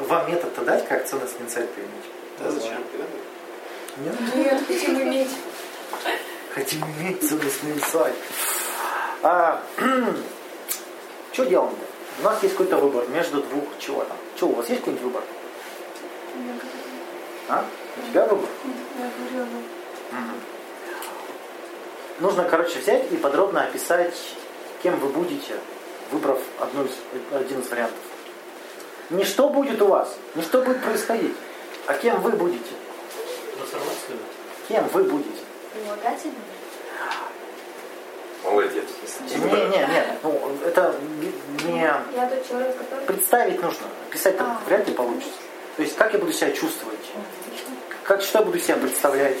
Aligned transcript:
вам 0.00 0.30
метод-то 0.30 0.62
дать, 0.62 0.86
как 0.88 1.06
ценностный 1.06 1.46
инсайт 1.46 1.70
применить? 1.70 2.04
Да, 2.38 2.50
зачем? 2.50 2.82
Нет? 3.98 4.14
Нет, 4.34 4.62
хотим 4.66 5.02
иметь. 5.02 5.30
Хотим 6.52 6.84
иметь 6.98 7.28
ценностный 7.28 7.72
инсайт. 7.72 8.14
А, 9.22 9.62
что 11.32 11.44
делаем-то? 11.44 11.84
У 12.20 12.22
нас 12.24 12.42
есть 12.42 12.54
какой-то 12.54 12.76
выбор 12.76 13.08
между 13.08 13.42
двух 13.42 13.64
чего 13.78 14.04
там. 14.04 14.16
Что, 14.36 14.48
у 14.48 14.54
вас 14.54 14.68
есть 14.68 14.80
какой-нибудь 14.80 15.04
выбор? 15.04 15.22
А? 17.48 17.64
У 17.96 18.10
тебя 18.10 18.26
выбор? 18.26 18.48
Я 18.98 19.10
говорила. 19.18 19.62
Мгм. 20.12 20.40
Нужно, 22.20 22.44
короче, 22.44 22.78
взять 22.78 23.10
и 23.10 23.16
подробно 23.16 23.64
описать, 23.64 24.14
кем 24.82 24.98
вы 25.00 25.08
будете, 25.08 25.54
выбрав 26.12 26.40
одну 26.60 26.84
из, 26.84 26.92
один 27.32 27.60
из 27.60 27.68
вариантов. 27.68 27.98
Не 29.10 29.24
что 29.24 29.48
будет 29.48 29.80
у 29.82 29.86
вас, 29.86 30.16
не 30.34 30.42
что 30.42 30.62
будет 30.62 30.82
происходить, 30.82 31.34
а 31.86 31.94
кем 31.94 32.20
вы 32.20 32.30
будете. 32.32 32.70
Кем 34.68 34.88
вы 34.88 35.04
будете. 35.04 35.40
Прилагательный? 35.72 36.34
Молодец. 38.44 38.84
Не, 39.30 39.36
не, 39.36 39.78
не, 39.78 40.04
ну, 40.22 40.50
это 40.64 40.94
не, 41.18 41.72
не- 41.72 41.80
Я 41.80 42.28
тот 42.30 42.46
человек, 42.46 42.76
который... 42.76 43.06
представить 43.06 43.62
нужно, 43.62 43.86
описать 44.08 44.36
так 44.36 44.46
А. 44.46 44.60
вряд 44.66 44.86
ли 44.86 44.94
получится. 44.94 45.32
То 45.76 45.82
есть, 45.82 45.96
как 45.96 46.12
я 46.12 46.18
буду 46.18 46.32
себя 46.32 46.52
чувствовать, 46.52 46.98
как, 48.04 48.20
что 48.22 48.40
я 48.40 48.44
буду 48.44 48.58
себя 48.58 48.76
представлять, 48.76 49.38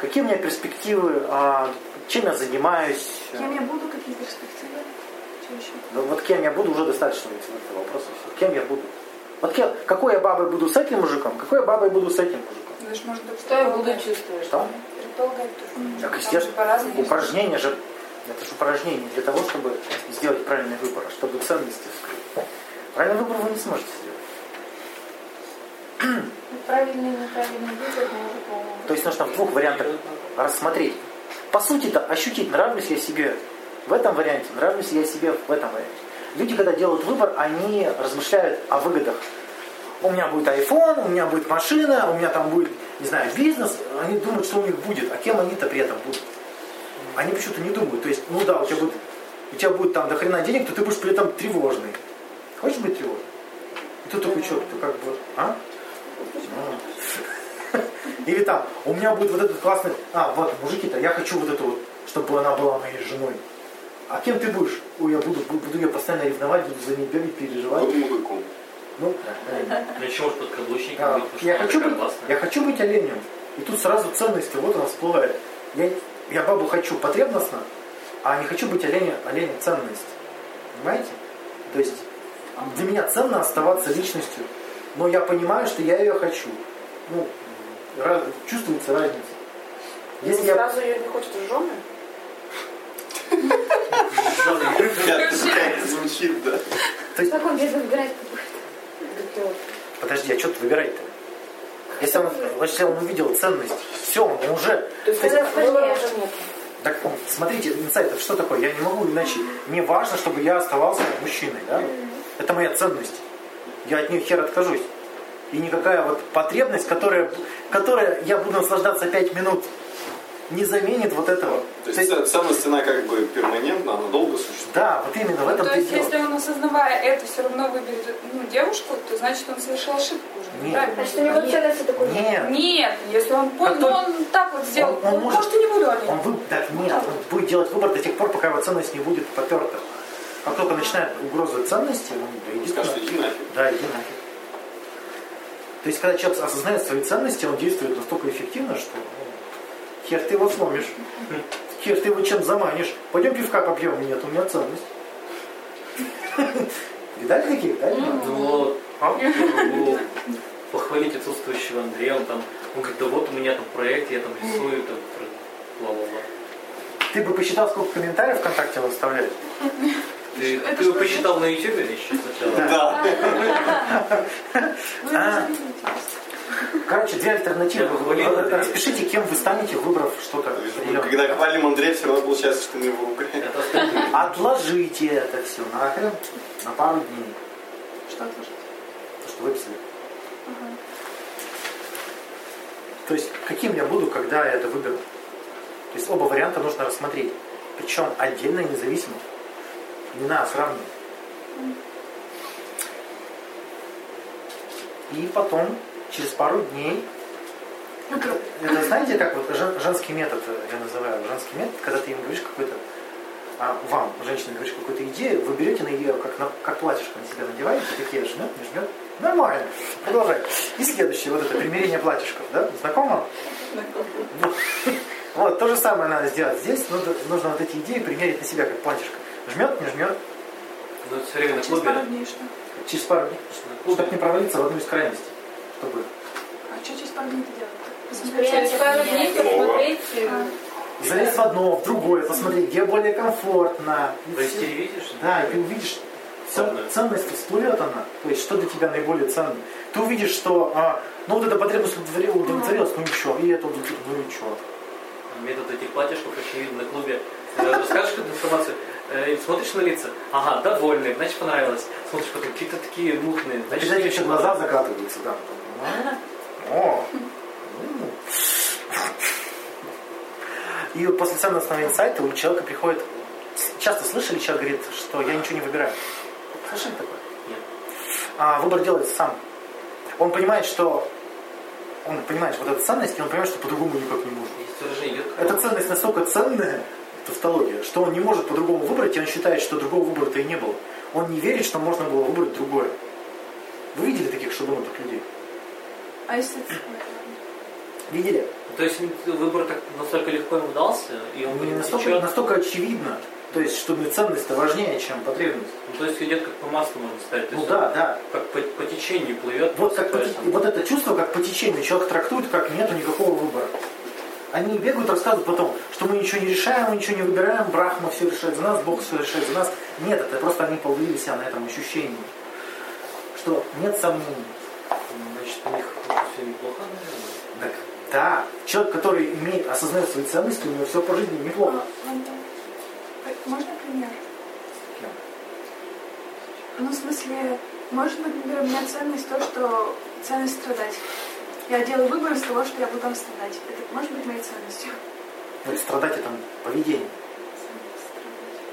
какие 0.00 0.22
у 0.22 0.26
меня 0.26 0.36
перспективы, 0.38 1.22
а, 1.28 1.72
чем 2.08 2.24
я 2.24 2.34
занимаюсь. 2.34 3.08
Кем 3.32 3.54
я 3.54 3.60
буду, 3.60 3.88
какие 3.88 4.14
перспективы? 4.14 4.72
Что 5.44 5.54
еще? 5.54 5.70
Ну, 5.92 6.02
вот 6.02 6.22
кем 6.22 6.42
я 6.42 6.50
буду, 6.50 6.72
уже 6.72 6.84
достаточно 6.86 7.28
этого 7.28 7.78
вопроса. 7.78 8.06
Кем 8.38 8.54
я 8.54 8.62
буду? 8.62 8.82
Вот 9.40 9.52
кем, 9.52 9.70
какой 9.86 10.14
я 10.14 10.20
бабой 10.20 10.50
буду 10.50 10.68
с 10.68 10.76
этим 10.76 11.00
мужиком, 11.00 11.36
какой 11.36 11.60
я 11.60 11.66
бабой 11.66 11.90
буду 11.90 12.10
с 12.10 12.18
этим 12.18 12.38
мужиком. 12.38 13.06
Может 13.06 13.24
быть, 13.24 13.40
Что 13.40 13.54
я 13.54 13.70
буду 13.70 13.92
чувствовать? 13.94 14.44
Что? 14.44 14.66
Предполагать 15.02 15.50
тоже. 15.58 16.00
Так, 16.00 16.18
естественно, 16.18 16.80
упражнение 16.96 17.58
же, 17.58 17.76
это 18.28 18.44
же 18.44 18.52
упражнение 18.52 19.08
для 19.14 19.22
того, 19.22 19.38
чтобы 19.48 19.78
сделать 20.10 20.44
правильный 20.44 20.76
выбор, 20.78 21.04
а 21.06 21.10
чтобы 21.10 21.38
ценности 21.38 21.84
вскрыть. 21.94 22.46
Правильный 22.94 23.22
выбор 23.22 23.36
вы 23.38 23.50
не 23.50 23.58
сможете 23.58 23.88
сделать. 24.00 24.16
Ну, 26.02 26.58
Правильный 26.66 27.08
и 27.08 27.16
неправильный 27.16 27.68
выбор 27.68 28.08
может 28.12 28.44
по-моему. 28.44 28.70
То 28.86 28.94
есть 28.94 29.04
нужно 29.04 29.24
в 29.26 29.34
двух 29.34 29.52
вариантах 29.52 29.86
рассмотреть. 30.36 30.94
По 31.50 31.60
сути-то 31.60 32.00
ощутить, 32.00 32.50
нравлюсь 32.50 32.86
я 32.86 32.96
себе 32.96 33.36
в 33.86 33.92
этом 33.92 34.14
варианте, 34.14 34.46
нравлюсь 34.56 34.92
я 34.92 35.04
себе 35.04 35.32
в 35.32 35.50
этом 35.50 35.70
варианте. 35.70 36.05
Люди, 36.38 36.54
когда 36.54 36.72
делают 36.72 37.04
выбор, 37.04 37.32
они 37.38 37.88
размышляют 37.98 38.60
о 38.68 38.78
выгодах. 38.78 39.14
У 40.02 40.10
меня 40.10 40.28
будет 40.28 40.46
iPhone, 40.46 41.06
у 41.06 41.08
меня 41.08 41.26
будет 41.26 41.48
машина, 41.48 42.10
у 42.10 42.18
меня 42.18 42.28
там 42.28 42.50
будет, 42.50 42.68
не 43.00 43.06
знаю, 43.06 43.30
бизнес. 43.34 43.78
Они 44.02 44.18
думают, 44.18 44.44
что 44.46 44.58
у 44.58 44.66
них 44.66 44.76
будет, 44.80 45.10
а 45.10 45.16
кем 45.16 45.40
они-то 45.40 45.66
при 45.66 45.80
этом 45.80 45.96
будут. 46.04 46.22
Они 47.14 47.32
почему-то 47.32 47.60
не 47.62 47.70
думают. 47.70 48.02
То 48.02 48.08
есть, 48.08 48.22
ну 48.28 48.44
да, 48.44 48.60
у 48.60 48.66
тебя 48.66 48.76
будет, 48.76 48.92
у 49.52 49.56
тебя 49.56 49.70
будет 49.70 49.94
там 49.94 50.08
до 50.08 50.16
хрена 50.16 50.42
денег, 50.42 50.66
то 50.66 50.74
ты 50.74 50.82
будешь 50.82 51.00
при 51.00 51.12
этом 51.12 51.32
тревожный. 51.32 51.90
Хочешь 52.60 52.78
быть 52.78 52.98
тревожным? 52.98 53.24
И 54.04 54.08
ты 54.10 54.18
такой, 54.18 54.42
что, 54.42 54.56
ты 54.56 54.78
как 54.78 54.92
бы, 54.96 55.16
а? 55.36 55.56
Ну. 57.72 57.80
Или 58.26 58.44
там, 58.44 58.66
у 58.84 58.92
меня 58.92 59.14
будет 59.14 59.30
вот 59.30 59.40
этот 59.40 59.58
классный, 59.58 59.92
а, 60.12 60.32
вот, 60.36 60.52
мужики-то, 60.62 60.98
я 61.00 61.10
хочу 61.10 61.38
вот 61.38 61.48
эту 61.48 61.64
вот, 61.64 61.78
чтобы 62.06 62.38
она 62.38 62.54
была 62.56 62.78
моей 62.78 63.02
женой. 63.02 63.32
А 64.08 64.20
кем 64.20 64.38
ты 64.38 64.48
будешь? 64.48 64.80
Ой, 65.00 65.12
я 65.12 65.18
буду, 65.18 65.40
буду, 65.40 65.58
буду 65.58 65.78
ее 65.78 65.88
постоянно 65.88 66.28
ревновать, 66.28 66.62
буду 66.66 66.80
за 66.86 66.96
ней 66.96 67.06
бегать, 67.06 67.34
переживать. 67.34 67.84
Вот 67.84 67.94
мужиком. 67.94 68.42
Ну, 68.98 69.14
э, 69.48 69.84
Ну 69.98 70.04
еще 70.06 70.22
может 70.22 70.38
подкаблучником 70.38 71.04
а, 71.04 71.14
быть, 71.14 71.24
потому 71.24 71.38
что 71.38 71.46
я, 71.46 71.58
хочу 71.58 71.80
быть, 71.80 72.12
я 72.28 72.36
хочу 72.36 72.64
быть 72.64 72.80
оленем. 72.80 73.18
И 73.58 73.60
тут 73.62 73.78
сразу 73.78 74.10
ценности, 74.12 74.56
вот 74.56 74.76
она 74.76 74.86
всплывает. 74.86 75.34
Я, 75.74 75.90
я 76.30 76.42
бабу 76.42 76.66
хочу 76.66 76.94
потребностно, 76.94 77.58
а 78.22 78.40
не 78.40 78.46
хочу 78.46 78.68
быть 78.68 78.84
оленем, 78.84 79.14
оленем 79.26 79.54
ценность. 79.60 80.06
Понимаете? 80.78 81.10
То 81.72 81.78
есть 81.80 81.94
для 82.76 82.84
меня 82.86 83.02
ценно 83.08 83.40
оставаться 83.40 83.92
личностью, 83.92 84.44
но 84.96 85.08
я 85.08 85.20
понимаю, 85.20 85.66
что 85.66 85.82
я 85.82 85.98
ее 85.98 86.14
хочу. 86.14 86.48
Ну, 87.10 87.26
раз- 88.02 88.22
чувствуется 88.48 88.92
разница. 88.94 89.18
Если 90.22 90.42
Ну, 90.42 90.46
я 90.46 90.54
Сразу 90.54 90.80
ее 90.80 90.98
не 90.98 91.08
хочет 91.08 91.30
в 91.34 91.48
жены? 91.48 91.72
Звучит, 95.86 96.44
да? 96.44 96.58
То 97.16 97.22
есть, 97.22 97.32
Как 97.32 97.44
он 97.44 97.56
без 97.56 97.72
выбирать 97.72 98.10
подожди, 100.00 100.34
а 100.34 100.38
что 100.38 100.48
тут 100.48 100.60
выбирать-то? 100.60 101.02
Если 102.00 102.18
он, 102.18 102.30
если 102.60 102.84
он 102.84 102.98
увидел 102.98 103.34
ценность, 103.34 103.74
все, 104.02 104.24
он 104.24 104.50
уже. 104.50 104.88
То 105.04 105.10
есть. 105.10 105.22
Так, 106.82 106.98
смотрите, 107.28 107.70
инсайт, 107.70 108.08
это 108.08 108.20
что 108.20 108.36
такое? 108.36 108.60
Я 108.60 108.72
не 108.72 108.80
могу 108.80 109.06
иначе. 109.06 109.40
Мне 109.66 109.82
важно, 109.82 110.16
чтобы 110.16 110.42
я 110.42 110.58
оставался 110.58 111.02
мужчиной, 111.22 111.60
да? 111.68 111.82
Это 112.38 112.52
моя 112.52 112.74
ценность. 112.74 113.14
Я 113.86 113.98
от 113.98 114.10
нее 114.10 114.20
хер 114.20 114.40
откажусь. 114.40 114.82
И 115.52 115.58
никакая 115.58 116.02
вот 116.02 116.20
потребность, 116.32 116.86
которая, 116.86 117.30
которая 117.70 118.22
я 118.24 118.36
буду 118.38 118.58
наслаждаться 118.58 119.06
пять 119.06 119.34
минут, 119.34 119.64
не 120.50 120.64
заменит 120.64 121.12
вот 121.12 121.28
этого. 121.28 121.62
То 121.84 121.90
есть 121.90 122.08
ц- 122.10 122.26
ценность, 122.26 122.66
она 122.66 122.80
как 122.82 123.06
бы 123.06 123.26
перманентна, 123.26 123.94
она 123.94 124.08
долго 124.08 124.36
существует. 124.38 124.74
да, 124.74 125.02
вот 125.06 125.16
именно 125.16 125.36
в 125.42 125.46
Ну, 125.46 125.50
этом 125.54 125.66
то 125.66 125.72
ты 125.72 125.78
есть, 125.80 125.90
дело. 125.90 126.02
если 126.04 126.16
он, 126.18 126.32
осознавая 126.34 127.02
это, 127.02 127.26
все 127.26 127.42
равно 127.42 127.68
выберет 127.68 128.16
ну, 128.32 128.42
девушку, 128.50 128.94
то 129.08 129.16
значит 129.16 129.44
он 129.48 129.60
совершил 129.60 129.94
ошибку 129.94 130.38
уже. 130.40 130.64
Нет. 130.68 130.74
Правильно? 130.74 130.94
Значит, 130.94 131.16
у 131.18 131.22
него 131.22 131.50
ценности 131.50 131.82
такой 131.82 132.08
нет. 132.08 132.50
Нет, 132.50 132.92
если 133.12 133.32
он 133.32 133.50
понял, 133.50 133.74
ну 133.74 133.80
только- 133.80 133.94
он 133.96 134.24
так 134.32 134.52
вот 134.52 134.64
сделал, 134.64 134.92
Он- 135.02 135.04
он 135.06 135.12
ну, 135.14 135.20
может- 135.20 135.38
может, 135.40 135.54
и 135.54 135.58
не 135.58 135.66
буду 135.66 135.86
он 136.08 136.18
вы... 136.20 136.38
так 136.48 136.70
нет, 136.70 136.92
он 136.94 137.14
будет 137.38 137.48
делать 137.50 137.70
выбор 137.72 137.92
до 137.94 137.98
тех 137.98 138.16
пор, 138.16 138.28
пока 138.30 138.48
его 138.48 138.60
ценность 138.60 138.94
не 138.94 139.00
будет 139.00 139.26
поперта. 139.28 139.76
Как 140.44 140.54
только 140.56 140.74
начинает 140.74 141.10
угроза 141.24 141.66
ценности, 141.66 142.12
он 142.12 142.28
да, 142.46 142.58
иди 142.62 142.70
Скажет, 142.70 142.96
иди 142.98 143.18
нафиг. 143.18 143.36
Да, 143.54 143.68
иди 143.70 143.82
нафиг. 143.82 144.14
То 145.82 145.88
есть, 145.90 146.00
когда 146.00 146.16
человек 146.18 146.42
осознает 146.42 146.82
свои 146.86 147.00
ценности, 147.02 147.46
он 147.46 147.56
действует 147.56 147.96
настолько 147.96 148.28
эффективно, 148.28 148.76
что 148.76 148.90
ну, 148.94 149.25
хер 150.08 150.20
ты 150.20 150.34
его 150.34 150.48
сломишь. 150.48 150.86
Хер 151.82 152.00
ты 152.00 152.08
его 152.08 152.20
чем 152.22 152.42
заманишь. 152.42 152.94
Пойдем 153.12 153.34
пивка 153.34 153.60
попьем. 153.60 154.00
Нет, 154.06 154.22
у 154.24 154.28
меня 154.28 154.44
ценность. 154.44 154.82
Видали 157.20 157.54
таких, 157.54 157.80
да? 157.80 157.90
Ну, 157.90 158.76
А? 159.00 159.18
похвалить 160.72 161.16
отсутствующего 161.16 161.82
Андрея, 161.82 162.16
он 162.16 162.24
там, 162.26 162.42
он 162.74 162.82
говорит, 162.82 162.98
да 162.98 163.06
вот 163.06 163.28
у 163.28 163.32
меня 163.32 163.54
там 163.54 163.64
проект, 163.74 164.10
я 164.10 164.20
там 164.20 164.32
рисую, 164.42 164.82
там, 164.82 164.96
бла-бла-бла. 165.80 166.20
Ты 167.12 167.22
бы 167.22 167.32
посчитал, 167.32 167.68
сколько 167.70 167.94
комментариев 167.94 168.38
ВКонтакте 168.40 168.80
он 168.80 168.90
оставляет? 168.90 169.32
Ты, 170.38 170.58
ты 170.58 170.84
его 170.84 170.92
посчитал 170.92 171.40
на 171.40 171.46
YouTube 171.46 171.78
или 171.78 171.92
еще 171.92 172.14
сначала? 172.14 173.04
Да. 175.10 175.48
Короче, 176.86 177.16
две 177.16 177.32
альтернативы. 177.32 177.88
Вы. 177.88 178.22
Распишите, 178.50 179.04
кем 179.04 179.24
вы 179.26 179.34
станете, 179.34 179.76
выбрав 179.76 180.12
что-то. 180.22 180.56
Когда 181.02 181.34
хвалим 181.34 181.66
Андрея, 181.66 181.94
все 181.94 182.06
равно 182.06 182.22
получается, 182.22 182.62
что 182.64 182.78
мы 182.78 182.86
его 182.86 183.08
остальные. 183.12 184.08
Отложите 184.12 185.06
это 185.06 185.42
все 185.42 185.62
нахрен 185.72 186.12
на 186.64 186.70
пару 186.72 187.00
дней. 187.00 187.34
Что 188.08 188.24
отложить? 188.24 188.52
То, 189.24 189.28
что 189.28 189.42
выписали. 189.42 189.74
То 193.08 193.14
есть, 193.14 193.30
каким 193.46 193.74
я 193.74 193.84
буду, 193.84 194.06
когда 194.06 194.44
я 194.44 194.52
это 194.52 194.68
выберу? 194.68 194.96
То 194.96 195.98
есть, 195.98 196.10
оба 196.10 196.24
варианта 196.24 196.60
нужно 196.60 196.84
рассмотреть. 196.84 197.32
Причем 197.78 198.06
отдельно 198.18 198.60
и 198.60 198.68
независимо. 198.68 199.14
Не 200.14 200.28
надо 200.28 200.48
сравнивать. 200.50 200.82
И 205.12 205.28
потом, 205.32 205.76
через 206.10 206.30
пару 206.30 206.60
дней, 206.72 207.04
это 208.10 208.82
знаете, 208.84 209.18
как 209.18 209.36
вот 209.36 209.54
жен- 209.56 209.78
женский 209.80 210.12
метод, 210.12 210.42
э, 210.46 210.54
я 210.72 210.78
называю 210.78 211.22
женский 211.26 211.56
метод, 211.56 211.74
когда 211.82 211.98
ты 212.00 212.10
им 212.12 212.18
говоришь 212.22 212.40
какой-то, 212.42 212.72
а, 213.58 213.76
вам, 213.90 214.12
женщина, 214.24 214.52
говоришь 214.54 214.74
какую-то 214.74 215.04
идею, 215.04 215.44
вы 215.44 215.54
берете 215.54 215.82
на 215.82 215.88
ее, 215.88 216.12
как, 216.12 216.38
на, 216.38 216.48
как 216.62 216.78
платьишко 216.78 217.18
на 217.18 217.26
себя 217.34 217.46
надеваете, 217.50 217.84
такие 217.98 218.24
жмет, 218.24 218.50
не 218.58 218.64
жмет. 218.70 218.88
Нормально. 219.18 219.66
Продолжай. 220.04 220.40
И 220.78 220.84
следующее, 220.84 221.32
вот 221.32 221.42
это 221.42 221.56
примерение 221.56 221.98
платьишков, 221.98 222.44
да? 222.52 222.68
Знакомо? 222.80 223.24
Вот. 224.42 224.54
Вот, 225.34 225.58
то 225.58 225.68
же 225.68 225.76
самое 225.76 226.08
надо 226.08 226.28
сделать. 226.28 226.58
Здесь 226.60 226.88
нужно, 226.90 227.12
нужно 227.28 227.48
вот 227.50 227.60
эти 227.60 227.76
идеи 227.76 227.98
примерить 227.98 228.40
на 228.40 228.46
себя, 228.46 228.64
как 228.64 228.78
платьишко. 228.80 229.16
Жмет, 229.52 229.80
не 229.80 229.86
жмет. 229.88 230.16
Ну, 231.10 231.16
это 231.18 231.26
все 231.26 231.38
время 231.38 231.56
на 231.56 231.60
Через 231.62 231.68
клубе. 231.68 231.90
пару 231.90 232.06
дней 232.06 232.24
что? 232.24 232.38
Через 232.88 233.04
пару 233.04 233.26
дней. 233.28 233.38
Чтобы 233.94 234.10
не 234.10 234.16
провалиться 234.18 234.62
в 234.62 234.66
одну 234.66 234.78
из 234.78 234.84
крайностей. 234.84 235.24
Чтобы 235.78 236.02
А 236.72 236.84
что 236.84 236.96
через 236.96 237.10
пару 238.72 239.02
ты 239.02 239.42
посмотреть, 239.42 240.00
э, 240.16 240.44
залезть 241.04 241.36
в 241.36 241.40
одно, 241.40 241.76
в 241.76 241.84
другое, 241.84 242.22
посмотреть, 242.22 242.70
где 242.70 242.84
более 242.84 243.12
комфортно. 243.12 244.14
И 244.26 244.34
То 244.34 244.40
есть 244.40 244.56
всё. 244.56 244.66
телевидишь? 244.66 245.12
Да, 245.20 245.42
и 245.44 245.52
ты 245.52 245.58
увидишь 245.58 245.98
ценность 246.90 247.32
всплывет 247.34 247.80
она. 247.80 248.04
То 248.22 248.28
есть, 248.28 248.42
что 248.42 248.56
для 248.56 248.68
тебя 248.68 248.90
наиболее 248.90 249.28
ценно. 249.28 249.54
Ты 249.92 250.00
увидишь, 250.00 250.30
что 250.30 250.72
а, 250.74 251.02
ну 251.26 251.38
вот 251.38 251.46
эта 251.46 251.56
потребность 251.56 251.96
удовлетворилась, 251.96 252.36
удовлетворилась, 252.36 252.90
ну 252.96 253.02
и 253.02 253.06
что, 253.06 253.38
и 253.38 253.48
это 253.48 253.66
удовлетворилось, 253.66 254.06
ну 254.06 254.14
и 254.28 254.30
что. 254.30 254.58
Метод 255.42 255.70
этих 255.70 255.90
платьишков 255.90 256.32
очень 256.38 256.62
видно 256.62 256.82
на 256.82 256.88
клубе. 256.88 257.20
Расскажешь 257.58 258.10
какую-то 258.10 258.32
информацию, 258.32 258.74
э, 259.12 259.36
смотришь 259.44 259.74
на 259.74 259.80
лица, 259.80 260.08
ага, 260.32 260.62
довольный, 260.62 261.14
значит 261.14 261.36
понравилось. 261.36 261.86
Смотришь 262.10 262.30
потом 262.32 262.52
какие-то 262.52 262.76
такие 262.76 263.14
мутные, 263.20 263.62
значит 263.68 263.84
Обязательно 263.84 264.06
еще 264.06 264.20
ничего. 264.20 264.34
глаза 264.34 264.56
закатываются, 264.56 265.18
да. 265.24 265.34
О, 266.70 267.04
м. 267.12 267.30
И 270.94 271.06
вот 271.06 271.18
после 271.18 271.36
ценностного 271.36 271.84
инсайта 271.84 272.22
у 272.22 272.32
человека 272.32 272.64
приходит... 272.64 273.04
Часто 273.78 274.04
слышали, 274.04 274.38
человек 274.38 274.62
говорит, 274.62 274.80
что 274.94 275.20
я 275.20 275.34
ничего 275.34 275.56
не 275.56 275.60
выбираю. 275.60 275.92
Слышали 276.70 276.92
такое? 276.92 277.18
Нет. 277.48 277.58
А 278.38 278.60
выбор 278.60 278.80
делается 278.80 279.14
сам. 279.14 279.34
Он 280.18 280.30
понимает, 280.30 280.64
что... 280.64 281.06
Он 282.06 282.22
понимает 282.22 282.56
вот 282.58 282.68
эту 282.68 282.82
ценность, 282.82 283.18
и 283.18 283.22
он 283.22 283.28
понимает, 283.28 283.50
что 283.50 283.58
по-другому 283.58 283.94
никак 283.94 284.24
не 284.24 284.30
может. 284.30 284.52
Эта 285.38 285.56
ценность 285.56 285.88
настолько 285.88 286.24
ценная, 286.24 286.82
тавтология, 287.26 287.82
что 287.82 288.02
он 288.02 288.12
не 288.12 288.20
может 288.20 288.46
по-другому 288.46 288.86
выбрать, 288.86 289.16
и 289.16 289.20
он 289.20 289.26
считает, 289.26 289.60
что 289.60 289.76
другого 289.76 290.04
выбора-то 290.04 290.38
и 290.38 290.44
не 290.44 290.56
было. 290.56 290.74
Он 291.14 291.30
не 291.30 291.40
верит, 291.40 291.64
что 291.64 291.78
можно 291.78 292.04
было 292.04 292.22
выбрать 292.22 292.54
другое. 292.54 292.88
Вы 293.96 294.06
видели 294.06 294.28
таких 294.28 294.52
шаблонных 294.52 294.98
людей? 295.00 295.20
А 296.28 296.36
если 296.36 296.58
Видели? 298.10 298.46
То 298.76 298.84
есть 298.84 299.00
выбор 299.26 299.64
так 299.64 299.78
настолько 299.98 300.30
легко 300.30 300.56
ему 300.56 300.68
дался, 300.72 301.12
и 301.36 301.44
он 301.44 301.58
Не 301.64 301.74
настолько, 301.74 302.20
настолько 302.20 302.54
очевидно. 302.56 303.18
То 303.52 303.60
есть, 303.60 303.78
что 303.78 303.96
ценность-то 303.96 304.54
важнее, 304.54 305.00
чем 305.00 305.20
потребность. 305.20 305.72
Ну, 305.90 305.98
то 305.98 306.04
есть 306.04 306.20
идет 306.20 306.42
как 306.42 306.52
по 306.54 306.66
маслу, 306.66 307.00
можно 307.00 307.18
сказать. 307.26 307.50
Ну 307.52 307.64
да, 307.66 307.90
да. 307.94 308.18
Как 308.30 308.46
по, 308.48 308.60
по 308.60 308.84
течению 308.84 309.36
плывет. 309.36 309.72
Вот, 309.78 309.94
как 309.94 310.12
по 310.12 310.18
вот 310.50 310.64
это 310.64 310.82
чувство, 310.86 311.16
как 311.16 311.32
по 311.32 311.40
течению, 311.40 311.82
человек 311.82 312.08
трактует, 312.08 312.48
как 312.48 312.70
нету 312.70 312.94
никакого 312.94 313.30
выбора. 313.30 313.66
Они 314.52 314.76
бегают, 314.78 315.08
рассказывают 315.08 315.46
потом, 315.46 315.74
что 315.92 316.04
мы 316.06 316.18
ничего 316.18 316.42
не 316.42 316.48
решаем, 316.48 316.90
мы 316.90 316.96
ничего 316.96 317.16
не 317.16 317.22
выбираем, 317.22 317.70
Брахма 317.70 318.10
все 318.10 318.28
решает 318.28 318.56
за 318.56 318.62
нас, 318.62 318.82
Бог 318.82 319.02
все 319.02 319.16
решает 319.16 319.46
за 319.46 319.54
нас. 319.54 319.72
Нет, 320.00 320.20
это 320.20 320.36
просто 320.36 320.64
они 320.64 320.76
половили 320.76 321.16
себя 321.16 321.36
на 321.36 321.42
этом 321.42 321.66
ощущении, 321.66 322.16
что 323.38 323.64
нет 323.80 323.96
сомнений. 323.98 324.44
У 325.66 325.76
них 325.76 325.84
все 326.34 326.42
неплохо, 326.46 326.80
наверное. 326.82 327.30
Так, 327.60 327.72
да, 328.12 328.44
человек, 328.66 328.92
который 328.92 329.32
имеет, 329.34 329.68
осознает 329.68 330.08
свои 330.08 330.24
ценности, 330.24 330.66
у 330.66 330.70
него 330.70 330.84
все 330.86 331.02
по 331.02 331.14
жизни 331.16 331.38
неплохо. 331.44 331.78
А, 331.82 332.08
ладно. 332.08 332.22
Можно 333.46 333.66
пример? 333.84 334.08
Ну, 336.78 336.90
в 336.90 336.94
смысле, 336.94 337.58
может 337.90 338.20
быть, 338.20 338.34
например, 338.36 338.62
у 338.62 338.66
меня 338.66 338.80
ценность 338.86 339.28
то, 339.28 339.40
что 339.40 339.96
ценность 340.22 340.54
страдать. 340.62 340.94
Я 341.70 341.84
делаю 341.84 342.08
выбор 342.08 342.32
из 342.32 342.42
того, 342.42 342.64
что 342.64 342.78
я 342.80 342.86
буду 342.86 343.00
там 343.00 343.14
страдать. 343.14 343.54
Это 343.68 343.94
может 343.94 344.12
быть 344.12 344.26
моей 344.26 344.40
ценностью. 344.42 344.92
Ну, 345.64 345.76
страдать 345.76 346.18
это 346.18 346.28
поведение. 346.62 347.08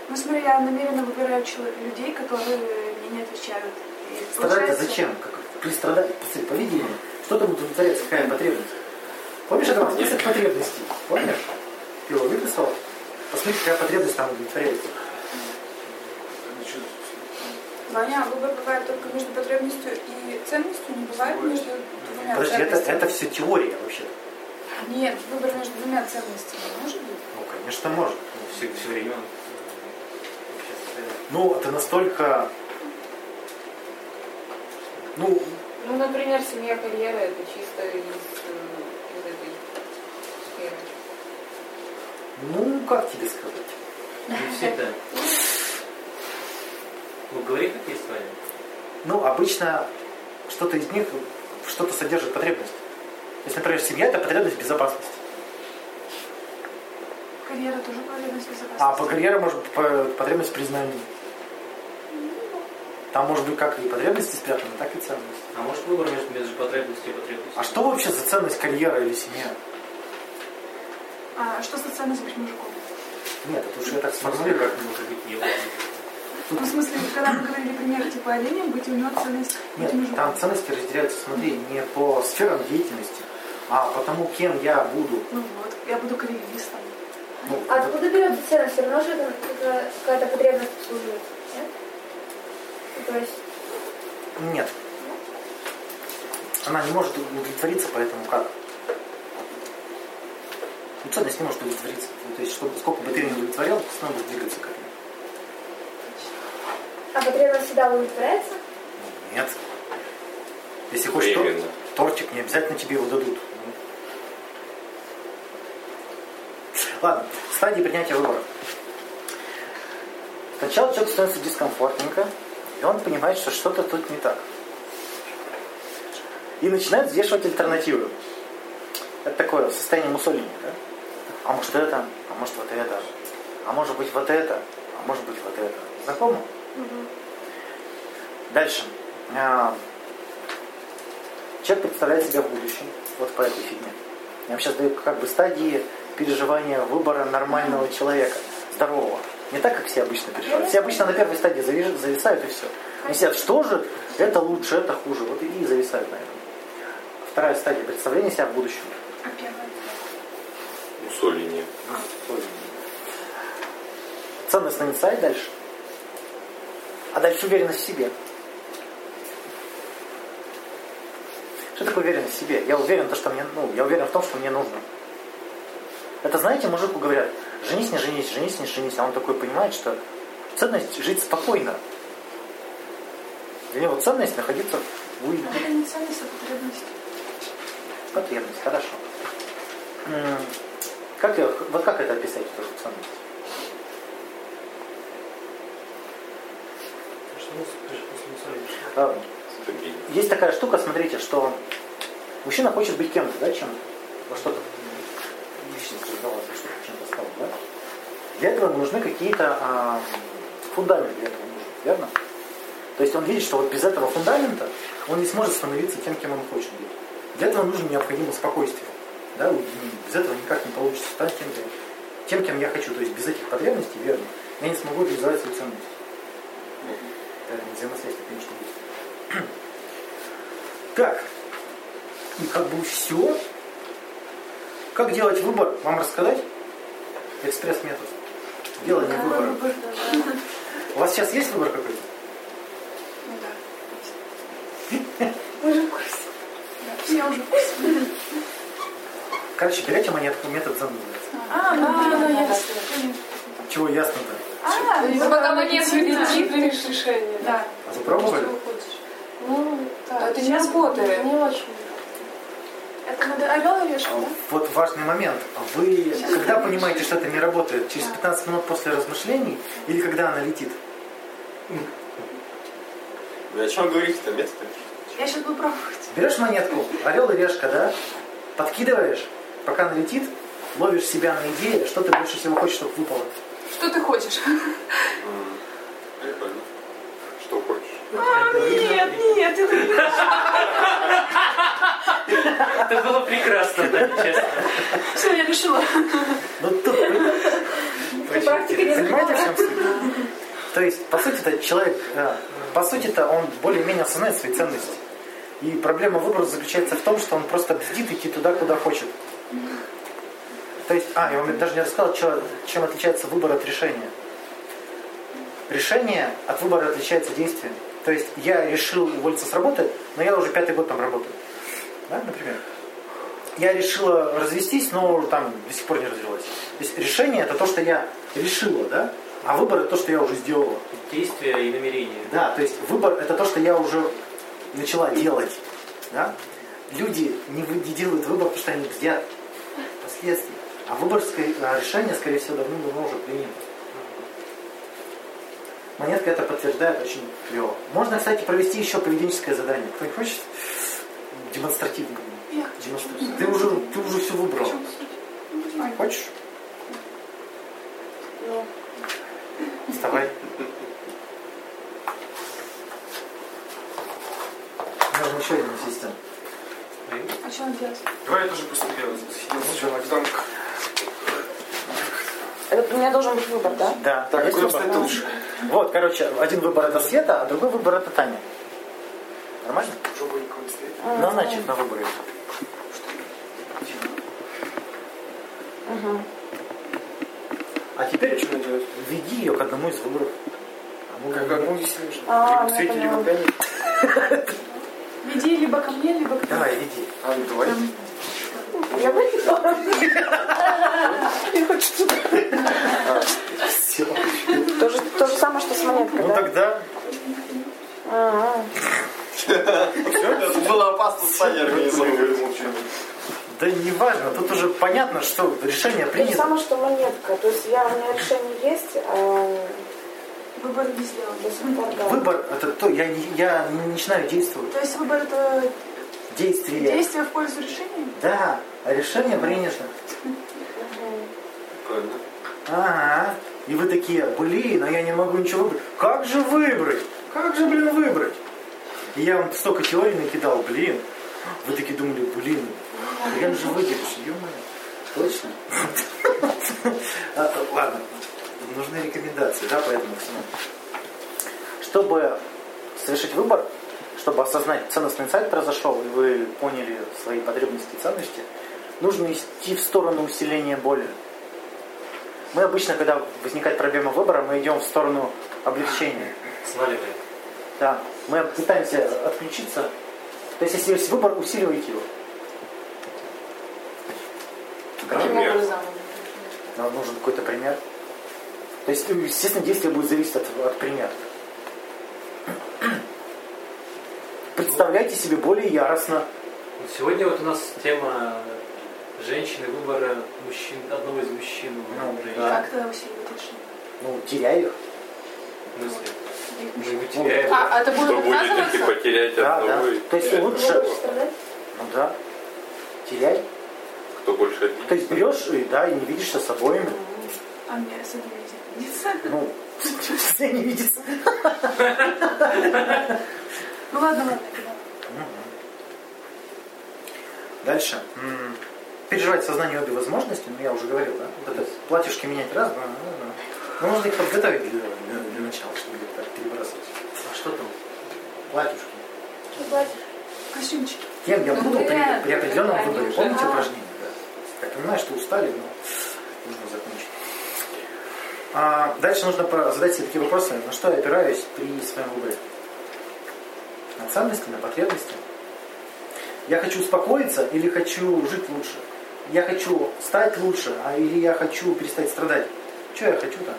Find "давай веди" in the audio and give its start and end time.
396.47-397.07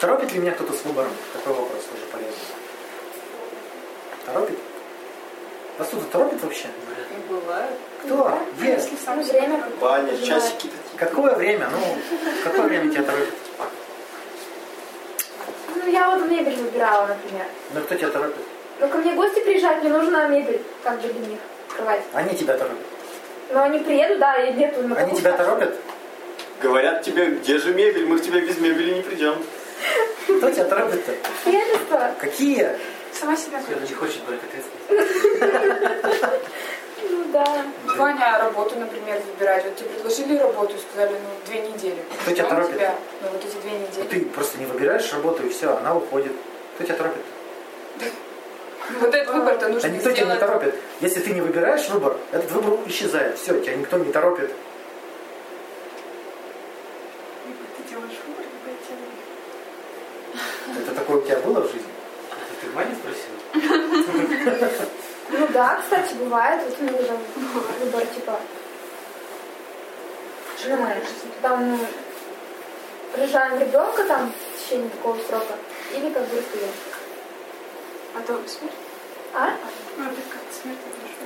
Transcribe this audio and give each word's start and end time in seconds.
Торопит 0.00 0.32
ли 0.32 0.40
меня 0.40 0.52
кто-то 0.52 0.74
с 0.74 0.84
выбором? 0.84 1.12
Такой 1.32 1.54
вопрос 1.54 1.82
тоже 1.84 2.04
полезный. 2.12 2.34
Торопит? 4.26 4.73
Вас 5.78 5.88
кто-то 5.88 6.04
торопит 6.06 6.42
вообще? 6.42 6.66
Ну, 7.28 7.36
Бывает. 7.40 7.70
Кто? 8.04 8.38
Есть. 8.62 8.84
Если 8.92 9.04
сам 9.04 9.18
Ну, 9.18 9.24
себя 9.24 9.40
время. 9.40 9.64
Баня, 9.80 10.16
часики 10.18 10.68
такие. 10.68 10.98
Какое 10.98 11.34
время? 11.34 11.68
Ну, 11.72 11.96
какое 12.44 12.62
время 12.68 12.90
тебя 12.92 13.02
торопит? 13.02 13.34
Ну, 15.74 15.90
я 15.90 16.10
вот 16.10 16.28
мебель 16.30 16.54
выбирала, 16.56 17.06
например. 17.06 17.46
Ну, 17.72 17.80
кто 17.80 17.94
тебя 17.94 18.08
торопит? 18.10 18.36
Ну, 18.80 18.88
ко 18.88 18.98
мне 18.98 19.14
гости 19.14 19.40
приезжают, 19.40 19.82
мне 19.82 19.92
нужна 19.92 20.26
мебель, 20.28 20.60
как 20.82 21.00
бы 21.00 21.08
для 21.08 21.26
них, 21.26 21.38
кровать. 21.74 22.02
Они 22.12 22.36
тебя 22.36 22.56
торопят. 22.56 22.78
Но 23.52 23.62
они 23.62 23.78
приедут, 23.80 24.18
да, 24.18 24.34
и 24.36 24.52
нету 24.54 24.80
Они 24.96 25.10
тебя 25.16 25.32
стать. 25.32 25.36
торопят? 25.38 25.74
Говорят 26.60 27.02
тебе, 27.02 27.26
где 27.26 27.58
же 27.58 27.74
мебель? 27.74 28.06
Мы 28.06 28.18
к 28.18 28.22
тебе 28.22 28.40
без 28.40 28.58
мебели 28.58 28.94
не 28.94 29.02
придем. 29.02 29.36
Кто 30.26 30.50
тебя 30.50 30.64
торопит-то? 30.64 32.14
Какие? 32.18 32.70
Сама 33.24 33.36
себя 33.38 33.58
выбрал. 33.58 33.80
не 33.88 33.94
хочет 33.94 34.22
брать 34.24 34.40
ответственность. 34.44 36.24
Ну, 37.10 37.24
да. 37.32 37.64
Ваня 37.96 38.38
работу, 38.38 38.78
например, 38.78 39.18
выбирать. 39.32 39.64
Вот 39.64 39.76
тебе 39.76 39.88
предложили 39.88 40.36
работу 40.36 40.74
и 40.74 40.78
сказали, 40.78 41.12
ну, 41.12 41.28
две 41.46 41.60
недели. 41.60 41.96
Кто 42.20 42.32
тебя 42.32 42.44
Ждем 42.44 42.48
торопит? 42.50 42.74
тебя, 42.76 42.94
Ну, 43.22 43.28
вот 43.30 43.42
эти 43.44 43.56
две 43.62 43.70
недели. 43.78 44.06
ты 44.08 44.20
просто 44.26 44.58
не 44.58 44.66
выбираешь 44.66 45.10
работу 45.14 45.42
и 45.42 45.48
все, 45.48 45.74
она 45.74 45.94
уходит. 45.96 46.32
Кто 46.74 46.84
тебя 46.84 46.96
торопит? 46.96 47.22
Вот 49.00 49.14
этот 49.14 49.34
выбор-то 49.34 49.68
нужно 49.70 49.88
Да 49.88 49.96
никто 49.96 50.12
тебя 50.12 50.26
не 50.34 50.38
торопит. 50.38 50.74
Если 51.00 51.20
ты 51.20 51.30
не 51.32 51.40
выбираешь 51.40 51.88
выбор, 51.88 52.18
этот 52.32 52.50
выбор 52.50 52.78
исчезает. 52.86 53.38
Все, 53.38 53.58
тебя 53.58 53.76
никто 53.76 53.96
не 53.96 54.12
торопит. 54.12 54.50
Либо 57.46 57.58
ты 57.78 57.82
делаешь 57.88 58.18
выбор, 58.26 58.44
либо 58.44 58.68
я 58.68 58.76
тебя 58.84 58.96
выберу. 60.74 60.82
Это 60.82 60.94
такое 60.94 61.16
у 61.16 61.22
тебя 61.22 61.38
было 61.38 61.60
в 61.62 61.66
жизни? 61.72 61.88
Это 62.30 62.60
ты 62.60 62.66
Ваня 62.74 62.94
спросил? 62.94 63.32
Ну 65.30 65.43
да, 65.54 65.80
кстати, 65.80 66.14
бывает. 66.14 66.60
Вот 66.64 66.76
у 66.80 66.82
меня 66.82 67.02
там 67.04 67.18
выбор, 67.80 68.04
типа. 68.06 68.38
Там 71.42 71.70
ну, 71.70 71.78
рожаем 73.16 73.60
ребенка 73.60 74.04
там 74.04 74.32
в 74.32 74.58
течение 74.58 74.90
такого 74.90 75.16
срока, 75.28 75.54
или 75.92 76.10
как 76.10 76.26
бы 76.26 76.36
расстаемся. 76.36 76.74
А 78.16 78.20
то 78.20 78.32
смерть? 78.48 78.74
А? 79.34 79.50
Ну, 79.96 80.04
это 80.04 80.20
как 80.30 80.40
смерть. 80.62 80.78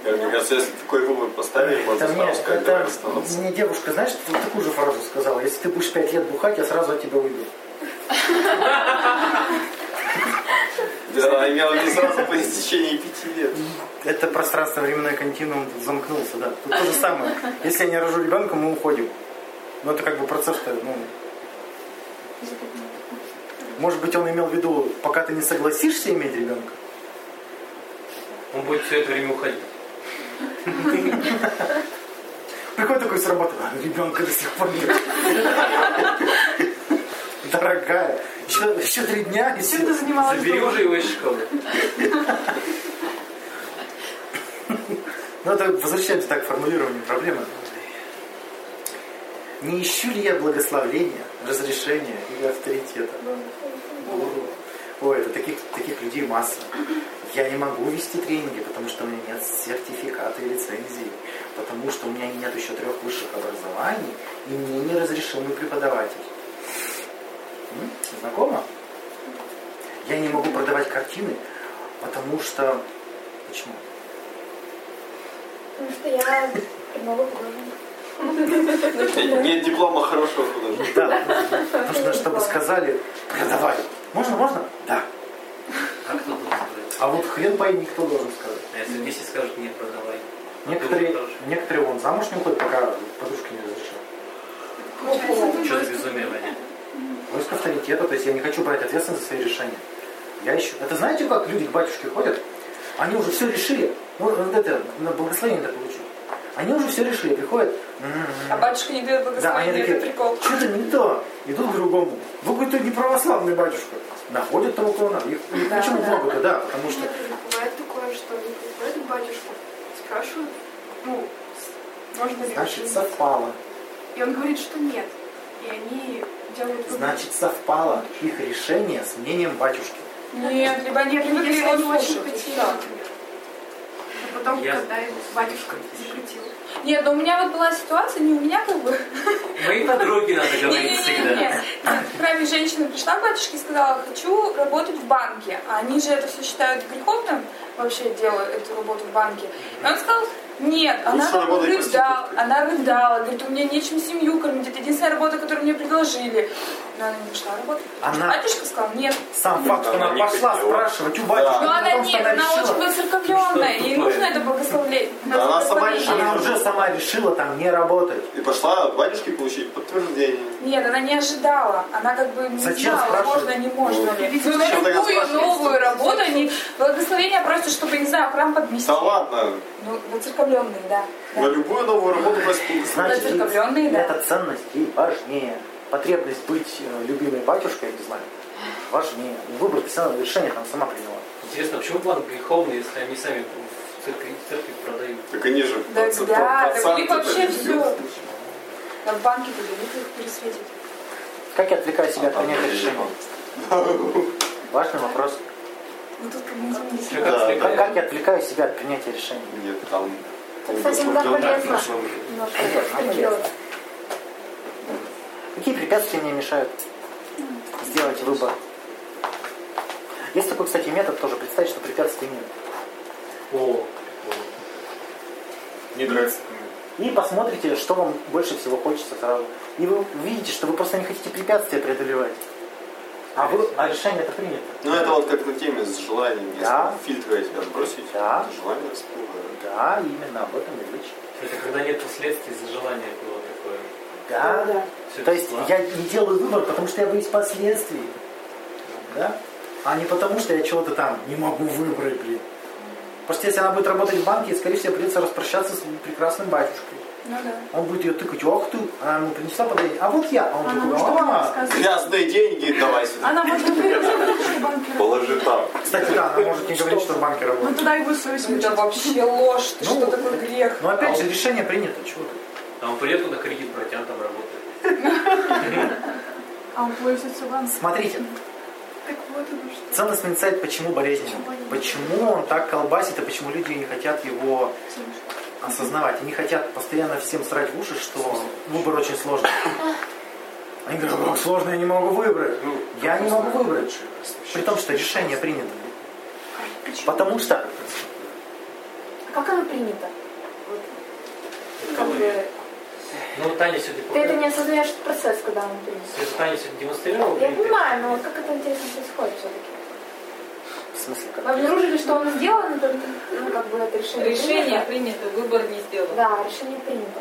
Как 0.04 0.16
Мне 0.16 0.30
кажется, 0.30 0.54
если 0.56 0.72
такой 0.72 1.06
выбор 1.06 1.28
поставили, 1.30 1.84
можно 1.84 2.08
мне, 2.08 2.16
сразу 2.16 2.42
сказать, 2.42 2.64
давай 2.64 2.82
остановиться. 2.84 3.38
мне 3.38 3.52
девушка, 3.52 3.92
знаешь, 3.92 4.12
вот 4.26 4.42
такую 4.42 4.64
же 4.64 4.70
фразу 4.72 4.98
сказала. 5.02 5.40
Если 5.40 5.58
ты 5.58 5.68
будешь 5.68 5.92
пять 5.92 6.12
лет 6.12 6.24
бухать, 6.24 6.58
я 6.58 6.64
сразу 6.64 6.92
от 6.92 7.02
тебя 7.02 7.18
уйду. 7.18 7.44
Да, 11.20 11.46
в 11.46 11.74
виду 11.74 11.90
сразу 11.94 12.24
по 12.26 12.40
истечении 12.40 12.96
пяти 12.96 13.34
лет. 13.36 13.50
Это 14.04 14.26
пространство-временной 14.26 15.14
континуум 15.14 15.66
замкнулся, 15.84 16.36
да. 16.36 16.52
Тут 16.64 16.72
то 16.72 16.84
же 16.84 16.92
самое. 16.92 17.32
Если 17.64 17.84
я 17.84 17.90
не 17.90 17.98
рожу 17.98 18.22
ребенка, 18.22 18.54
мы 18.54 18.72
уходим. 18.72 19.08
Но 19.84 19.92
это 19.92 20.02
как 20.02 20.18
бы 20.18 20.26
процесс-то, 20.26 20.74
ну... 20.82 20.96
Может 23.78 24.00
быть, 24.00 24.14
он 24.16 24.28
имел 24.28 24.46
в 24.46 24.54
виду, 24.54 24.92
пока 25.02 25.22
ты 25.22 25.32
не 25.32 25.42
согласишься 25.42 26.10
иметь 26.10 26.34
ребенка? 26.34 26.72
Он 28.54 28.62
будет 28.62 28.82
все 28.82 29.00
это 29.00 29.12
время 29.12 29.34
уходить. 29.34 29.60
Приходит 32.76 33.02
такой 33.02 33.18
с 33.18 33.26
работы, 33.26 33.54
а 33.60 33.72
ребенка 33.82 34.22
до 34.22 34.30
сих 34.30 34.50
пор 34.52 34.70
нет. 34.72 36.67
Дорогая, 37.52 38.20
еще, 38.46 38.76
еще 38.80 39.02
три 39.02 39.24
дня 39.24 39.56
и 39.56 39.62
Чем 39.62 39.86
ты 39.86 39.94
занималась? 39.94 40.38
Забери 40.38 40.60
уже 40.60 40.82
его 40.82 40.94
из 40.96 41.10
школы. 41.10 41.46
Ну, 45.44 45.52
это 45.52 45.72
возвращаемся 45.72 46.28
так 46.28 46.44
к 46.44 46.46
формулированию 46.46 47.02
проблемы. 47.04 47.40
Не 49.62 49.82
ищу 49.82 50.10
ли 50.10 50.20
я 50.20 50.34
благословления, 50.34 51.24
разрешения 51.46 52.18
или 52.36 52.46
авторитета? 52.46 53.14
Ой, 55.00 55.18
это 55.18 55.30
таких, 55.30 55.58
таких 55.74 56.02
людей 56.02 56.22
масса. 56.22 56.60
Я 57.34 57.48
не 57.50 57.56
могу 57.56 57.88
вести 57.90 58.18
тренинги, 58.18 58.60
потому 58.60 58.88
что 58.88 59.04
у 59.04 59.06
меня 59.06 59.20
нет 59.28 59.42
сертификата 59.42 60.42
и 60.42 60.48
лицензии, 60.48 61.10
потому 61.56 61.90
что 61.90 62.08
у 62.08 62.10
меня 62.10 62.26
нет 62.26 62.54
еще 62.54 62.72
трех 62.74 63.02
высших 63.02 63.28
образований, 63.32 64.12
и 64.48 64.50
мне 64.50 64.80
не 64.80 64.98
разрешенный 64.98 65.54
преподаватель. 65.54 66.16
Знакомо? 68.20 68.62
Я 70.08 70.18
не 70.18 70.28
могу 70.28 70.50
продавать 70.50 70.88
картины, 70.88 71.34
потому 72.00 72.40
что... 72.40 72.80
Почему? 73.48 73.74
Потому 75.76 75.92
что 75.92 76.08
я 76.08 76.50
прямого 76.94 77.26
художника. 77.26 79.42
Нет 79.42 79.64
диплома 79.64 80.02
хорошего 80.02 80.46
художника. 80.52 81.06
Да, 81.06 81.24
нужно, 81.88 82.12
чтобы 82.12 82.40
сказали, 82.40 83.00
продавай. 83.28 83.76
Можно, 84.12 84.36
можно? 84.36 84.64
Да. 84.86 85.02
А 86.08 86.16
кто 86.16 86.30
должен 86.30 86.46
сказать? 86.46 86.96
А 87.00 87.08
вот 87.08 87.26
хрен 87.26 87.56
пойми, 87.56 87.84
кто 87.84 88.06
должен 88.06 88.30
сказать. 88.32 88.58
А 88.74 88.78
если 88.78 89.04
10 89.04 89.28
скажут, 89.28 89.58
нет, 89.58 89.74
продавай. 89.76 90.16
Некоторые, 90.66 91.14
некоторые 91.46 91.86
вон 91.86 92.00
замуж 92.00 92.26
не 92.32 92.38
уходят, 92.38 92.58
пока 92.58 92.80
подружка 93.20 93.48
не. 93.52 93.58
Получается, 95.00 95.64
Что 95.64 95.84
за 95.84 95.90
безумие, 95.92 96.26
Ваня? 96.26 96.54
Поиск 97.32 97.52
авторитета, 97.52 98.04
то 98.04 98.14
есть 98.14 98.26
я 98.26 98.32
не 98.32 98.40
хочу 98.40 98.62
брать 98.62 98.82
ответственность 98.82 99.22
за 99.22 99.28
свои 99.28 99.44
решения. 99.44 99.78
Я 100.44 100.56
ищу. 100.56 100.76
Это 100.80 100.94
знаете, 100.94 101.24
как 101.26 101.48
люди 101.48 101.66
к 101.66 101.70
батюшке 101.70 102.08
ходят? 102.08 102.40
Они 102.98 103.16
уже 103.16 103.30
все 103.30 103.50
решили. 103.50 103.92
Ну, 104.18 104.30
вот 104.30 104.54
это, 104.54 104.80
на 105.00 105.10
благословение 105.12 105.62
так 105.62 105.74
получу. 105.74 105.98
Они 106.56 106.72
уже 106.74 106.88
все 106.88 107.04
решили, 107.04 107.34
приходят. 107.36 107.72
«М-м-м». 108.00 108.26
А 108.52 108.56
батюшка 108.56 108.92
не 108.92 109.02
дает 109.02 109.40
Да, 109.40 109.56
они 109.58 109.72
такие, 109.72 109.96
это 109.96 110.06
прикол. 110.06 110.36
что-то 110.40 110.66
не 110.66 110.90
то. 110.90 111.24
Идут 111.46 111.70
к 111.70 111.74
другому. 111.74 112.18
Вы 112.42 112.54
какой-то 112.54 112.78
не 112.84 112.90
православный 112.90 113.54
батюшка. 113.54 113.94
Находят 114.30 114.74
того. 114.74 114.90
Их, 115.28 115.38
их 115.54 115.68
Да, 115.68 115.76
почему 115.76 115.98
да. 116.02 116.08
много-то, 116.08 116.40
да, 116.40 116.58
потому 116.58 116.90
что 116.90 117.00
Нет, 117.02 117.10
бывает 117.50 117.72
такое, 117.76 118.14
что 118.14 118.34
они 118.34 118.54
приходят 118.54 119.06
к 119.06 119.10
батюшку, 119.10 119.52
спрашивают, 120.04 120.50
ну, 121.06 121.28
можно 122.18 122.44
ли 122.44 122.52
значит 122.54 122.88
совпало. 122.88 123.52
И 124.16 124.22
он 124.22 124.32
говорит, 124.34 124.58
что 124.58 124.78
нет. 124.80 125.06
И 125.64 125.70
они. 125.70 126.24
Значит 126.90 127.32
совпало 127.32 128.04
их 128.20 128.40
решение 128.40 129.02
с 129.04 129.16
мнением 129.16 129.56
батюшки. 129.56 129.96
Нет, 130.32 130.82
либо 130.84 131.00
они 131.00 131.16
Нет, 131.16 131.26
привыкли 131.26 131.52
его 131.54 131.90
очень 131.94 132.16
например. 132.16 133.06
А 134.30 134.38
потом, 134.38 134.62
Я- 134.62 134.72
когда 134.76 134.98
их 134.98 135.10
батюшка 135.34 135.76
запретил. 135.98 136.42
Нет, 136.84 137.04
но 137.04 137.12
у 137.12 137.16
меня 137.16 137.42
вот 137.42 137.52
была 137.52 137.72
ситуация, 137.72 138.20
не 138.20 138.34
у 138.34 138.40
меня 138.40 138.62
как 138.64 138.76
бы. 138.82 138.98
Мои 139.66 139.84
подруги 139.86 140.32
надо 140.32 140.48
говорить 140.60 141.00
всегда. 141.00 141.22
Не-не-не. 141.30 141.64
Правильно, 142.18 142.46
женщина 142.46 142.88
пришла 142.88 143.16
к 143.16 143.22
батюшке 143.22 143.56
и 143.56 143.60
сказала, 143.60 144.02
хочу 144.06 144.54
работать 144.54 144.96
в 144.96 145.04
банке. 145.04 145.58
А 145.68 145.78
они 145.78 146.00
же 146.00 146.10
это 146.10 146.26
все 146.28 146.42
считают 146.42 146.84
греховным, 146.92 147.44
вообще 147.76 148.14
делают 148.14 148.54
эту 148.54 148.74
работу 148.76 149.04
в 149.04 149.12
банке. 149.12 149.46
И 149.82 149.86
он 149.86 149.96
сказал, 149.96 150.24
нет, 150.60 150.96
она 151.04 151.24
Лучше 151.24 151.36
работать 151.40 151.68
рыдала, 151.86 152.28
она 152.36 152.64
рыдала, 152.66 153.18
говорит, 153.20 153.42
у 153.46 153.50
меня 153.52 153.64
нечем 153.64 154.00
семью 154.00 154.38
кормить, 154.40 154.68
это 154.68 154.78
единственная 154.78 155.12
работа, 155.14 155.38
которую 155.38 155.64
мне 155.64 155.74
предложили. 155.74 156.50
Но 156.98 157.04
она 157.06 157.14
не 157.24 157.30
пошла 157.30 157.52
работать. 157.56 157.86
Она- 158.02 158.26
Батюшка 158.26 158.66
сказал, 158.66 158.90
нет. 158.94 159.14
Сам 159.32 159.62
факт, 159.64 159.86
что 159.86 159.94
она 159.94 160.08
Она 160.10 160.24
пошла 160.26 160.50
хотела. 160.52 160.70
спрашивать 160.72 161.18
у 161.20 161.22
батюшки, 161.22 161.62
Но 161.62 161.70
она 161.70 161.92
нет, 161.98 162.20
она 162.20 162.30
она 162.32 162.52
очень 162.54 162.62
решила. 162.62 162.88
воцерковленная, 162.88 163.78
ей 163.78 163.96
нужно 163.96 164.24
это 164.24 164.40
благословление. 164.40 165.08
Да 165.26 165.44
она 165.44 165.60
сама 165.60 165.80
благословение. 165.80 166.22
Она 166.30 166.34
уже 166.40 166.58
сама 166.58 166.90
решила 166.90 167.30
там 167.36 167.56
не 167.58 167.70
работать. 167.70 168.24
И 168.34 168.40
пошла 168.40 168.82
от 168.84 168.96
батюшки 168.96 169.30
получить 169.30 169.72
подтверждение. 169.72 170.40
Нет, 170.62 170.84
она 170.86 170.98
не 170.98 171.14
ожидала. 171.14 171.84
Она 171.92 172.14
как 172.16 172.34
бы 172.34 172.48
не 172.48 172.58
Зачем 172.58 172.94
знала, 172.96 173.06
спрашивать? 173.06 173.34
можно, 173.44 173.54
не 173.58 173.68
можно. 173.68 174.04
Ну, 174.04 174.06
на 174.58 174.58
Зачем 174.66 174.82
тогда 174.84 174.90
любую 174.90 175.28
новую 175.28 175.78
работу 175.80 176.18
они 176.18 176.50
благословения 176.78 177.44
просят, 177.44 177.70
чтобы, 177.70 177.96
не 177.98 178.06
знаю, 178.06 178.32
храм 178.32 178.52
подместить. 178.54 178.88
Да 178.88 178.98
ладно, 178.98 179.52
Ну, 179.86 180.00
воцерковленные, 180.48 180.82
да. 180.88 181.04
на 181.40 181.46
любую 181.48 181.84
новую 181.84 182.14
работу 182.14 182.40
просит 182.40 182.62
Значит, 182.94 183.24
Воцерковленные, 183.24 183.90
да. 183.90 184.00
эта 184.00 184.22
ценность 184.22 184.64
ей 184.74 184.90
важнее. 184.94 185.58
Потребность 185.90 186.44
быть 186.46 186.80
э, 186.80 187.04
любимой 187.06 187.40
батюшкой, 187.40 187.92
не 187.92 188.04
знаю, 188.04 188.20
важнее. 188.90 189.36
Выбор 189.58 189.82
равно 189.96 190.20
решение 190.20 190.52
там 190.52 190.64
сама 190.70 190.86
приняла. 190.86 191.16
Интересно, 191.44 191.78
а 191.78 191.80
почему 191.80 191.98
банк 192.00 192.26
греховный, 192.28 192.76
если 192.76 192.98
они 192.98 193.16
сами 193.16 193.42
в 193.42 194.04
церкви, 194.04 194.34
в 194.46 194.50
церкви 194.50 194.72
продают? 194.84 195.18
Так 195.30 195.44
они 195.46 195.62
же 195.62 195.82
Да, 195.94 196.02
процент- 196.02 196.26
да, 196.28 196.36
так 196.36 196.68
у 196.68 196.72
процент 196.72 196.98
них 196.98 197.10
это 197.10 197.14
вообще 197.16 197.40
не 197.40 197.48
все. 197.48 197.96
Там 199.04 199.16
в 199.16 199.22
банке 199.22 199.50
подают 199.52 199.80
их 199.80 200.08
пересветить. 200.18 200.60
Как 201.56 201.70
я 201.70 201.78
отвлекаю 201.78 202.12
себя 202.12 202.28
от 202.28 202.36
принятия 202.36 202.70
решения? 202.70 203.06
Важный 204.72 205.00
вопрос. 205.00 205.38
Ну 206.20 206.30
Да, 207.20 207.54
как 207.56 207.76
как 207.76 207.96
я 207.96 208.02
отвлекаю 208.02 208.42
себя 208.42 208.64
от 208.64 208.76
принятия 208.76 209.12
решения? 209.12 209.40
Нет, 209.64 209.76
там... 209.88 210.10
Кстати, 210.76 211.00
иногда 211.02 211.22
полезно. 211.22 211.80
Делать. 213.14 213.46
Какие 215.56 215.74
препятствия 215.74 216.20
мне 216.20 216.32
мешают 216.32 216.68
сделать 217.86 218.22
выбор? 218.22 218.52
Есть 220.34 220.50
такой, 220.50 220.66
кстати, 220.66 220.88
метод 220.90 221.18
тоже. 221.20 221.36
Представить, 221.36 221.70
что 221.70 221.80
препятствий 221.80 222.28
нет. 222.28 222.44
О, 223.52 223.84
Не 225.96 226.04
нравится. 226.06 226.38
И 226.98 227.08
посмотрите, 227.10 227.76
что 227.76 227.94
вам 227.94 228.14
больше 228.32 228.56
всего 228.58 228.76
хочется 228.76 229.14
сразу. 229.18 229.44
И 229.78 229.86
вы 229.86 230.04
увидите, 230.14 230.52
что 230.52 230.66
вы 230.66 230.74
просто 230.74 230.98
не 230.98 231.04
хотите 231.04 231.30
препятствия 231.30 231.78
преодолевать. 231.78 232.32
А, 233.38 233.46
вы, 233.46 233.68
а 233.76 233.86
решение 233.88 234.22
это 234.22 234.32
принято. 234.32 234.58
Ну 234.82 234.92
это 234.94 235.10
вот 235.10 235.26
как 235.28 235.46
на 235.46 235.52
теме 235.52 235.84
с 235.84 235.96
желанием. 235.98 236.48
Если 236.48 236.60
Да. 236.60 236.92
фильтры 237.06 237.38
эти 237.38 237.56
отбросить, 237.56 238.04
Да. 238.12 238.44
то 238.44 238.62
желание 238.62 238.90
всплывает. 238.92 239.28
Да, 239.62 240.02
именно 240.02 240.42
об 240.42 240.56
этом 240.56 240.74
и 240.74 240.92
речь. 240.96 241.12
это 241.40 241.54
когда 241.62 241.84
нет 241.84 242.02
последствий 242.02 242.52
из-за 242.52 242.72
желания 242.72 243.10
было 243.22 243.38
такое. 243.46 243.78
Да. 244.28 244.84
Всё 245.12 245.22
То 245.24 245.30
это 245.30 245.32
есть 245.34 245.50
я 245.68 245.78
не 245.78 246.02
делаю 246.10 246.40
выбор, 246.40 246.62
потому 246.62 246.88
что 246.88 247.00
я 247.02 247.06
боюсь 247.06 247.26
последствий. 247.26 248.02
Да? 249.14 249.36
А 249.84 249.94
не 249.96 250.04
потому, 250.04 250.40
что 250.40 250.54
я 250.56 250.62
чего-то 250.64 250.96
там 250.96 251.18
не 251.28 251.36
могу 251.36 251.62
выбрать, 251.64 252.20
блин. 252.20 252.40
Просто 253.28 253.46
если 253.46 253.60
она 253.60 253.70
будет 253.72 253.86
работать 253.86 254.16
в 254.16 254.24
банке, 254.24 254.54
скорее 254.56 254.76
всего, 254.76 254.94
придется 254.94 255.20
распрощаться 255.20 255.74
с 255.76 255.80
прекрасным 256.02 256.48
батюшкой. 256.48 256.98
Ну 257.26 257.36
да. 257.44 257.78
Он 257.78 257.84
будет 257.84 258.06
ее 258.06 258.14
тыкать, 258.14 258.42
ох 258.42 258.70
ты, 258.70 258.78
она 259.02 259.18
ему 259.18 259.30
принесла 259.32 259.66
подарение. 259.66 259.98
А 260.00 260.08
вот 260.10 260.32
я. 260.32 260.44
А 260.50 260.56
он 260.58 260.66
Она 260.70 260.98
такой, 260.98 261.18
«А». 261.20 261.66
Грязные 261.76 262.32
деньги 262.32 262.72
давай 262.80 263.06
сюда. 263.06 263.28
Она 263.28 263.44
может 263.44 263.66
говорить, 263.74 264.02
что 264.02 264.60
банки 264.62 264.90
Положи 264.96 265.40
там. 265.40 265.60
Кстати, 265.84 266.10
да, 266.12 266.32
она 266.34 266.46
может 266.46 266.68
не 266.70 266.74
говорить, 266.74 267.00
что 267.02 267.12
в 267.12 267.20
банке 267.20 267.44
Ну 267.44 267.48
работает. 267.52 267.76
тогда 267.76 267.96
и 267.98 268.02
будет 268.02 268.18
совесть 268.18 268.44
Это 268.48 268.54
мучить. 268.70 268.78
вообще 268.78 269.22
ложь. 269.24 269.74
Ты 269.78 269.84
Ну, 269.84 269.90
что 269.90 270.06
такое 270.06 270.32
грех? 270.38 270.78
Но 270.80 270.88
опять 270.88 271.18
же, 271.18 271.28
решение 271.28 271.64
принято. 271.64 272.02
Чего 272.04 272.22
ты? 272.22 272.30
А 272.80 272.88
он 272.90 272.96
придет 272.96 273.24
туда 273.24 273.36
кредит 273.36 273.68
брать, 273.74 273.92
а 273.92 274.04
там 274.06 274.16
работает. 274.22 275.92
А 276.76 276.84
он 276.84 276.92
платится 276.92 277.44
вам. 277.50 277.66
Смотрите, 277.68 278.20
Так 279.08 279.16
вот 279.30 279.46
оно 279.50 280.14
что. 280.14 280.28
инсайт 280.28 280.60
почему 280.60 280.90
болезненен? 280.90 281.38
Почему 281.70 282.30
он 282.30 282.46
так 282.46 282.68
колбасит 282.68 283.18
и 283.18 283.22
почему 283.22 283.50
люди 283.50 283.72
не 283.72 283.86
хотят 283.86 284.22
его 284.22 284.70
осознавать. 285.62 286.20
Они 286.20 286.32
хотят 286.32 286.72
постоянно 286.74 287.18
всем 287.18 287.42
срать 287.42 287.72
в 287.72 287.80
уши, 287.80 287.94
что 287.98 288.42
выбор 288.68 288.98
очень 288.98 289.16
сложный. 289.16 289.48
Они 290.86 290.98
говорят, 290.98 291.18
как 291.24 291.38
сложно, 291.38 291.70
я 291.70 291.76
не 291.76 291.86
могу 291.86 292.08
выбрать. 292.08 292.58
Я 293.02 293.18
не 293.18 293.30
могу 293.30 293.58
выбрать. 293.58 293.94
При 294.52 294.60
том, 294.60 294.76
что 294.76 294.92
решение 294.92 295.38
принято. 295.38 295.70
Потому 297.06 297.38
что 297.38 297.66
А 299.28 299.32
как 299.34 299.48
оно 299.48 299.64
принято? 299.64 300.08
Вот. 300.68 301.96
Как 301.96 302.06
бы, 302.08 302.44
Ну, 303.42 303.50
Таня 303.56 303.78
сегодня 303.78 304.02
ты 304.12 304.18
это 304.18 304.34
не 304.34 304.46
осознаешь 304.48 304.88
этот 304.88 305.02
процесс, 305.02 305.38
когда 305.44 305.62
принято. 305.84 306.06
Света 306.16 306.32
Таня 306.38 306.56
сегодня 306.56 306.80
демонстрировала. 306.80 307.38
Я 307.38 307.50
понимаю, 307.50 308.02
но 308.02 308.16
как 308.16 308.38
это 308.38 308.52
интересно 308.54 308.84
происходит 308.96 309.34
все-таки? 309.38 309.78
в 310.94 311.00
смысле 311.00 311.24
Вы 311.36 311.42
как? 311.42 311.54
обнаружили, 311.54 311.96
что 311.96 312.16
оно 312.16 312.30
сделано, 312.32 312.74
это, 312.74 312.94
ну, 313.40 313.50
как 313.50 313.66
бы 313.68 313.78
это 313.78 313.98
решение 313.98 314.30
Решение 314.30 314.80
принято? 314.80 314.86
принято, 314.86 315.40
выбор 315.40 315.62
не 315.68 315.80
сделан. 315.80 316.08
Да, 316.16 316.38
решение 316.48 316.80
принято. 316.80 317.20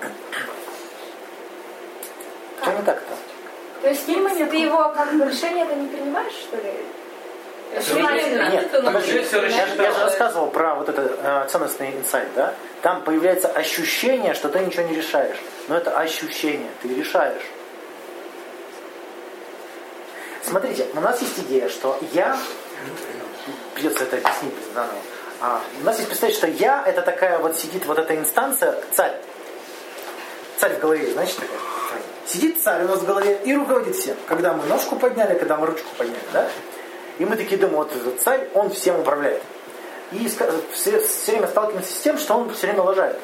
Что 2.61 2.71
не 2.71 2.81
так-то? 2.81 3.13
То 3.81 3.89
есть 3.89 4.05
ты, 4.07 4.45
ты 4.47 4.57
его 4.57 4.89
как 4.89 5.13
бы 5.13 5.25
решение 5.25 5.65
это 5.65 5.75
не 5.75 5.87
принимаешь, 5.87 6.33
что 6.33 6.57
ли? 6.57 6.73
Нет, 7.73 8.71
подожди, 8.71 9.13
я, 9.17 9.23
же- 9.23 9.41
я 9.41 9.49
же 9.49 9.67
рассчитала. 9.67 9.99
рассказывал 10.05 10.47
про 10.49 10.75
вот 10.75 10.89
это 10.89 11.01
э, 11.21 11.47
ценностный 11.49 11.91
инсайт, 11.91 12.27
да? 12.35 12.53
Там 12.81 13.03
появляется 13.03 13.47
ощущение, 13.47 14.33
что 14.33 14.49
ты 14.49 14.59
ничего 14.59 14.83
не 14.83 14.95
решаешь. 14.95 15.37
Но 15.67 15.77
это 15.77 15.97
ощущение, 15.97 16.69
ты 16.81 16.87
решаешь. 16.93 17.43
Смотрите, 20.43 20.87
у 20.93 21.01
нас 21.01 21.21
есть 21.21 21.37
идея, 21.39 21.67
что 21.67 21.97
я, 22.13 22.37
придется 23.75 24.05
это 24.05 24.17
объяснить 24.17 24.53
заново, 24.73 24.93
а, 25.41 25.61
у 25.81 25.85
нас 25.85 25.97
есть 25.97 26.07
представить, 26.07 26.35
что 26.35 26.47
я 26.47 26.83
это 26.85 27.01
такая 27.01 27.37
вот 27.39 27.57
сидит 27.59 27.85
вот 27.85 27.99
эта 27.99 28.15
инстанция, 28.15 28.75
царь. 28.93 29.13
Царь 30.57 30.75
в 30.75 30.79
голове, 30.79 31.11
знаете, 31.11 31.33
такая? 31.35 31.59
Сидит 32.25 32.61
царь 32.61 32.83
у 32.85 32.87
нас 32.87 32.99
в 32.99 33.05
голове 33.05 33.39
и 33.43 33.53
руководит 33.53 33.95
всем. 33.95 34.15
Когда 34.27 34.53
мы 34.53 34.65
ножку 34.65 34.95
подняли, 34.95 35.37
когда 35.37 35.57
мы 35.57 35.67
ручку 35.67 35.87
подняли, 35.97 36.17
да? 36.33 36.47
И 37.19 37.25
мы 37.25 37.35
такие 37.35 37.57
думаем, 37.59 37.79
вот 37.79 37.95
этот 37.95 38.21
царь, 38.21 38.47
он 38.53 38.69
всем 38.69 38.99
управляет. 38.99 39.41
И 40.11 40.27
все, 40.27 40.99
все 40.99 41.31
время 41.31 41.47
сталкиваемся 41.47 41.91
с 41.93 41.99
тем, 41.99 42.17
что 42.17 42.35
он 42.35 42.53
все 42.53 42.67
время 42.67 42.83
лажает. 42.83 43.17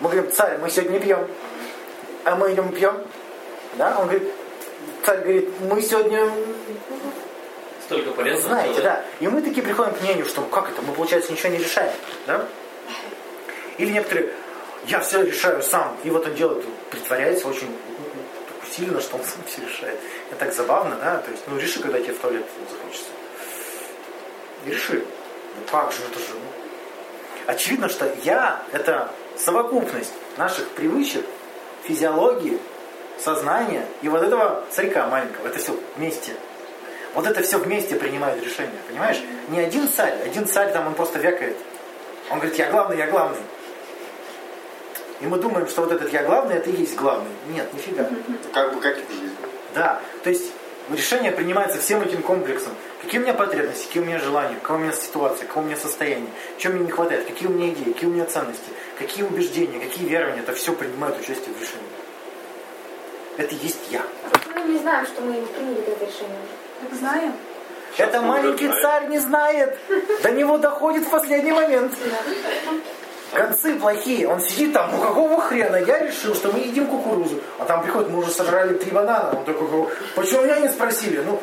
Мы 0.00 0.08
говорим, 0.10 0.30
царь, 0.30 0.58
мы 0.58 0.70
сегодня 0.70 0.92
не 0.94 1.00
пьем. 1.00 1.26
А 2.24 2.36
мы 2.36 2.52
идем 2.52 2.72
пьем. 2.72 2.96
Да? 3.74 3.96
Он 3.98 4.06
говорит, 4.06 4.30
царь 5.04 5.20
говорит, 5.20 5.48
мы 5.60 5.82
сегодня 5.82 6.30
Столько 7.86 8.10
полезного. 8.12 8.48
знаете, 8.48 8.72
всего, 8.74 8.84
да. 8.84 9.04
И 9.18 9.28
мы 9.28 9.42
такие 9.42 9.62
приходим 9.62 9.94
к 9.94 10.00
мнению, 10.02 10.26
что 10.26 10.42
как 10.42 10.70
это, 10.70 10.80
мы, 10.82 10.92
получается, 10.94 11.32
ничего 11.32 11.50
не 11.50 11.58
решаем. 11.58 11.92
Да? 12.26 12.46
Или 13.78 13.90
некоторые, 13.92 14.30
я 14.86 15.00
все 15.00 15.22
решаю 15.22 15.62
сам. 15.62 15.96
И 16.04 16.10
вот 16.10 16.26
он 16.26 16.34
делает, 16.34 16.64
притворяется 16.90 17.48
очень 17.48 17.68
усиленно, 18.70 19.00
что 19.00 19.16
он 19.16 19.24
сам 19.24 19.42
все 19.46 19.62
решает. 19.62 19.98
Это 20.30 20.40
так 20.40 20.52
забавно, 20.52 20.96
да? 20.96 21.18
То 21.18 21.30
есть, 21.30 21.42
ну 21.46 21.58
реши, 21.58 21.80
когда 21.80 21.98
тебе 22.00 22.12
в 22.12 22.18
туалет 22.18 22.44
захочется. 22.70 23.10
И 24.66 24.70
реши. 24.70 25.04
Ну 25.56 25.62
как 25.70 25.92
же, 25.92 25.98
это 26.10 26.18
же... 26.18 26.26
ну. 26.34 26.40
Очевидно, 27.46 27.88
что 27.88 28.12
я– 28.22 28.62
это 28.72 29.10
совокупность 29.36 30.12
наших 30.36 30.68
привычек, 30.70 31.24
физиологии, 31.84 32.58
сознания 33.18 33.86
и 34.02 34.08
вот 34.08 34.22
этого 34.22 34.64
царька 34.70 35.06
маленького. 35.06 35.48
Это 35.48 35.58
все 35.58 35.76
вместе. 35.96 36.32
Вот 37.14 37.26
это 37.26 37.42
все 37.42 37.58
вместе 37.58 37.96
принимает 37.96 38.42
решение, 38.42 38.78
понимаешь? 38.88 39.20
Не 39.48 39.60
один 39.60 39.88
царь, 39.88 40.16
один 40.24 40.46
царь 40.46 40.72
там 40.72 40.86
он 40.86 40.94
просто 40.94 41.18
вякает. 41.18 41.56
Он 42.30 42.38
говорит, 42.38 42.56
я 42.58 42.70
главный, 42.70 42.96
я 42.98 43.08
главный. 43.08 43.40
И 45.20 45.26
мы 45.26 45.38
думаем, 45.38 45.68
что 45.68 45.82
вот 45.82 45.92
этот 45.92 46.12
я 46.12 46.22
главный, 46.22 46.56
это 46.56 46.70
и 46.70 46.76
есть 46.76 46.96
главный. 46.96 47.30
Нет, 47.48 47.72
нифига. 47.74 48.08
Как 48.52 48.74
бы 48.74 48.80
как 48.80 48.96
в 48.96 49.12
жизни. 49.12 49.30
Да, 49.74 50.00
то 50.24 50.30
есть 50.30 50.52
решение 50.90 51.30
принимается 51.30 51.78
всем 51.78 52.02
этим 52.02 52.22
комплексом. 52.22 52.72
Какие 53.02 53.20
у 53.20 53.22
меня 53.22 53.34
потребности, 53.34 53.86
какие 53.86 54.02
у 54.02 54.06
меня 54.06 54.18
желания, 54.18 54.56
какая 54.60 54.78
у 54.78 54.80
меня 54.80 54.92
ситуация, 54.92 55.46
какое 55.46 55.64
у 55.64 55.66
меня 55.66 55.76
состояние, 55.76 56.30
чего 56.58 56.74
мне 56.74 56.84
не 56.84 56.90
хватает, 56.90 57.26
какие 57.26 57.48
у 57.48 57.52
меня 57.52 57.70
идеи, 57.70 57.92
какие 57.92 58.08
у 58.08 58.12
меня 58.12 58.24
ценности, 58.24 58.70
какие 58.98 59.24
убеждения, 59.24 59.78
какие 59.78 60.08
верования, 60.08 60.40
это 60.40 60.54
все 60.54 60.72
принимает 60.72 61.18
участие 61.18 61.54
в 61.54 61.60
решении. 61.60 61.86
Это 63.36 63.54
и 63.54 63.58
есть 63.58 63.80
я. 63.90 64.02
Мы 64.54 64.72
не 64.72 64.78
знаем, 64.78 65.06
что 65.06 65.22
мы 65.22 65.34
приняли 65.34 65.80
это 65.80 66.04
решение. 66.04 66.38
Так 66.82 66.98
знаем. 66.98 67.32
Это 67.96 68.22
маленький 68.22 68.68
царь 68.68 69.08
не 69.08 69.18
знает. 69.18 69.76
До 70.22 70.30
него 70.30 70.58
доходит 70.58 71.04
в 71.04 71.10
последний 71.10 71.52
момент. 71.52 71.92
Концы 73.32 73.76
плохие. 73.76 74.26
Он 74.28 74.40
сидит 74.40 74.72
там, 74.72 74.90
ну 74.92 75.00
какого 75.00 75.40
хрена? 75.40 75.76
Я 75.76 76.00
решил, 76.00 76.34
что 76.34 76.50
мы 76.50 76.58
едим 76.58 76.86
кукурузу. 76.86 77.40
А 77.58 77.64
там 77.64 77.82
приходит, 77.82 78.10
мы 78.10 78.18
уже 78.18 78.30
сожрали 78.30 78.74
три 78.74 78.90
банана. 78.90 79.38
Он 79.38 79.44
такой, 79.44 79.68
«Ну, 79.68 79.90
почему 80.16 80.42
меня 80.42 80.58
не 80.60 80.68
спросили? 80.68 81.20
Ну, 81.20 81.40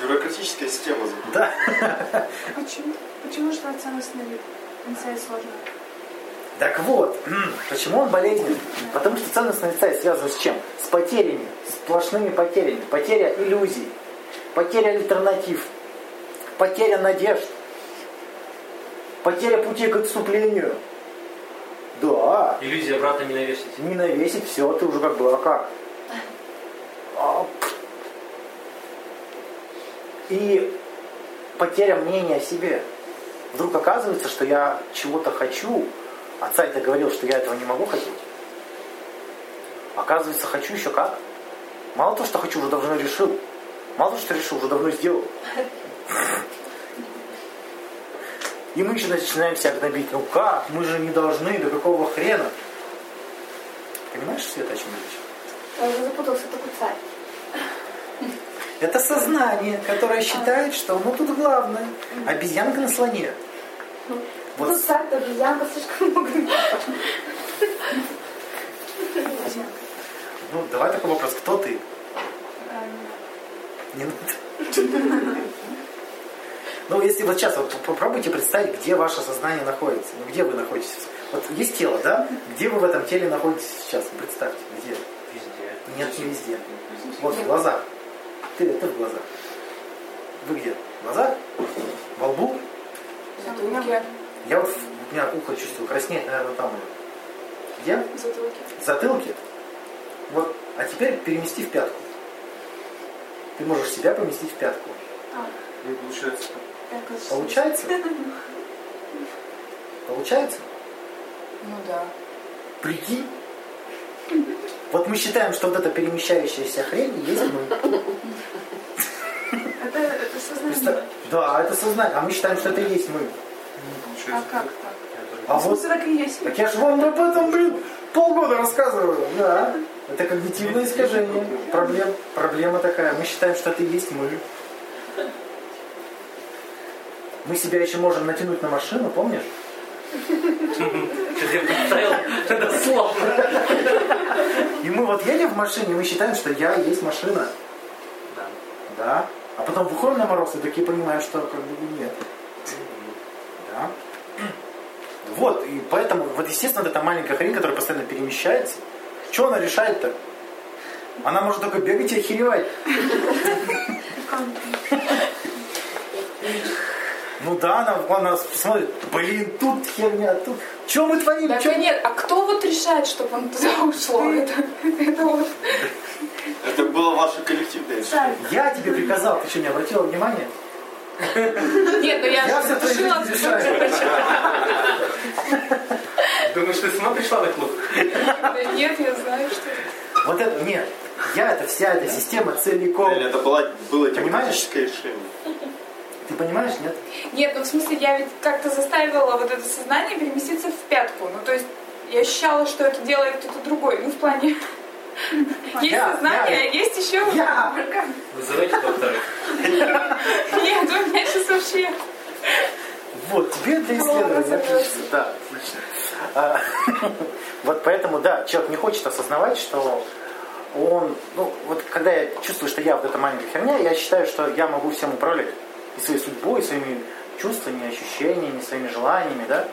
Бюрократическая 0.00 0.68
система. 0.68 1.04
да. 1.34 1.50
Почему? 2.54 2.94
Почему 3.26 3.52
же 3.52 3.58
ценностный 3.58 4.24
инсайт 4.88 5.20
сложно? 5.20 5.50
Так 6.58 6.78
вот, 6.80 7.18
почему 7.70 8.00
он 8.00 8.08
болезненный? 8.10 8.58
Потому 8.92 9.16
что 9.16 9.28
ценностный 9.32 9.70
инсайт 9.70 10.00
связан 10.00 10.28
с 10.28 10.36
чем? 10.36 10.54
С 10.82 10.88
потерями, 10.88 11.46
сплошными 11.68 12.28
потерями. 12.28 12.80
Потеря 12.90 13.34
иллюзий, 13.38 13.88
потеря 14.54 14.90
альтернатив, 14.90 15.64
потеря 16.58 16.98
надежд, 16.98 17.46
потеря 19.22 19.58
пути 19.58 19.88
к 19.88 19.96
отступлению. 19.96 20.74
Да, 22.00 22.56
Иллюзия 22.60 22.96
обратно 22.96 23.24
не 23.24 23.34
навесить. 23.34 23.78
не 23.78 23.94
навесить 23.94 24.48
все, 24.48 24.72
ты 24.72 24.86
уже 24.86 25.00
как 25.00 25.16
бы, 25.18 25.32
а 25.32 25.36
как? 25.36 25.68
А. 27.16 27.46
И 30.30 30.74
потеря 31.58 31.96
мнения 31.96 32.36
о 32.36 32.40
себе. 32.40 32.82
Вдруг 33.52 33.74
оказывается, 33.74 34.28
что 34.28 34.44
я 34.44 34.80
чего-то 34.94 35.30
хочу, 35.30 35.84
а 36.40 36.50
царь-то 36.54 36.80
говорил, 36.80 37.10
что 37.10 37.26
я 37.26 37.38
этого 37.38 37.54
не 37.54 37.64
могу 37.64 37.84
хотеть. 37.84 38.08
Оказывается, 39.96 40.46
хочу 40.46 40.72
еще 40.72 40.90
как. 40.90 41.18
Мало 41.96 42.14
того, 42.14 42.26
что 42.26 42.38
хочу, 42.38 42.60
уже 42.60 42.70
давно 42.70 42.96
решил. 42.96 43.36
Мало 43.98 44.12
того, 44.12 44.22
что 44.22 44.34
решил, 44.34 44.58
уже 44.58 44.68
давно 44.68 44.90
сделал. 44.90 45.24
И 48.76 48.82
мы 48.82 48.94
еще 48.94 49.08
начинаем 49.08 49.56
себя 49.56 49.72
гнобить. 49.72 50.12
Ну 50.12 50.20
как? 50.32 50.66
Мы 50.70 50.84
же 50.84 50.98
не 51.00 51.10
должны, 51.10 51.58
до 51.58 51.70
какого 51.70 52.08
хрена? 52.08 52.50
Понимаешь, 54.12 54.44
Света, 54.44 54.72
о 54.72 54.76
чем 54.76 54.86
речь? 54.86 55.18
Я 55.80 55.88
уже 55.88 56.04
запутался, 56.04 56.42
такой 56.44 56.70
царь. 56.78 56.96
Это 58.80 58.98
сознание, 58.98 59.80
которое 59.86 60.22
считает, 60.22 60.74
что 60.74 61.00
ну 61.04 61.14
тут 61.16 61.36
главное. 61.36 61.86
Обезьянка 62.26 62.80
на 62.80 62.88
слоне. 62.88 63.32
Вот 64.56 64.68
Тут 64.68 64.84
царь-то 64.84 65.16
обезьянка 65.16 65.66
слишком 65.72 66.10
много. 66.10 66.30
Ну, 70.52 70.64
давай 70.72 70.92
такой 70.92 71.10
вопрос. 71.10 71.34
Кто 71.34 71.58
ты? 71.58 71.78
Не 73.94 74.04
надо. 74.04 75.36
Ну, 76.90 77.00
если 77.02 77.22
вот 77.22 77.38
сейчас 77.38 77.56
вот 77.56 77.70
попробуйте 77.86 78.30
представить, 78.30 78.80
где 78.80 78.96
ваше 78.96 79.20
сознание 79.20 79.64
находится. 79.64 80.12
Ну, 80.18 80.28
где 80.28 80.42
вы 80.42 80.54
находитесь? 80.54 81.06
Вот 81.30 81.44
есть 81.50 81.78
тело, 81.78 81.96
да? 82.02 82.28
Где 82.56 82.68
вы 82.68 82.80
в 82.80 82.84
этом 82.84 83.06
теле 83.06 83.28
находитесь 83.28 83.68
сейчас? 83.86 84.06
Представьте, 84.18 84.58
где? 84.76 84.96
Везде. 85.32 85.96
Нет, 85.96 86.18
не 86.18 86.24
везде. 86.24 86.58
Вот 87.20 87.36
в 87.36 87.46
глазах. 87.46 87.80
Ты, 88.58 88.72
ты 88.72 88.86
в 88.88 88.98
глазах. 88.98 89.22
Вы 90.48 90.58
где? 90.58 90.74
В 91.00 91.04
глазах? 91.04 91.36
Во 92.18 92.26
лбу? 92.26 92.58
Я 94.48 94.60
вот, 94.60 94.70
у 95.10 95.14
меня 95.14 95.30
ухо 95.32 95.54
чувствую, 95.54 95.86
краснеет, 95.86 96.26
наверное, 96.26 96.54
там. 96.56 96.72
Где? 97.84 98.04
Затылки. 98.16 98.58
В 98.80 98.84
затылке. 98.84 99.34
Вот. 100.32 100.56
А 100.76 100.84
теперь 100.84 101.18
перемести 101.18 101.62
в 101.62 101.70
пятку. 101.70 102.00
Ты 103.58 103.64
можешь 103.64 103.90
себя 103.90 104.12
поместить 104.12 104.50
в 104.50 104.54
пятку. 104.54 104.90
И 105.84 105.92
получается, 105.94 106.48
Получается? 107.28 107.86
Получается? 110.08 110.58
Ну 111.64 111.76
да. 111.86 112.04
Прикинь? 112.80 113.26
Вот 114.92 115.06
мы 115.06 115.16
считаем, 115.16 115.52
что 115.52 115.68
вот 115.68 115.78
эта 115.78 115.90
перемещающаяся 115.90 116.82
хрень 116.82 117.24
есть 117.26 117.42
мы. 117.42 117.60
Это, 119.84 119.98
это 119.98 120.40
сознание. 120.40 121.04
Да, 121.30 121.62
это 121.62 121.74
сознание. 121.74 122.16
А 122.16 122.22
мы 122.22 122.32
считаем, 122.32 122.56
что 122.56 122.70
это 122.70 122.80
и 122.80 122.92
есть 122.92 123.08
мы. 123.08 123.20
А 124.32 124.42
как 124.50 124.64
так? 124.64 124.92
А 125.46 125.58
вот, 125.58 125.82
так 125.82 126.06
и 126.06 126.16
есть. 126.16 126.42
так 126.42 126.56
я 126.58 126.68
же 126.68 126.78
вам 126.78 127.04
об 127.04 127.18
этом, 127.18 127.50
блин, 127.50 127.76
полгода 128.12 128.58
рассказываю. 128.58 129.18
Да. 129.38 129.74
Это 130.08 130.24
когнитивное 130.24 130.84
искажение. 130.84 131.44
Проблем, 131.70 132.08
проблема 132.34 132.78
такая. 132.78 133.12
Мы 133.14 133.24
считаем, 133.24 133.54
что 133.54 133.70
это 133.70 133.82
и 133.82 133.86
есть 133.86 134.10
мы. 134.12 134.30
Мы 137.46 137.56
себя 137.56 137.80
еще 137.80 137.98
можем 137.98 138.26
натянуть 138.26 138.62
на 138.62 138.68
машину, 138.68 139.10
помнишь? 139.10 139.42
Что-то 140.10 141.52
я 141.52 141.60
представил, 141.60 142.12
это 142.48 142.78
сложно. 142.78 143.34
И 144.82 144.90
мы 144.90 145.06
вот 145.06 145.24
едем 145.26 145.48
в 145.48 145.56
машине, 145.56 145.92
и 145.92 145.94
мы 145.94 146.04
считаем, 146.04 146.34
что 146.34 146.50
я 146.50 146.74
есть 146.74 147.02
машина. 147.02 147.48
Да. 148.36 148.46
Да. 148.98 149.26
А 149.56 149.62
потом 149.62 149.88
выходим 149.88 150.18
на 150.18 150.26
мороз 150.26 150.54
и 150.54 150.58
такие 150.58 150.86
понимаем, 150.86 151.20
что 151.20 151.40
как 151.40 151.60
бы 151.60 151.98
нет. 151.98 152.12
Да. 153.72 153.90
Вот, 155.36 155.64
и 155.66 155.80
поэтому, 155.90 156.24
вот 156.24 156.48
естественно, 156.48 156.82
вот 156.82 156.90
эта 156.90 157.02
маленькая 157.02 157.36
хрень, 157.36 157.54
которая 157.54 157.76
постоянно 157.76 158.04
перемещается, 158.04 158.76
что 159.30 159.48
она 159.48 159.60
решает-то? 159.60 160.12
Она 161.22 161.42
может 161.42 161.60
только 161.60 161.78
бегать 161.78 162.12
и 162.12 162.18
охеревать. 162.18 162.66
Ну 167.42 167.58
да, 167.58 167.78
она, 167.78 168.16
она 168.16 168.36
смотрит, 168.36 168.90
блин, 169.12 169.50
тут 169.58 169.86
херня, 169.86 170.34
тут. 170.34 170.56
Что 170.86 171.06
мы 171.06 171.18
творим? 171.20 171.58
Чё 171.60 171.72
и 171.72 171.76
нет, 171.76 172.00
а 172.04 172.10
кто 172.10 172.44
вот 172.44 172.62
решает, 172.64 173.06
чтобы 173.06 173.34
он 173.36 173.48
туда 173.48 173.84
ушло? 173.88 174.30
Это, 174.30 174.52
это 175.00 175.24
вот. 175.24 175.48
Это 176.66 176.84
было 176.84 177.14
ваше 177.14 177.40
коллективное 177.42 177.96
решение. 177.96 178.36
Я 178.50 178.74
тебе 178.74 178.92
приказал, 178.92 179.40
ты 179.40 179.48
что, 179.48 179.60
не 179.60 179.68
обратила 179.68 180.02
внимания? 180.02 180.48
Нет, 181.34 182.20
ну 182.22 182.26
я, 182.26 182.46
Я 182.46 182.62
все 182.62 182.76
твои 182.76 182.94
решила. 182.94 183.24
жизни 183.24 183.34
решаю. 183.34 183.90
Думаешь, 186.54 186.78
ты 186.78 186.90
сама 186.90 187.10
пришла 187.10 187.42
на 187.42 187.48
клуб? 187.48 187.70
Да 187.94 188.64
Нет, 188.74 188.98
я 188.98 189.14
знаю, 189.14 189.48
что. 189.50 189.68
Вот 190.26 190.40
это, 190.40 190.64
нет, 190.64 190.86
я 191.34 191.52
это 191.52 191.66
вся 191.66 191.94
эта 191.94 192.10
система 192.10 192.52
целиком. 192.52 193.12
Это 193.12 193.38
было, 193.38 193.70
было 193.90 194.10
тематическое 194.10 194.84
решение. 194.84 195.14
Ты 196.30 196.36
понимаешь, 196.36 196.74
нет? 196.80 196.96
Нет, 197.32 197.52
ну 197.56 197.62
в 197.62 197.66
смысле, 197.66 197.96
я 198.00 198.18
ведь 198.18 198.28
как-то 198.40 198.70
заставила 198.70 199.36
вот 199.36 199.50
это 199.50 199.62
сознание 199.68 200.16
переместиться 200.16 200.68
в 200.68 200.76
пятку. 200.88 201.24
Ну 201.24 201.40
то 201.44 201.52
есть 201.52 201.66
я 202.12 202.20
ощущала, 202.20 202.66
что 202.66 202.84
это 202.84 203.00
делает 203.02 203.36
кто-то 203.36 203.58
другой. 203.64 203.98
Ну 204.02 204.10
в 204.10 204.14
плане... 204.16 204.50
Есть 205.82 205.92
Я, 205.92 206.12
сознание, 206.12 206.64
я. 206.64 206.70
а 206.70 206.74
есть 206.74 206.96
еще... 206.96 207.22
Я! 207.34 207.74
Вызывайте 208.34 208.80
доктора. 208.80 209.12
Нет, 210.62 210.88
у 210.88 211.08
меня 211.10 211.26
сейчас 211.26 211.48
вообще... 211.48 211.90
Вот, 213.28 213.52
тебе 213.52 213.80
для 213.80 213.98
исследования. 213.98 214.56
Отлично, 214.56 215.02
да, 215.10 215.32
отлично. 215.50 215.80
А, 216.34 216.60
Вот 217.64 217.82
поэтому, 217.82 218.20
да, 218.20 218.44
человек 218.44 218.70
не 218.70 218.76
хочет 218.76 219.06
осознавать, 219.06 219.58
что 219.58 220.02
он, 220.74 221.14
ну, 221.36 221.52
вот 221.66 221.82
когда 221.90 222.12
я 222.12 222.30
чувствую, 222.40 222.70
что 222.70 222.80
я 222.80 222.96
вот 222.96 223.04
эта 223.04 223.18
маленькая 223.18 223.46
херня, 223.52 223.76
я 223.78 223.94
считаю, 223.94 224.26
что 224.26 224.48
я 224.48 224.68
могу 224.68 224.90
всем 224.90 225.12
управлять. 225.12 225.48
И 226.00 226.04
своей 226.04 226.20
судьбой, 226.20 226.60
и 226.60 226.62
своими 226.62 227.02
чувствами, 227.38 227.88
ощущениями, 227.88 228.60
своими 228.60 228.88
желаниями, 228.88 229.44
да? 229.48 229.68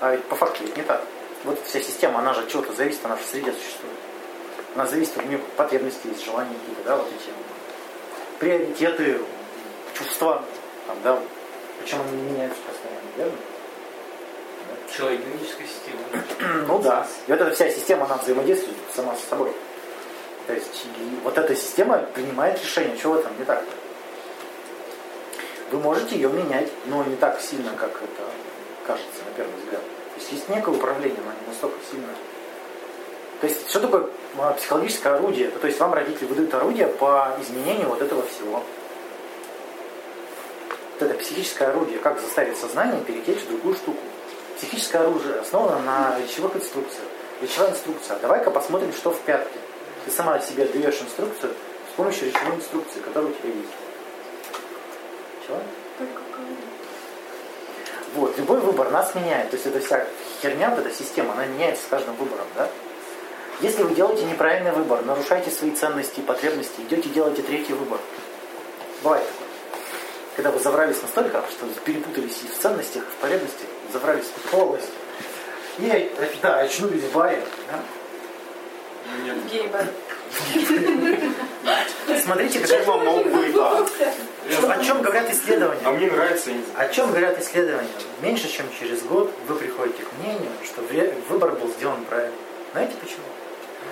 А 0.00 0.12
ведь 0.12 0.24
по 0.24 0.36
факту 0.36 0.64
ведь 0.64 0.76
не 0.76 0.82
так. 0.82 1.02
Вот 1.44 1.58
вся 1.64 1.80
система, 1.80 2.20
она 2.20 2.34
же 2.34 2.40
от 2.40 2.48
чего-то 2.48 2.72
зависит, 2.72 3.00
она 3.04 3.16
же 3.16 3.22
в 3.22 3.26
среде 3.26 3.52
существует. 3.52 3.96
Она 4.74 4.86
зависит 4.86 5.16
от 5.18 5.26
нее 5.26 5.38
потребности, 5.56 6.06
есть 6.06 6.24
желания 6.24 6.54
какие-то, 6.60 6.82
да, 6.84 6.96
вот 6.96 7.08
эти 7.08 7.30
приоритеты, 8.38 9.20
чувства, 9.94 10.42
там, 10.86 10.96
да, 11.02 11.18
причем 11.82 11.98
они 12.00 12.22
меняются 12.22 12.60
постоянно, 12.66 13.00
верно? 13.16 13.38
Человек-генетическая 14.96 15.66
система. 15.66 16.64
Ну 16.66 16.78
да. 16.80 17.06
И 17.26 17.30
вот 17.30 17.40
эта 17.40 17.54
вся 17.54 17.70
система, 17.70 18.04
она 18.06 18.16
взаимодействует 18.16 18.76
сама 18.94 19.14
с 19.14 19.28
собой. 19.28 19.52
То 20.46 20.54
есть 20.54 20.86
вот 21.22 21.38
эта 21.38 21.54
система 21.54 21.98
принимает 21.98 22.60
решение, 22.62 22.96
что 22.96 23.12
в 23.12 23.18
этом 23.18 23.38
не 23.38 23.44
так. 23.44 23.62
Вы 25.70 25.78
можете 25.78 26.16
ее 26.16 26.28
менять, 26.28 26.68
но 26.86 27.04
не 27.04 27.16
так 27.16 27.40
сильно, 27.40 27.70
как 27.76 27.90
это 27.90 28.22
кажется 28.86 29.24
на 29.24 29.36
первый 29.36 29.54
взгляд. 29.56 29.80
То 29.80 30.20
есть 30.20 30.32
есть 30.32 30.48
некое 30.48 30.74
управление, 30.74 31.20
но 31.24 31.30
не 31.30 31.46
настолько 31.48 31.76
сильное. 31.88 32.14
То 33.40 33.46
есть 33.46 33.70
что 33.70 33.80
такое 33.80 34.06
а, 34.38 34.52
психологическое 34.52 35.14
орудие? 35.14 35.48
То 35.48 35.66
есть 35.66 35.78
вам 35.78 35.94
родители 35.94 36.26
выдают 36.26 36.52
орудие 36.54 36.88
по 36.88 37.36
изменению 37.40 37.88
вот 37.88 38.02
этого 38.02 38.22
всего. 38.26 38.62
Вот 40.98 41.08
это 41.08 41.14
психическое 41.18 41.68
орудие, 41.68 41.98
как 42.00 42.20
заставить 42.20 42.58
сознание 42.58 43.00
перетечь 43.02 43.42
в 43.44 43.48
другую 43.48 43.76
штуку. 43.76 44.00
Психическое 44.58 44.98
оружие 44.98 45.36
основано 45.36 45.78
на 45.78 46.18
речевых 46.20 46.54
инструкциях. 46.56 47.06
Речевая 47.40 47.70
инструкция. 47.70 48.18
Давай-ка 48.18 48.50
посмотрим, 48.50 48.92
что 48.92 49.10
в 49.10 49.20
пятке. 49.20 49.58
Ты 50.04 50.10
сама 50.10 50.38
себе 50.40 50.66
даешь 50.66 51.00
инструкцию 51.00 51.54
с 51.90 51.96
помощью 51.96 52.28
речевой 52.28 52.56
инструкции, 52.56 53.00
которая 53.00 53.30
у 53.30 53.34
тебя 53.34 53.48
есть. 53.48 53.79
Только 55.98 56.20
говорю. 56.32 56.56
Вот, 58.14 58.38
любой 58.38 58.60
выбор 58.60 58.90
нас 58.90 59.14
меняет. 59.14 59.50
То 59.50 59.56
есть 59.56 59.66
эта 59.66 59.80
вся 59.80 60.06
херня, 60.42 60.70
вот 60.70 60.80
эта 60.80 60.94
система, 60.94 61.32
она 61.32 61.46
меняется 61.46 61.84
с 61.84 61.86
каждым 61.88 62.16
выбором, 62.16 62.46
да? 62.56 62.68
Если 63.60 63.82
вы 63.82 63.94
делаете 63.94 64.24
неправильный 64.24 64.72
выбор, 64.72 65.02
нарушаете 65.04 65.50
свои 65.50 65.70
ценности 65.72 66.20
и 66.20 66.22
потребности, 66.22 66.80
идете 66.80 67.10
делаете 67.10 67.42
третий 67.42 67.74
выбор. 67.74 67.98
Бывает 69.02 69.26
такое. 69.26 69.50
Когда 70.36 70.50
вы 70.50 70.60
заврались 70.60 71.02
настолько, 71.02 71.44
что 71.50 71.66
перепутались 71.84 72.40
и 72.44 72.48
в 72.48 72.58
ценностях, 72.58 73.02
и 73.02 73.06
в 73.06 73.14
потребностях, 73.16 73.66
заврались 73.92 74.26
полностью. 74.50 74.90
И, 75.78 75.86
э, 75.86 76.10
да, 76.40 76.60
очнулись 76.60 77.02
в 77.02 77.12
баре. 77.12 77.42
Да? 77.70 77.80
Гейбер. 79.50 79.86
Смотрите, 82.22 82.60
как, 82.60 82.86
вам 82.86 83.04
мог 83.04 83.26
быть 83.26 83.54
о 84.68 84.84
чем 84.84 85.02
говорят 85.02 85.30
исследования. 85.30 85.80
А 85.84 85.90
мне 85.92 86.10
нравится. 86.10 86.50
О 86.76 86.88
чем 86.88 87.10
говорят 87.10 87.40
исследования? 87.40 87.88
Меньше 88.20 88.48
чем 88.48 88.66
через 88.78 89.02
год 89.02 89.32
вы 89.46 89.54
приходите 89.56 90.02
к 90.02 90.12
мнению, 90.18 90.50
что 90.64 90.82
выбор 91.28 91.52
был 91.52 91.68
сделан 91.68 92.04
правильно. 92.04 92.34
Знаете 92.72 92.94
почему? 93.00 93.24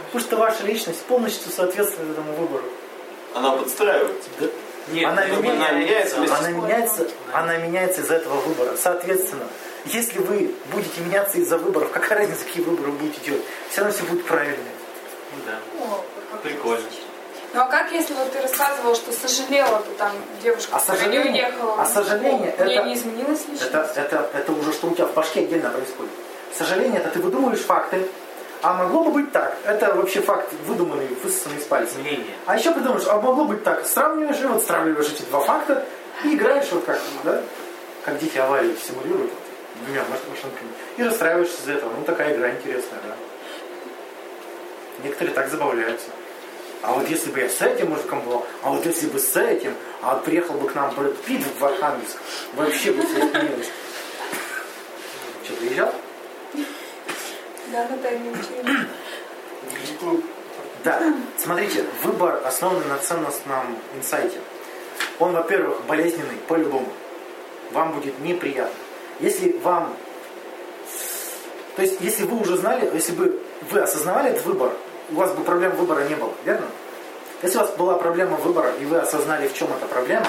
Потому 0.07 0.25
что 0.25 0.37
ваша 0.37 0.65
личность 0.65 1.03
полностью 1.03 1.53
соответствует 1.53 2.11
этому 2.11 2.33
выбору. 2.35 2.65
Она 3.35 3.53
подстраивается. 3.53 4.29
Да. 4.41 4.47
Нет, 4.91 5.07
Она 5.07 5.27
ну, 5.27 5.43
меняется. 5.43 6.19
меняется 6.19 6.39
Она 6.39 6.51
меняется, 6.51 7.09
она 7.33 7.57
меняется 7.59 8.01
из-за 8.01 8.15
этого 8.15 8.41
выбора. 8.41 8.75
Соответственно, 8.77 9.45
если 9.85 10.19
вы 10.19 10.55
будете 10.73 11.03
меняться 11.03 11.37
из-за 11.39 11.59
выборов, 11.59 11.91
какая 11.93 12.21
разница, 12.21 12.45
какие 12.47 12.65
выборы 12.65 12.93
вы 12.93 12.99
будете 12.99 13.21
делать? 13.21 13.43
Все 13.71 13.83
равно 13.83 13.95
все 13.95 14.05
будет 14.05 14.25
правильные. 14.25 14.73
Ну 15.37 15.43
да. 15.45 15.59
О, 15.85 16.05
Прикольно. 16.43 16.85
Ну 17.55 17.61
а 17.63 17.65
как 17.67 17.91
если 17.93 18.13
вот 18.15 18.31
ты 18.33 18.41
рассказывал, 18.43 18.95
что 18.95 19.11
сожалела 19.13 19.81
ты 19.81 19.91
там 19.97 20.13
девушка, 20.43 20.77
А 20.77 20.81
которая 20.81 21.09
не 21.09 21.15
сожаление- 21.17 21.47
уехала? 21.47 21.75
а 21.83 21.87
сожаление 21.87 22.55
У 22.59 22.65
нее 22.65 22.77
это- 22.77 22.87
не 22.87 22.95
изменилась 22.95 23.41
личность? 23.49 23.63
Это, 23.73 23.91
это, 23.97 24.31
это 24.35 24.53
уже 24.53 24.73
что 24.73 24.89
у 24.89 24.95
тебя 24.95 25.07
в 25.07 25.15
башке 25.15 25.41
отдельно 25.41 25.71
происходит. 25.71 26.13
Сожаление, 26.57 27.01
это 27.01 27.09
ты 27.11 27.21
выдумываешь 27.21 27.61
факты, 27.61 28.07
а 28.63 28.75
могло 28.75 29.05
бы 29.05 29.13
быть 29.13 29.33
так. 29.33 29.57
Это 29.65 29.95
вообще 29.95 30.21
факт 30.21 30.53
выдуманный, 30.67 31.07
высосанный 31.23 31.57
из 31.59 31.65
пальца. 31.65 31.99
Мнение. 31.99 32.35
А 32.47 32.57
еще 32.57 32.73
придумаешь, 32.73 33.07
а 33.07 33.21
могло 33.21 33.45
быть 33.45 33.65
так. 33.65 33.87
Сравниваешь 33.87 34.41
и 34.41 34.45
вот 34.47 34.63
сравниваешь 34.63 35.09
эти 35.09 35.23
два 35.23 35.41
факта 35.41 35.87
и 36.25 36.35
играешь 36.35 36.67
вот 36.73 36.85
как, 36.85 36.99
да, 37.25 37.41
как 38.05 38.19
дети 38.19 38.37
аварии 38.39 38.77
симулируют 38.87 39.31
вот, 39.33 39.85
двумя 39.87 40.01
маш- 40.03 40.29
машинками. 40.29 40.71
И 40.99 41.03
расстраиваешься 41.03 41.61
из-за 41.63 41.73
этого. 41.73 41.93
Ну, 41.97 42.05
такая 42.05 42.35
игра 42.37 42.51
интересная, 42.51 43.01
да. 43.07 43.15
Некоторые 45.05 45.33
так 45.35 45.49
забавляются. 45.49 46.09
А 46.83 46.93
вот 46.93 47.09
если 47.09 47.31
бы 47.31 47.41
я 47.41 47.49
с 47.49 47.61
этим 47.61 47.91
мужиком 47.91 48.21
был, 48.23 48.47
а 48.63 48.71
вот 48.71 48.87
если 48.87 49.09
бы 49.09 49.19
с 49.19 49.37
этим, 49.37 49.75
а 50.01 50.15
вот 50.15 50.25
приехал 50.25 50.55
бы 50.55 50.69
к 50.69 50.75
нам 50.75 50.95
Брэд 50.95 51.17
Питт 51.23 51.43
в 51.59 51.65
Архангельск, 51.65 52.17
вообще 52.55 52.93
бы 52.93 53.03
все 53.05 53.19
изменилось. 53.19 53.71
Что, 55.45 55.55
приезжал? 55.55 55.95
Да, 57.73 57.89
на 57.89 57.97
вечеринке. 57.97 58.87
Да. 60.85 61.03
Смотрите, 61.37 61.85
выбор 62.05 62.41
основан 62.45 62.87
на 62.89 62.99
ценностном 62.99 63.77
инсайте. 63.97 64.39
Он, 65.19 65.33
во-первых, 65.33 65.83
болезненный 65.87 66.37
по-любому. 66.47 66.89
Вам 67.73 67.93
будет 67.93 68.19
неприятно. 68.21 68.75
Если 69.21 69.53
вам... 69.59 69.97
То 71.77 71.83
есть, 71.83 72.01
если 72.01 72.25
вы 72.25 72.41
уже 72.41 72.57
знали, 72.57 72.89
если 72.95 73.13
бы 73.13 73.43
вы 73.71 73.81
осознавали 73.81 74.31
этот 74.31 74.45
выбор, 74.47 74.73
у 75.11 75.15
вас 75.15 75.33
бы 75.33 75.43
проблем 75.45 75.75
выбора 75.77 76.05
не 76.09 76.15
было, 76.15 76.33
верно? 76.45 76.67
Если 77.43 77.57
у 77.57 77.61
вас 77.61 77.71
была 77.77 77.95
проблема 77.95 78.37
выбора, 78.37 78.73
и 78.81 78.85
вы 78.85 78.99
осознали, 78.99 79.49
в 79.49 79.55
чем 79.55 79.73
эта 79.73 79.87
проблема, 79.87 80.27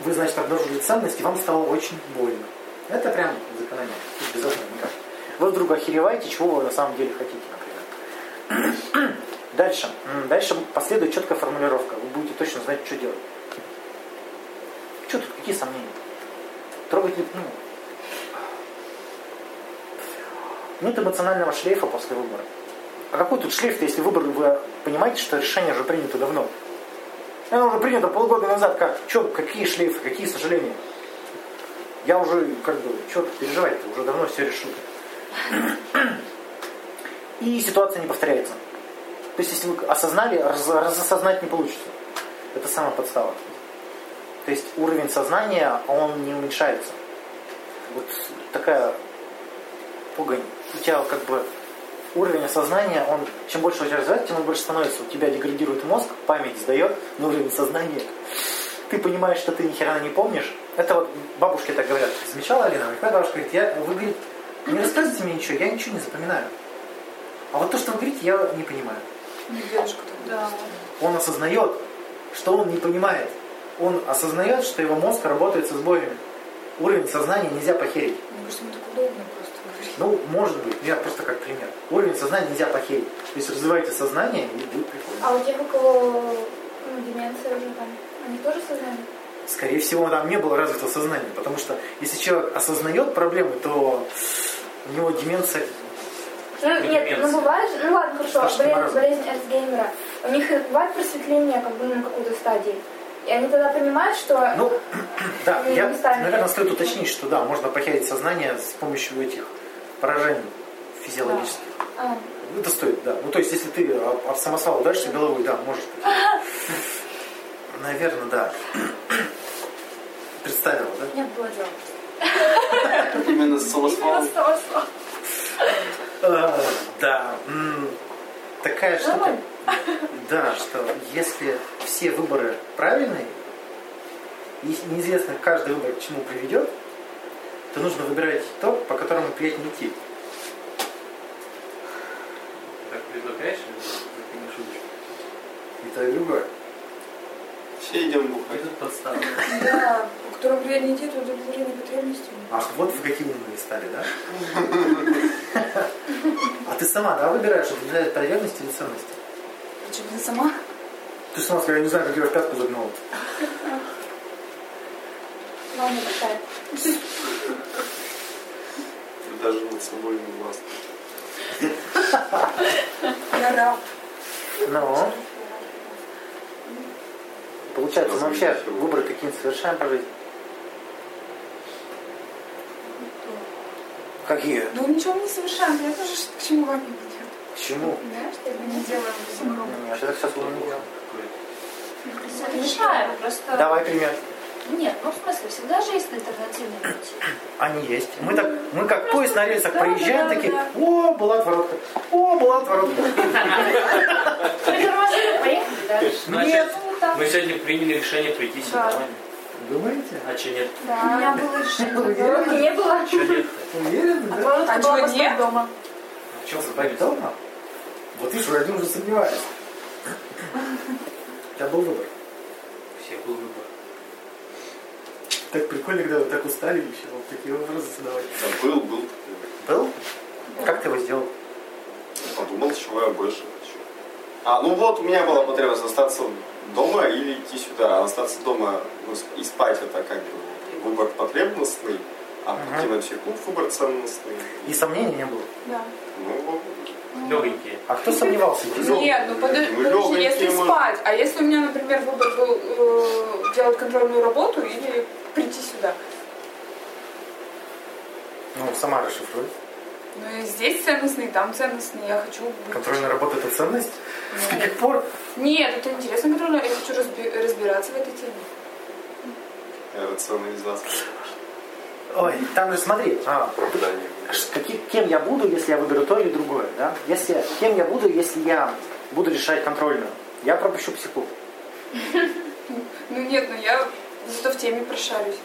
вы, 0.00 0.12
значит, 0.12 0.38
обнаружили 0.38 0.78
ценность, 0.78 1.20
и 1.20 1.22
вам 1.22 1.36
стало 1.36 1.64
очень 1.64 1.98
больно. 2.16 2.44
Это 2.88 3.10
прям 3.10 3.30
закономерно. 3.58 3.94
Без 4.34 4.40
этого 4.40 4.64
никак. 4.74 4.90
Вы 5.38 5.50
вдруг 5.50 5.70
охереваете, 5.70 6.28
чего 6.28 6.56
вы 6.56 6.64
на 6.64 6.70
самом 6.70 6.96
деле 6.96 7.12
хотите, 7.12 7.42
например. 8.48 9.14
Дальше. 9.56 9.88
Дальше 10.28 10.54
последует 10.72 11.12
четкая 11.12 11.36
формулировка. 11.36 11.94
Вы 11.94 12.08
будете 12.20 12.34
точно 12.34 12.62
знать, 12.62 12.80
что 12.86 12.96
делать. 12.96 13.18
Что 15.08 15.18
тут, 15.18 15.28
какие 15.36 15.54
сомнения? 15.54 15.86
Трогать 16.90 17.16
ли, 17.18 17.24
ну, 17.34 17.42
нет 20.80 20.98
эмоционального 20.98 21.52
шлейфа 21.52 21.86
после 21.86 22.16
выбора. 22.16 22.42
А 23.10 23.18
какой 23.18 23.38
тут 23.38 23.52
шлейф-то, 23.52 23.84
если 23.84 24.02
выбор, 24.02 24.22
вы 24.24 24.58
понимаете, 24.84 25.22
что 25.22 25.38
решение 25.38 25.72
уже 25.72 25.84
принято 25.84 26.18
давно? 26.18 26.46
Оно 27.50 27.68
уже 27.68 27.78
принято 27.78 28.08
полгода 28.08 28.46
назад. 28.46 28.76
Как? 28.78 29.00
Че, 29.06 29.24
какие 29.24 29.64
шлейфы, 29.64 29.98
какие 30.00 30.26
сожаления? 30.26 30.74
Я 32.04 32.18
уже, 32.18 32.54
как 32.64 32.78
бы, 32.80 32.94
что 33.10 33.22
переживать-то, 33.22 33.88
уже 33.88 34.02
давно 34.04 34.26
все 34.26 34.46
решил. 34.46 34.70
И 37.40 37.60
ситуация 37.60 38.02
не 38.02 38.08
повторяется. 38.08 38.52
То 39.36 39.42
есть, 39.42 39.52
если 39.52 39.68
вы 39.68 39.86
осознали, 39.86 40.38
раз- 40.38 40.68
разосознать 40.68 41.42
не 41.42 41.48
получится. 41.48 41.88
Это 42.54 42.68
самая 42.68 42.90
подстава. 42.90 43.32
То 44.44 44.50
есть 44.50 44.66
уровень 44.76 45.08
сознания, 45.08 45.80
он 45.86 46.24
не 46.24 46.34
уменьшается. 46.34 46.90
Вот 47.94 48.04
такая 48.52 48.92
погонь. 50.16 50.42
У 50.74 50.78
тебя 50.78 51.02
как 51.08 51.24
бы 51.24 51.42
уровень 52.14 52.44
осознания, 52.44 53.04
он 53.08 53.20
чем 53.48 53.60
больше 53.60 53.82
у 53.82 53.86
тебя 53.86 53.98
развивается, 53.98 54.28
тем 54.28 54.36
он 54.36 54.42
больше 54.44 54.62
становится. 54.62 55.02
У 55.02 55.06
тебя 55.06 55.30
деградирует 55.30 55.84
мозг, 55.84 56.08
память 56.26 56.58
сдает 56.58 56.96
на 57.18 57.28
уровень 57.28 57.50
сознания. 57.50 58.02
Ты 58.90 58.98
понимаешь, 58.98 59.38
что 59.38 59.52
ты 59.52 59.64
ни 59.64 59.72
хера 59.72 59.98
не 60.00 60.08
помнишь. 60.08 60.54
Это 60.76 60.94
вот 60.94 61.10
бабушки 61.38 61.72
так 61.72 61.86
говорят. 61.88 62.10
Замечала 62.32 62.64
Алина? 62.64 62.86
Моя 63.02 63.12
бабушка 63.12 63.34
говорит, 63.34 63.52
я, 63.52 63.74
вы, 63.86 63.94
говорит, 63.94 64.16
не 64.66 64.78
рассказывайте 64.78 65.24
мне 65.24 65.34
ничего, 65.34 65.58
я 65.58 65.70
ничего 65.70 65.94
не 65.94 66.00
запоминаю. 66.00 66.46
А 67.52 67.58
вот 67.58 67.70
то, 67.70 67.78
что 67.78 67.92
вы 67.92 67.98
говорите, 67.98 68.18
я 68.22 68.50
не 68.56 68.62
понимаю. 68.62 68.98
Дедушка 69.50 70.00
там. 70.02 70.28
Да. 70.28 70.50
Он 71.00 71.16
осознает, 71.16 71.72
что 72.34 72.56
он 72.56 72.70
не 72.70 72.76
понимает. 72.76 73.28
Он 73.80 74.02
осознает, 74.06 74.64
что 74.64 74.82
его 74.82 74.96
мозг 74.96 75.24
работает 75.24 75.68
со 75.68 75.74
сбоями. 75.74 76.16
Уровень 76.80 77.08
сознания 77.08 77.50
нельзя 77.50 77.74
похерить. 77.74 78.16
Мне 78.30 78.44
кажется, 78.44 78.64
ему 78.64 78.72
так 78.72 78.82
удобно 78.92 79.24
просто. 79.36 79.47
Ну, 79.98 80.18
может 80.30 80.56
быть, 80.64 80.76
я 80.84 80.96
просто 80.96 81.22
как 81.22 81.38
пример. 81.40 81.68
Уровень 81.90 82.14
сознания 82.14 82.48
нельзя 82.50 82.66
похерить. 82.66 83.08
То 83.08 83.36
есть 83.36 83.50
развивайте 83.50 83.90
сознание, 83.92 84.44
и 84.46 84.76
будет 84.76 84.86
прикольно. 84.86 85.20
А 85.22 85.34
у 85.34 85.44
тех, 85.44 85.60
у 85.60 85.64
кого 85.64 86.12
ну, 86.12 87.02
деменция 87.06 87.56
уже 87.56 87.66
там, 87.78 87.88
они 88.26 88.38
тоже 88.38 88.60
сознание? 88.60 89.04
Скорее 89.46 89.78
всего, 89.80 90.08
там 90.08 90.28
не 90.28 90.36
было 90.36 90.56
развитого 90.56 90.90
сознания, 90.90 91.28
потому 91.34 91.56
что 91.56 91.74
если 92.00 92.18
человек 92.18 92.54
осознает 92.54 93.14
проблемы, 93.14 93.52
то 93.62 94.06
у 94.88 94.92
него 94.92 95.10
деменция 95.10 95.62
Ну, 96.62 96.68
нет, 96.68 96.82
Деменция. 96.82 97.26
ну 97.26 97.38
бывает 97.38 97.70
ну 97.82 97.92
ладно, 97.94 98.18
хорошо, 98.18 98.58
болезнь, 98.58 98.94
болезнь 98.94 99.22
Эрцгеймера. 99.26 99.90
У 100.24 100.30
них 100.32 100.48
бывает 100.68 100.92
просветление 100.94 101.60
как 101.62 101.74
бы 101.76 101.84
на 101.94 102.02
какой-то 102.02 102.32
стадии. 102.32 102.74
И 103.26 103.30
они 103.30 103.48
тогда 103.48 103.68
понимают, 103.70 104.16
что 104.16 104.54
Ну, 104.56 104.72
да, 105.46 105.62
Ну, 105.66 105.74
я, 105.74 105.94
наверное, 106.02 106.48
стоит 106.48 106.70
уточнить, 106.70 107.08
что 107.08 107.26
да, 107.28 107.44
можно 107.44 107.68
похерить 107.68 108.06
сознание 108.06 108.56
с 108.58 108.72
помощью 108.74 109.22
этих 109.22 109.44
поражений 110.00 110.42
физиологических. 111.02 111.62
а, 111.98 112.16
Это 112.58 112.70
стоит, 112.70 113.02
да. 113.04 113.16
Ну, 113.24 113.30
то 113.30 113.38
есть, 113.38 113.52
если 113.52 113.68
ты 113.70 113.92
об, 113.94 114.26
об 114.28 114.36
самосвал 114.36 114.80
ударишься 114.80 115.08
головой, 115.10 115.42
да, 115.42 115.56
можешь. 115.66 115.84
Наверное, 117.82 118.24
да. 118.30 118.52
Представила, 120.42 120.90
да? 121.00 121.06
Нет, 121.14 121.28
было 121.36 121.48
дело. 121.48 121.68
Именно 123.28 123.58
с 123.60 123.70
самосвалом. 123.70 124.28
Э, 126.22 126.58
Да. 127.00 127.34
м, 127.46 127.88
Такая 128.62 128.98
штука. 128.98 129.36
Да, 130.28 130.54
что 130.56 130.84
если 131.14 131.56
все 131.84 132.10
выборы 132.10 132.56
правильные, 132.76 133.26
и 134.64 134.76
неизвестно 134.90 135.34
каждый 135.40 135.74
выбор 135.74 135.92
к 135.92 136.00
чему 136.00 136.20
приведет, 136.22 136.68
то 137.78 137.84
нужно 137.84 138.04
выбирать 138.04 138.42
то, 138.60 138.72
по 138.88 138.96
которому 138.96 139.28
приятнее 139.30 139.70
идти. 139.70 139.92
Так 142.90 143.02
предлагаешь 143.12 143.58
или 143.58 144.40
не 144.40 144.50
шутишь? 144.50 144.82
И 145.84 145.88
то, 145.94 146.04
и 146.04 146.12
другое. 146.12 146.44
Все 147.80 148.08
идем 148.08 148.26
бухать. 148.26 148.62
тут 148.62 148.76
подстава. 148.78 149.16
Да, 149.62 150.08
по 150.24 150.36
которому 150.36 150.60
приятнее 150.62 150.96
идти, 150.96 151.06
то 151.06 151.18
удовлетворение 151.20 151.76
потребностей. 151.76 152.30
Ах, 152.50 152.68
вот 152.76 152.92
вы 152.92 153.08
какие 153.08 153.28
умные 153.28 153.58
стали, 153.58 153.88
да? 153.92 154.04
А 156.70 156.74
ты 156.78 156.84
сама, 156.84 157.16
да, 157.16 157.30
выбираешь, 157.30 157.70
удовлетворяет 157.70 158.14
потребности 158.14 158.62
или 158.62 158.70
ценности? 158.70 159.14
Причем 159.88 160.04
ты 160.12 160.18
сама? 160.18 160.52
Ты 161.34 161.40
сама 161.40 161.60
сказала, 161.60 161.78
я 161.78 161.82
не 161.82 161.88
знаю, 161.88 162.06
как 162.06 162.16
я 162.16 162.24
в 162.24 162.32
пятку 162.32 162.56
загнал. 162.56 162.90
мама 165.76 166.00
такая. 166.00 166.38
Собой 169.80 170.14
не 170.14 170.42
властны. 170.42 170.64
Я 173.40 173.56
раб. 173.56 173.78
Ну, 174.68 175.12
получается, 177.76 178.14
мы 178.14 178.20
вообще 178.20 178.60
выборы 178.66 179.02
какие-нибудь 179.02 179.40
совершаем 179.40 179.78
по 179.78 179.88
жизни. 179.88 180.06
Какие? 184.26 184.68
Ну 184.74 184.88
ничего 184.88 185.14
мы 185.14 185.22
не 185.22 185.28
совершаем, 185.28 185.80
я 185.82 185.92
тоже 185.92 186.12
к 186.38 186.42
чему 186.42 186.66
вам 186.66 186.80
не 186.80 186.92
придет. 186.92 187.28
К 187.54 187.58
чему? 187.58 187.98
Знаешь, 188.10 188.34
что 188.34 188.50
Мы 188.60 188.74
не 188.74 188.84
делаем. 188.84 189.14
Ну, 189.42 189.66
Я 189.88 189.96
сейчас 189.96 190.16
сейчас 190.16 190.36
уже 190.36 190.48
не 190.50 190.66
делал. 190.66 190.80
Решаем, 192.62 193.16
просто... 193.20 193.56
Давай 193.56 193.84
пример. 193.84 194.14
Нет, 194.70 194.94
ну 195.02 195.10
в 195.10 195.14
смысле, 195.22 195.48
всегда 195.48 195.80
же 195.80 195.92
есть 195.92 196.12
альтернативные 196.12 196.80
пути. 196.80 197.14
Они 197.58 197.86
есть. 197.86 198.10
Мы 198.20 198.34
так, 198.34 198.50
мы 198.72 198.84
как 198.86 199.10
поезд 199.10 199.34
на 199.34 199.46
рельсах 199.46 199.72
Да, 199.72 199.80
проезжаем, 199.80 200.28
да, 200.28 200.34
такие, 200.34 200.52
да. 200.52 200.66
о, 200.76 201.12
была 201.12 201.38
отворотка, 201.38 201.76
о, 202.12 202.36
была 202.38 202.58
отворотка. 202.58 203.02
Притормозили, 204.66 205.38
поехали 205.38 205.86
дальше. 205.88 206.18
Мы 206.28 206.44
Нет. 206.44 206.66
опять- 207.00 207.16
Мы 207.16 207.26
сегодня 207.26 207.58
приняли 207.58 207.94
решение 207.94 208.32
прийти 208.32 208.62
сюда. 208.62 208.90
Да. 208.92 209.02
Думаете? 209.70 210.20
А 210.28 210.34
че 210.34 210.50
нет? 210.50 210.68
Да. 210.86 211.00
У 211.02 211.06
меня 211.16 211.32
было 211.36 211.58
решение. 211.58 212.60
Не 212.60 212.70
было. 212.74 213.06
Че 213.10 213.16
нет-то? 213.18 213.78
Уверен, 213.78 214.28
да? 214.28 214.64
А 214.68 214.80
чего, 214.82 214.92
посреди 214.98 215.18
нет? 215.20 215.36
дома. 215.36 215.68
В 216.44 216.48
чем 216.48 216.60
Спать 216.62 216.74
забавить? 216.74 216.98
дома? 216.98 217.32
Вот 218.20 218.32
видишь, 218.34 218.48
один 218.50 218.76
уже 218.76 218.86
сомневается. 218.86 219.40
У 220.54 221.58
тебя 221.58 221.68
был 221.68 221.80
выбор. 221.82 222.04
Все 223.04 223.16
был 223.26 223.34
выбор. 223.34 223.64
Так 225.52 225.68
прикольно, 225.68 226.02
когда 226.02 226.18
вы 226.18 226.24
так 226.26 226.44
устали 226.44 226.78
еще, 226.78 227.08
вот 227.12 227.26
такие 227.30 227.54
вопросы 227.54 227.86
задавать. 227.98 228.24
Да, 228.40 228.66
был, 228.68 228.80
был. 228.80 229.02
Был? 229.66 229.90
Как 230.64 230.82
ты 230.82 230.88
его 230.88 230.98
сделал? 230.98 231.26
Подумал, 232.36 232.72
чего 232.74 233.02
я 233.02 233.08
больше 233.08 233.38
хочу. 233.38 233.78
А, 234.44 234.62
ну 234.62 234.74
вот, 234.74 235.00
у 235.00 235.02
меня 235.02 235.24
была 235.24 235.44
потребность 235.44 235.84
остаться 235.84 236.24
дома 236.74 237.06
или 237.06 237.34
идти 237.34 237.58
сюда. 237.58 237.98
А 237.98 238.04
остаться 238.04 238.40
дома 238.44 238.80
ну, 239.06 239.14
и 239.40 239.44
спать 239.44 239.78
это 239.82 240.02
как 240.02 240.18
бы 240.18 240.84
выбор 240.84 241.06
потребностный, 241.16 241.98
а 242.44 242.52
Ага. 242.52 242.60
пойти 242.70 242.88
на 242.88 243.00
психу 243.00 243.30
выбор 243.46 243.70
ценностный. 243.70 244.34
И 244.66 244.74
сомнений 244.74 245.14
не 245.14 245.24
было. 245.24 245.40
Да. 245.66 245.82
Ну, 246.26 246.42
вот. 246.52 246.60
Легенькие. 247.28 247.78
А 247.88 247.94
кто 247.94 248.12
сомневался? 248.12 248.66
Нет, 248.76 249.22
ну 249.28 249.34
подожди, 249.36 249.72
Мы 249.72 249.84
подожди, 249.84 250.22
если 250.22 250.48
мы. 250.48 250.64
спать, 250.66 250.98
а 251.04 251.14
если 251.14 251.42
у 251.42 251.46
меня, 251.46 251.60
например, 251.62 252.00
выбор 252.02 252.36
был 252.36 252.58
э, 252.62 253.54
делать 253.56 253.76
контрольную 253.78 254.22
работу 254.22 254.60
или 254.60 255.04
прийти 255.38 255.60
сюда? 255.60 255.94
Ну, 258.56 258.64
сама 258.80 259.02
расшифруй. 259.02 259.44
Ну 260.16 260.38
и 260.40 260.42
здесь 260.42 260.82
ценностный, 260.84 261.28
там 261.28 261.54
ценностный, 261.54 262.08
я 262.08 262.20
хочу 262.26 262.42
быть. 262.42 262.72
Контрольная 262.72 263.08
работа 263.08 263.36
это 263.36 263.48
ценность? 263.54 263.92
С 264.36 264.52
Ну, 264.52 264.58
каких 264.58 264.78
пор? 264.78 265.04
Нет, 265.36 265.76
это 265.76 265.90
интересно 265.90 266.30
контрольная, 266.30 266.62
я 266.64 266.68
хочу 266.70 266.92
разби- 267.00 267.42
разбираться 267.44 267.92
в 267.92 267.96
этой 267.96 268.12
теме. 268.12 268.32
рационализация. 270.12 270.90
Ой, 272.16 272.34
там 272.54 272.72
же 272.72 272.78
смотри, 272.78 273.18
а, 273.26 273.52
ш- 274.32 274.46
каки- 274.54 274.80
кем 274.92 275.08
я 275.08 275.18
буду, 275.18 275.48
если 275.48 275.72
я 275.72 275.76
выберу 275.78 276.06
то 276.06 276.18
или 276.18 276.30
другое, 276.30 276.66
да? 276.78 276.94
Если, 277.06 277.44
кем 277.60 277.76
я 277.76 277.84
буду, 277.84 278.08
если 278.08 278.40
я 278.40 278.74
буду 279.12 279.30
решать 279.30 279.62
контрольную? 279.64 280.08
Я 280.44 280.56
пропущу 280.56 280.92
психу. 280.92 281.26
Ну 283.10 283.22
нет, 283.22 283.48
ну 283.48 283.56
я 283.62 283.88
зато 284.28 284.50
в 284.50 284.60
теме 284.60 284.82
прошарюсь. 284.82 285.36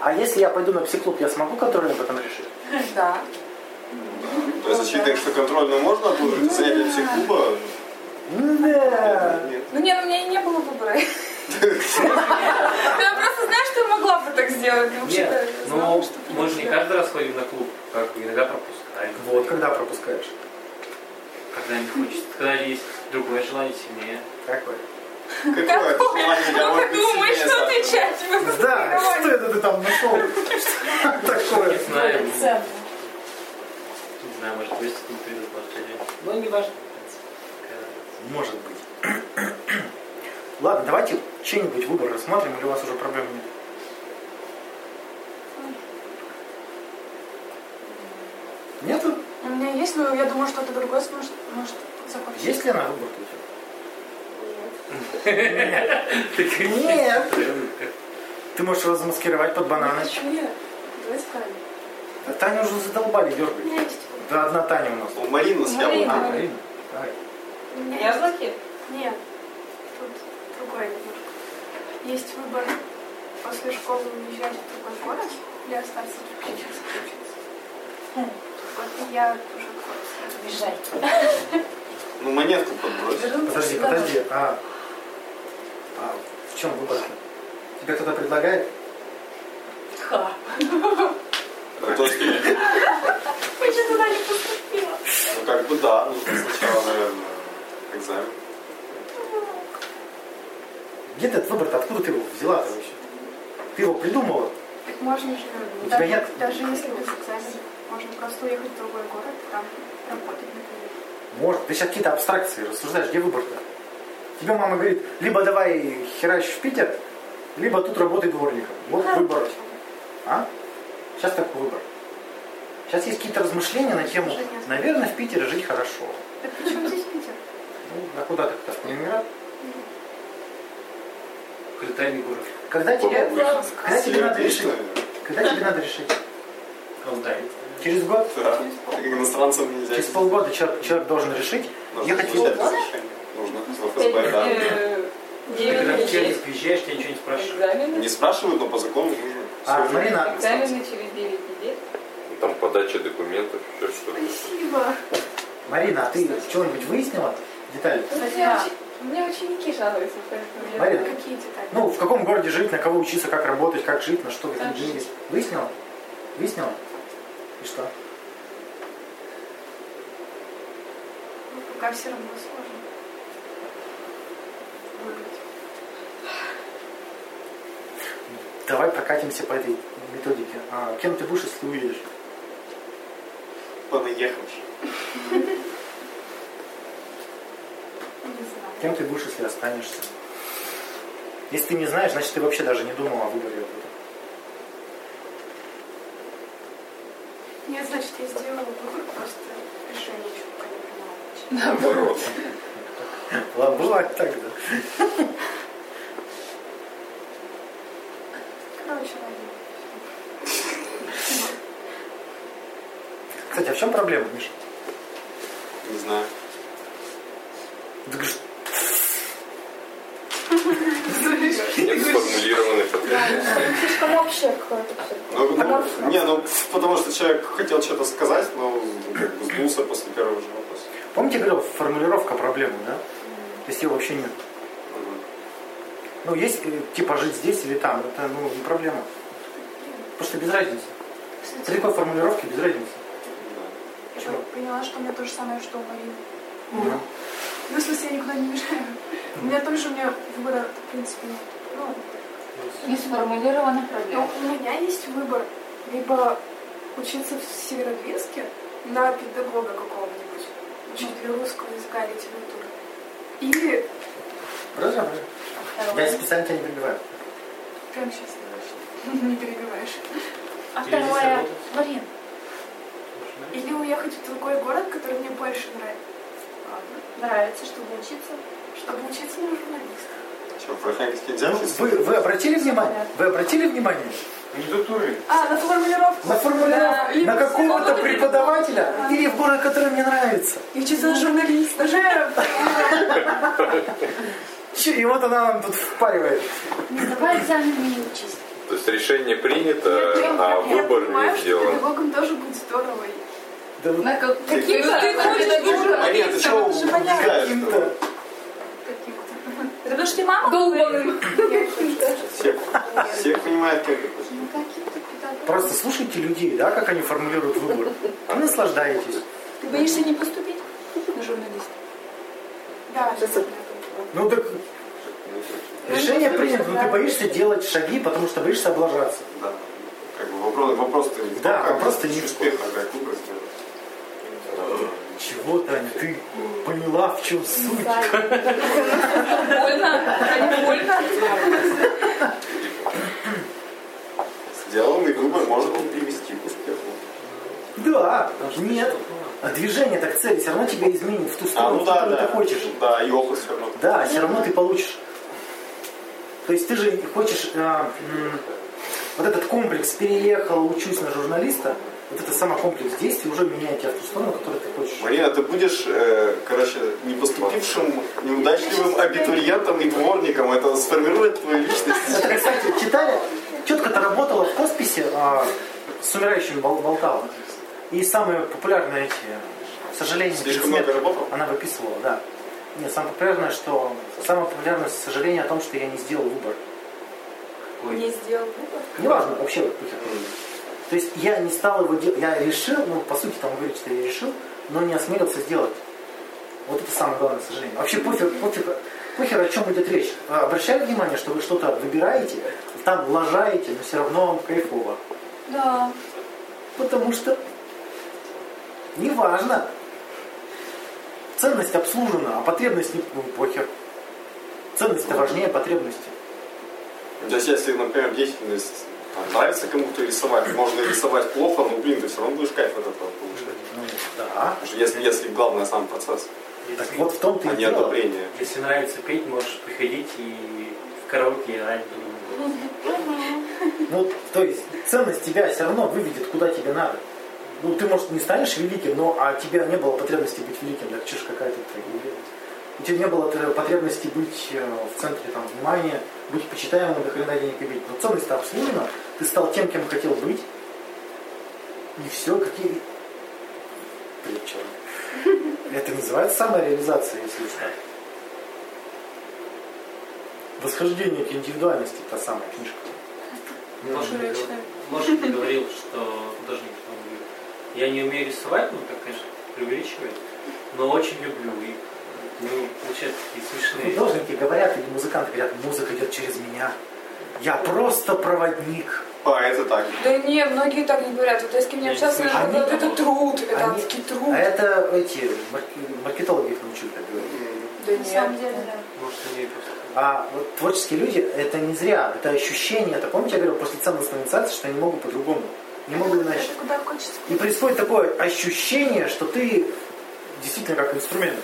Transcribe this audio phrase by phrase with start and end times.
[0.00, 2.48] А если я пойду на психклуб, я смогу контрольную потом решить?
[2.94, 3.18] Да.
[4.64, 7.58] То есть очевидно, что контрольную можно отложить, занятие психклуба?
[8.30, 9.40] Да.
[9.50, 9.62] Нет.
[9.72, 10.94] Ну нет, у меня и не было выбора.
[11.60, 11.68] Я
[13.14, 14.92] просто знаю, что я могла бы так сделать.
[15.08, 19.12] Нет, ну мы же не каждый раз ходим на клуб, как иногда пропускаем.
[19.26, 20.30] Вот, когда пропускаешь?
[21.54, 24.20] Когда не хочется, когда есть другое желание сильнее.
[24.46, 24.74] Какой?
[25.42, 28.16] Какое это желание для Ну ты думаешь, что отвечать?
[28.60, 30.10] Да, что это ты там нашел?
[30.10, 31.78] Что такое?
[31.78, 32.28] Не знаю, ну,
[34.28, 35.48] не знаю, может быть, не придут.
[36.24, 36.72] Но не важно.
[38.30, 38.76] Может быть.
[40.60, 43.42] Ладно, давайте чей-нибудь выбор рассмотрим, или у вас уже проблем нет?
[48.82, 49.14] Нету?
[49.44, 51.74] У меня есть, но я думаю, что-то другое сможет, может
[52.08, 52.42] захочет.
[52.42, 53.08] Есть ли на выбор?
[56.84, 57.34] Нет.
[58.56, 60.04] Ты можешь его замаскировать под бананы.
[60.04, 60.50] Почему нет?
[61.04, 61.54] Давай справим.
[62.26, 63.92] А Таня уже задолбали дергать.
[64.30, 65.10] Да одна Таня у нас.
[65.16, 66.12] У Марины с Марина.
[66.12, 66.32] А, яблоком.
[66.32, 66.54] Марина.
[66.92, 67.10] Давай.
[68.02, 68.52] Яблоки?
[68.90, 69.14] Нет.
[69.98, 70.10] Тут
[70.58, 71.22] другой немножко.
[72.04, 72.64] Есть выбор
[73.44, 75.30] после школы уезжать в другой город
[75.66, 78.30] или остаться сейчас учиться.
[78.76, 80.12] Вот и я уже город
[80.46, 81.64] Бежать.
[82.22, 83.20] Ну, монетку подбрось.
[83.20, 84.22] Подожди, подожди.
[84.30, 84.58] А,
[86.02, 86.14] а
[86.54, 86.98] в чем выбор?
[87.80, 88.68] Тебе кто-то предлагает?
[90.00, 90.32] Ха.
[90.60, 92.18] Ну, то есть,
[93.58, 94.98] Почему туда не поступила?
[95.40, 97.24] ну, как бы да, нужно сначала, наверное,
[97.94, 98.24] экзамен.
[101.16, 101.78] Где этот выбор-то?
[101.78, 102.90] Откуда ты его взяла-то вообще?
[103.76, 104.50] Ты его придумала?
[104.86, 105.42] Так можно же,
[105.82, 106.28] У тебя даже, нет?
[106.38, 109.64] даже если без экзамена, можно просто уехать в другой город, там
[110.10, 110.90] работать, например.
[111.38, 111.66] Может.
[111.66, 113.08] Ты сейчас какие-то абстракции рассуждаешь.
[113.10, 113.56] Где выбор-то?
[114.42, 116.92] Тебе мама говорит, либо давай херач в Питер,
[117.58, 118.74] либо тут работай дворником.
[118.90, 119.48] Вот выбор.
[120.26, 120.48] А?
[121.16, 121.78] Сейчас такой выбор.
[122.88, 124.36] Сейчас есть какие-то размышления на тему,
[124.66, 126.06] наверное, в Питере жить хорошо.
[126.42, 127.30] Так почему здесь Питер?
[127.94, 129.24] Ну, а куда ты как В Калининград?
[131.78, 132.44] Критерий город.
[132.68, 133.30] Когда тебе,
[133.84, 134.72] когда тебе надо решить?
[135.22, 136.12] Когда тебе надо решить?
[137.06, 137.36] Алтай.
[137.84, 138.28] Через год?
[138.36, 138.58] Да.
[139.04, 139.94] Иностранцам нельзя.
[139.94, 143.02] Через полгода человек, человек должен решить, Нужно ехать в получать
[143.78, 144.48] в ФСБ, да.
[144.48, 145.02] Э,
[145.56, 147.98] Ты когда в Челябинск приезжаешь, тебя ничего не спрашивают.
[147.98, 149.42] Не спрашивают, но по закону нужно.
[149.66, 149.88] А.
[149.92, 151.16] Марина, Экзамены через 9
[151.50, 151.76] недель.
[152.40, 154.18] Там подача документов, еще что-то.
[154.20, 154.94] Спасибо.
[155.68, 157.34] Марина, а ты что-нибудь выяснила?
[157.72, 158.02] Детали?
[158.12, 160.78] Учи- Мне ученики жалуются, поэтому я...
[160.80, 161.68] Марина, Какие детали?
[161.72, 164.92] ну, в каком городе жить, на кого учиться, как работать, как жить, на что, деньги.
[164.98, 165.08] жить.
[165.30, 165.68] Выяснила?
[166.38, 166.70] Выяснила?
[167.62, 167.88] И что?
[171.54, 172.71] Ну, пока все равно сложно.
[178.66, 179.76] Давай прокатимся по этой
[180.14, 180.58] методике.
[180.70, 182.00] А, кем ты будешь, если уедешь?
[183.90, 184.62] Понаехавший.
[188.80, 189.96] Кем ты будешь, если останешься?
[191.50, 193.56] Если ты не знаешь, значит ты вообще даже не думал о выборе.
[193.56, 193.82] об этом.
[197.68, 199.38] Нет, значит, я сделала выбор, просто
[199.92, 201.66] решение еще пока не приняла.
[201.66, 202.18] Наоборот.
[203.56, 204.48] Ладно, бывает так, да.
[208.86, 209.52] Короче, ладно.
[213.50, 214.48] Кстати, а в чем проблема, Миша?
[215.90, 216.24] Не знаю.
[218.06, 218.38] Ты говоришь,
[221.76, 223.50] Нет сформулированной потребности.
[223.80, 225.16] Слишком общее какое-то все.
[225.32, 228.82] Ну, не, ну, потому что человек хотел что-то сказать, но
[229.14, 230.84] как бы сдулся после первого же вопроса.
[231.14, 232.98] помните, говорил, формулировка проблемы, да?
[233.64, 234.30] То есть ее вообще нет.
[236.24, 239.02] Ну, есть э, типа жить здесь или там, это ну, не проблема.
[240.18, 240.84] Потому что без разницы.
[241.66, 242.92] При такой формулировке без разницы.
[244.16, 244.36] Я Чего?
[244.54, 246.12] поняла, что у меня то же самое, что у Марины.
[246.72, 247.00] Ну,
[247.70, 248.82] Ну, в смысле, я никуда не мешаю.
[249.40, 251.36] У меня тоже, у меня выбора, в принципе, нет.
[251.76, 254.28] Ну, Не сформулирована но проблема.
[254.40, 255.42] у меня есть выбор.
[255.92, 256.38] Либо
[256.96, 258.44] учиться в Северодвинске
[258.86, 260.46] на педагога какого-нибудь,
[260.94, 262.66] учителя русского языка литературы.
[263.42, 263.84] Или
[264.76, 265.08] правильно,
[265.76, 266.00] правильно.
[266.00, 266.98] Я специально тебя не прибиваю.
[267.92, 268.36] прямо сейчас
[269.04, 269.96] не перебиваешь.
[270.74, 271.46] А здесь второе?
[271.74, 272.00] Марин,
[273.52, 276.02] или уехать в другой город, который мне больше нравится.
[277.20, 278.32] Нравится, чтобы учиться.
[278.78, 280.12] Чтобы учиться на журналиста.
[280.60, 281.82] Что, в Архангельске нельзя учиться?
[281.82, 283.06] Вы, вы обратили внимание?
[283.18, 284.06] Вы обратили внимание?
[284.52, 285.16] Кандидатуры.
[285.28, 286.28] А, на формулировку.
[286.28, 290.58] На формулировку, Да, на какого-то преподавателя или в город, который мне нравится.
[290.74, 290.80] И.
[290.82, 291.32] Уже
[294.74, 296.42] Чё, И вот она нам тут впаривает.
[296.90, 298.36] Не давай экзамен не учись.
[298.68, 301.66] То есть решение принято, Я- а выбор не что сделан.
[301.74, 303.04] педагогом тоже будет здорово.
[303.84, 307.20] Да вот На как- Каким-то ты хочешь ты чего же понятно.
[307.20, 307.42] убегаешь?
[307.42, 307.76] каким-то.
[309.84, 311.20] Это потому что ты мама Долбаным.
[313.14, 314.08] Всех понимает, как это.
[314.30, 314.46] Ну.
[315.46, 317.88] Просто слушайте людей, да, как они формулируют выбор.
[318.28, 319.16] А наслаждаетесь.
[319.60, 320.56] Ты боишься не поступить
[321.16, 321.70] на журналиста?
[322.94, 323.12] Да,
[324.14, 324.44] Ну так
[325.88, 329.20] решение принято, но ты боишься делать шаги, потому что боишься облажаться.
[329.40, 329.52] Да.
[330.18, 332.92] Как бы вопрос, вопрос-то не в том, Да, как вопрос-то не в успех, а как
[332.94, 333.42] выбор сделать.
[335.18, 336.16] Чего, Таня, ты
[336.66, 337.70] поняла, в чем суть?
[337.72, 337.88] Больно?
[340.18, 340.94] А больно?
[344.68, 346.78] Сделанный выбор может он привести к успеху.
[347.76, 348.94] Да, нет.
[349.42, 351.94] А движение так цели все равно тебя изменит в ту А, сторону, ну в да,
[351.94, 352.26] которую да.
[352.26, 352.62] ты хочешь.
[352.80, 353.66] Да, и опыт все равно.
[353.82, 354.98] Да, все равно ты получишь.
[356.46, 357.90] То есть ты же хочешь а,
[359.18, 361.74] вот этот комплекс переехал, учусь на журналиста,
[362.12, 365.00] вот это самый комплекс действий уже меняет тебя в ту сторону, которую ты хочешь.
[365.02, 370.52] Марина, ты будешь, э, короче, не поступившим, неудачливым абитуриентом и дворником.
[370.52, 372.00] Это сформирует твою личность.
[372.08, 373.18] Это, кстати, читали?
[373.66, 375.46] Тетка-то работала в хосписе, а,
[376.02, 377.24] с умирающими бол- болтала.
[377.90, 379.14] И самые популярные эти,
[379.92, 381.28] к сожалению, Слишком много работал?
[381.30, 382.20] Она выписывала, да.
[382.78, 383.92] Нет, самое популярное, что
[384.26, 386.54] самое популярное сожаление о том, что я не сделал выбор.
[387.84, 388.80] Не сделал выбор.
[388.98, 389.98] Неважно, вообще вот похер.
[390.92, 393.90] То есть я не стал его делать, я решил, ну по сути там говорит, что
[393.90, 394.30] я решил,
[394.68, 395.72] но не осмелился сделать.
[396.68, 397.78] Вот это самое главное сожаление.
[397.78, 398.66] Вообще пофиг, пофиг,
[399.16, 400.12] похер о чем идет речь.
[400.28, 402.36] А, Обращали внимание, что вы что-то выбираете,
[402.84, 404.98] там лажаете, но все равно вам кайфово.
[405.48, 405.90] Да.
[406.76, 407.38] Потому что
[408.98, 409.66] неважно.
[411.38, 413.66] Ценность обслужена, а потребность не ну, похер.
[414.76, 416.10] Ценность-то важнее потребности.
[417.30, 418.84] То есть, если, например, деятельность
[419.32, 422.92] нравится кому-то рисовать, можно рисовать плохо, но, блин, ты все равно будешь кайф от этого
[423.20, 423.56] получать.
[423.76, 423.82] Ну,
[424.18, 424.24] да.
[424.60, 426.26] Потому что если, если главное сам процесс,
[426.78, 427.78] Так вот в том-то а не дело.
[427.78, 428.26] одобрение.
[428.40, 430.72] Если нравится петь, можешь приходить и
[431.06, 431.82] в караоке играть.
[433.90, 436.96] Ну, то есть ценность тебя все равно выведет, куда тебе надо.
[437.62, 441.06] Ну, ты, может, не станешь великим, но а тебя не было потребности быть великим, так
[441.06, 441.56] ж какая-то.
[442.80, 446.00] У тебя не было тр- потребности быть э, в центре там, внимания,
[446.32, 447.82] быть почитаемым, до хрена денег иметь.
[447.88, 450.40] Но ценность-то обслужена, ты стал тем, кем хотел быть.
[451.98, 452.80] И все, какие...
[454.24, 454.58] Блин, чё?
[455.72, 457.70] Это называется самореализация, если что.
[460.62, 462.76] Восхождение к индивидуальности, та самая книжка.
[464.90, 466.70] Может, говорил, что художник,
[467.74, 469.24] я не умею рисовать, ну, так, конечно,
[469.56, 470.12] преувеличивает,
[470.76, 471.50] но очень люблю.
[471.62, 471.74] И
[472.42, 473.94] ну, получается такие смешные.
[473.94, 476.72] Художники говорят, или музыканты говорят, музыка идет через меня.
[477.40, 479.02] Я просто проводник.
[479.24, 479.86] А, это так.
[480.02, 481.40] Да не, многие так не говорят.
[481.42, 484.02] Вот я с кем не Я общался, не они говорят, это труд, это Они- адский
[484.02, 484.28] труд.
[484.34, 485.64] А это эти марк-
[486.04, 487.30] маркетологи их научили так говорить.
[487.86, 488.40] Да На самом нет.
[488.40, 488.72] деле, да.
[489.04, 489.70] Может, они просто...
[489.94, 494.20] А вот творческие люди, это не зря, это ощущение, это помните, я говорил, после ценностной
[494.20, 495.42] инициации, что они могут по-другому.
[495.88, 496.48] Не могу иначе.
[497.28, 499.66] И происходит такое ощущение, что ты
[500.42, 501.36] действительно как инструмент.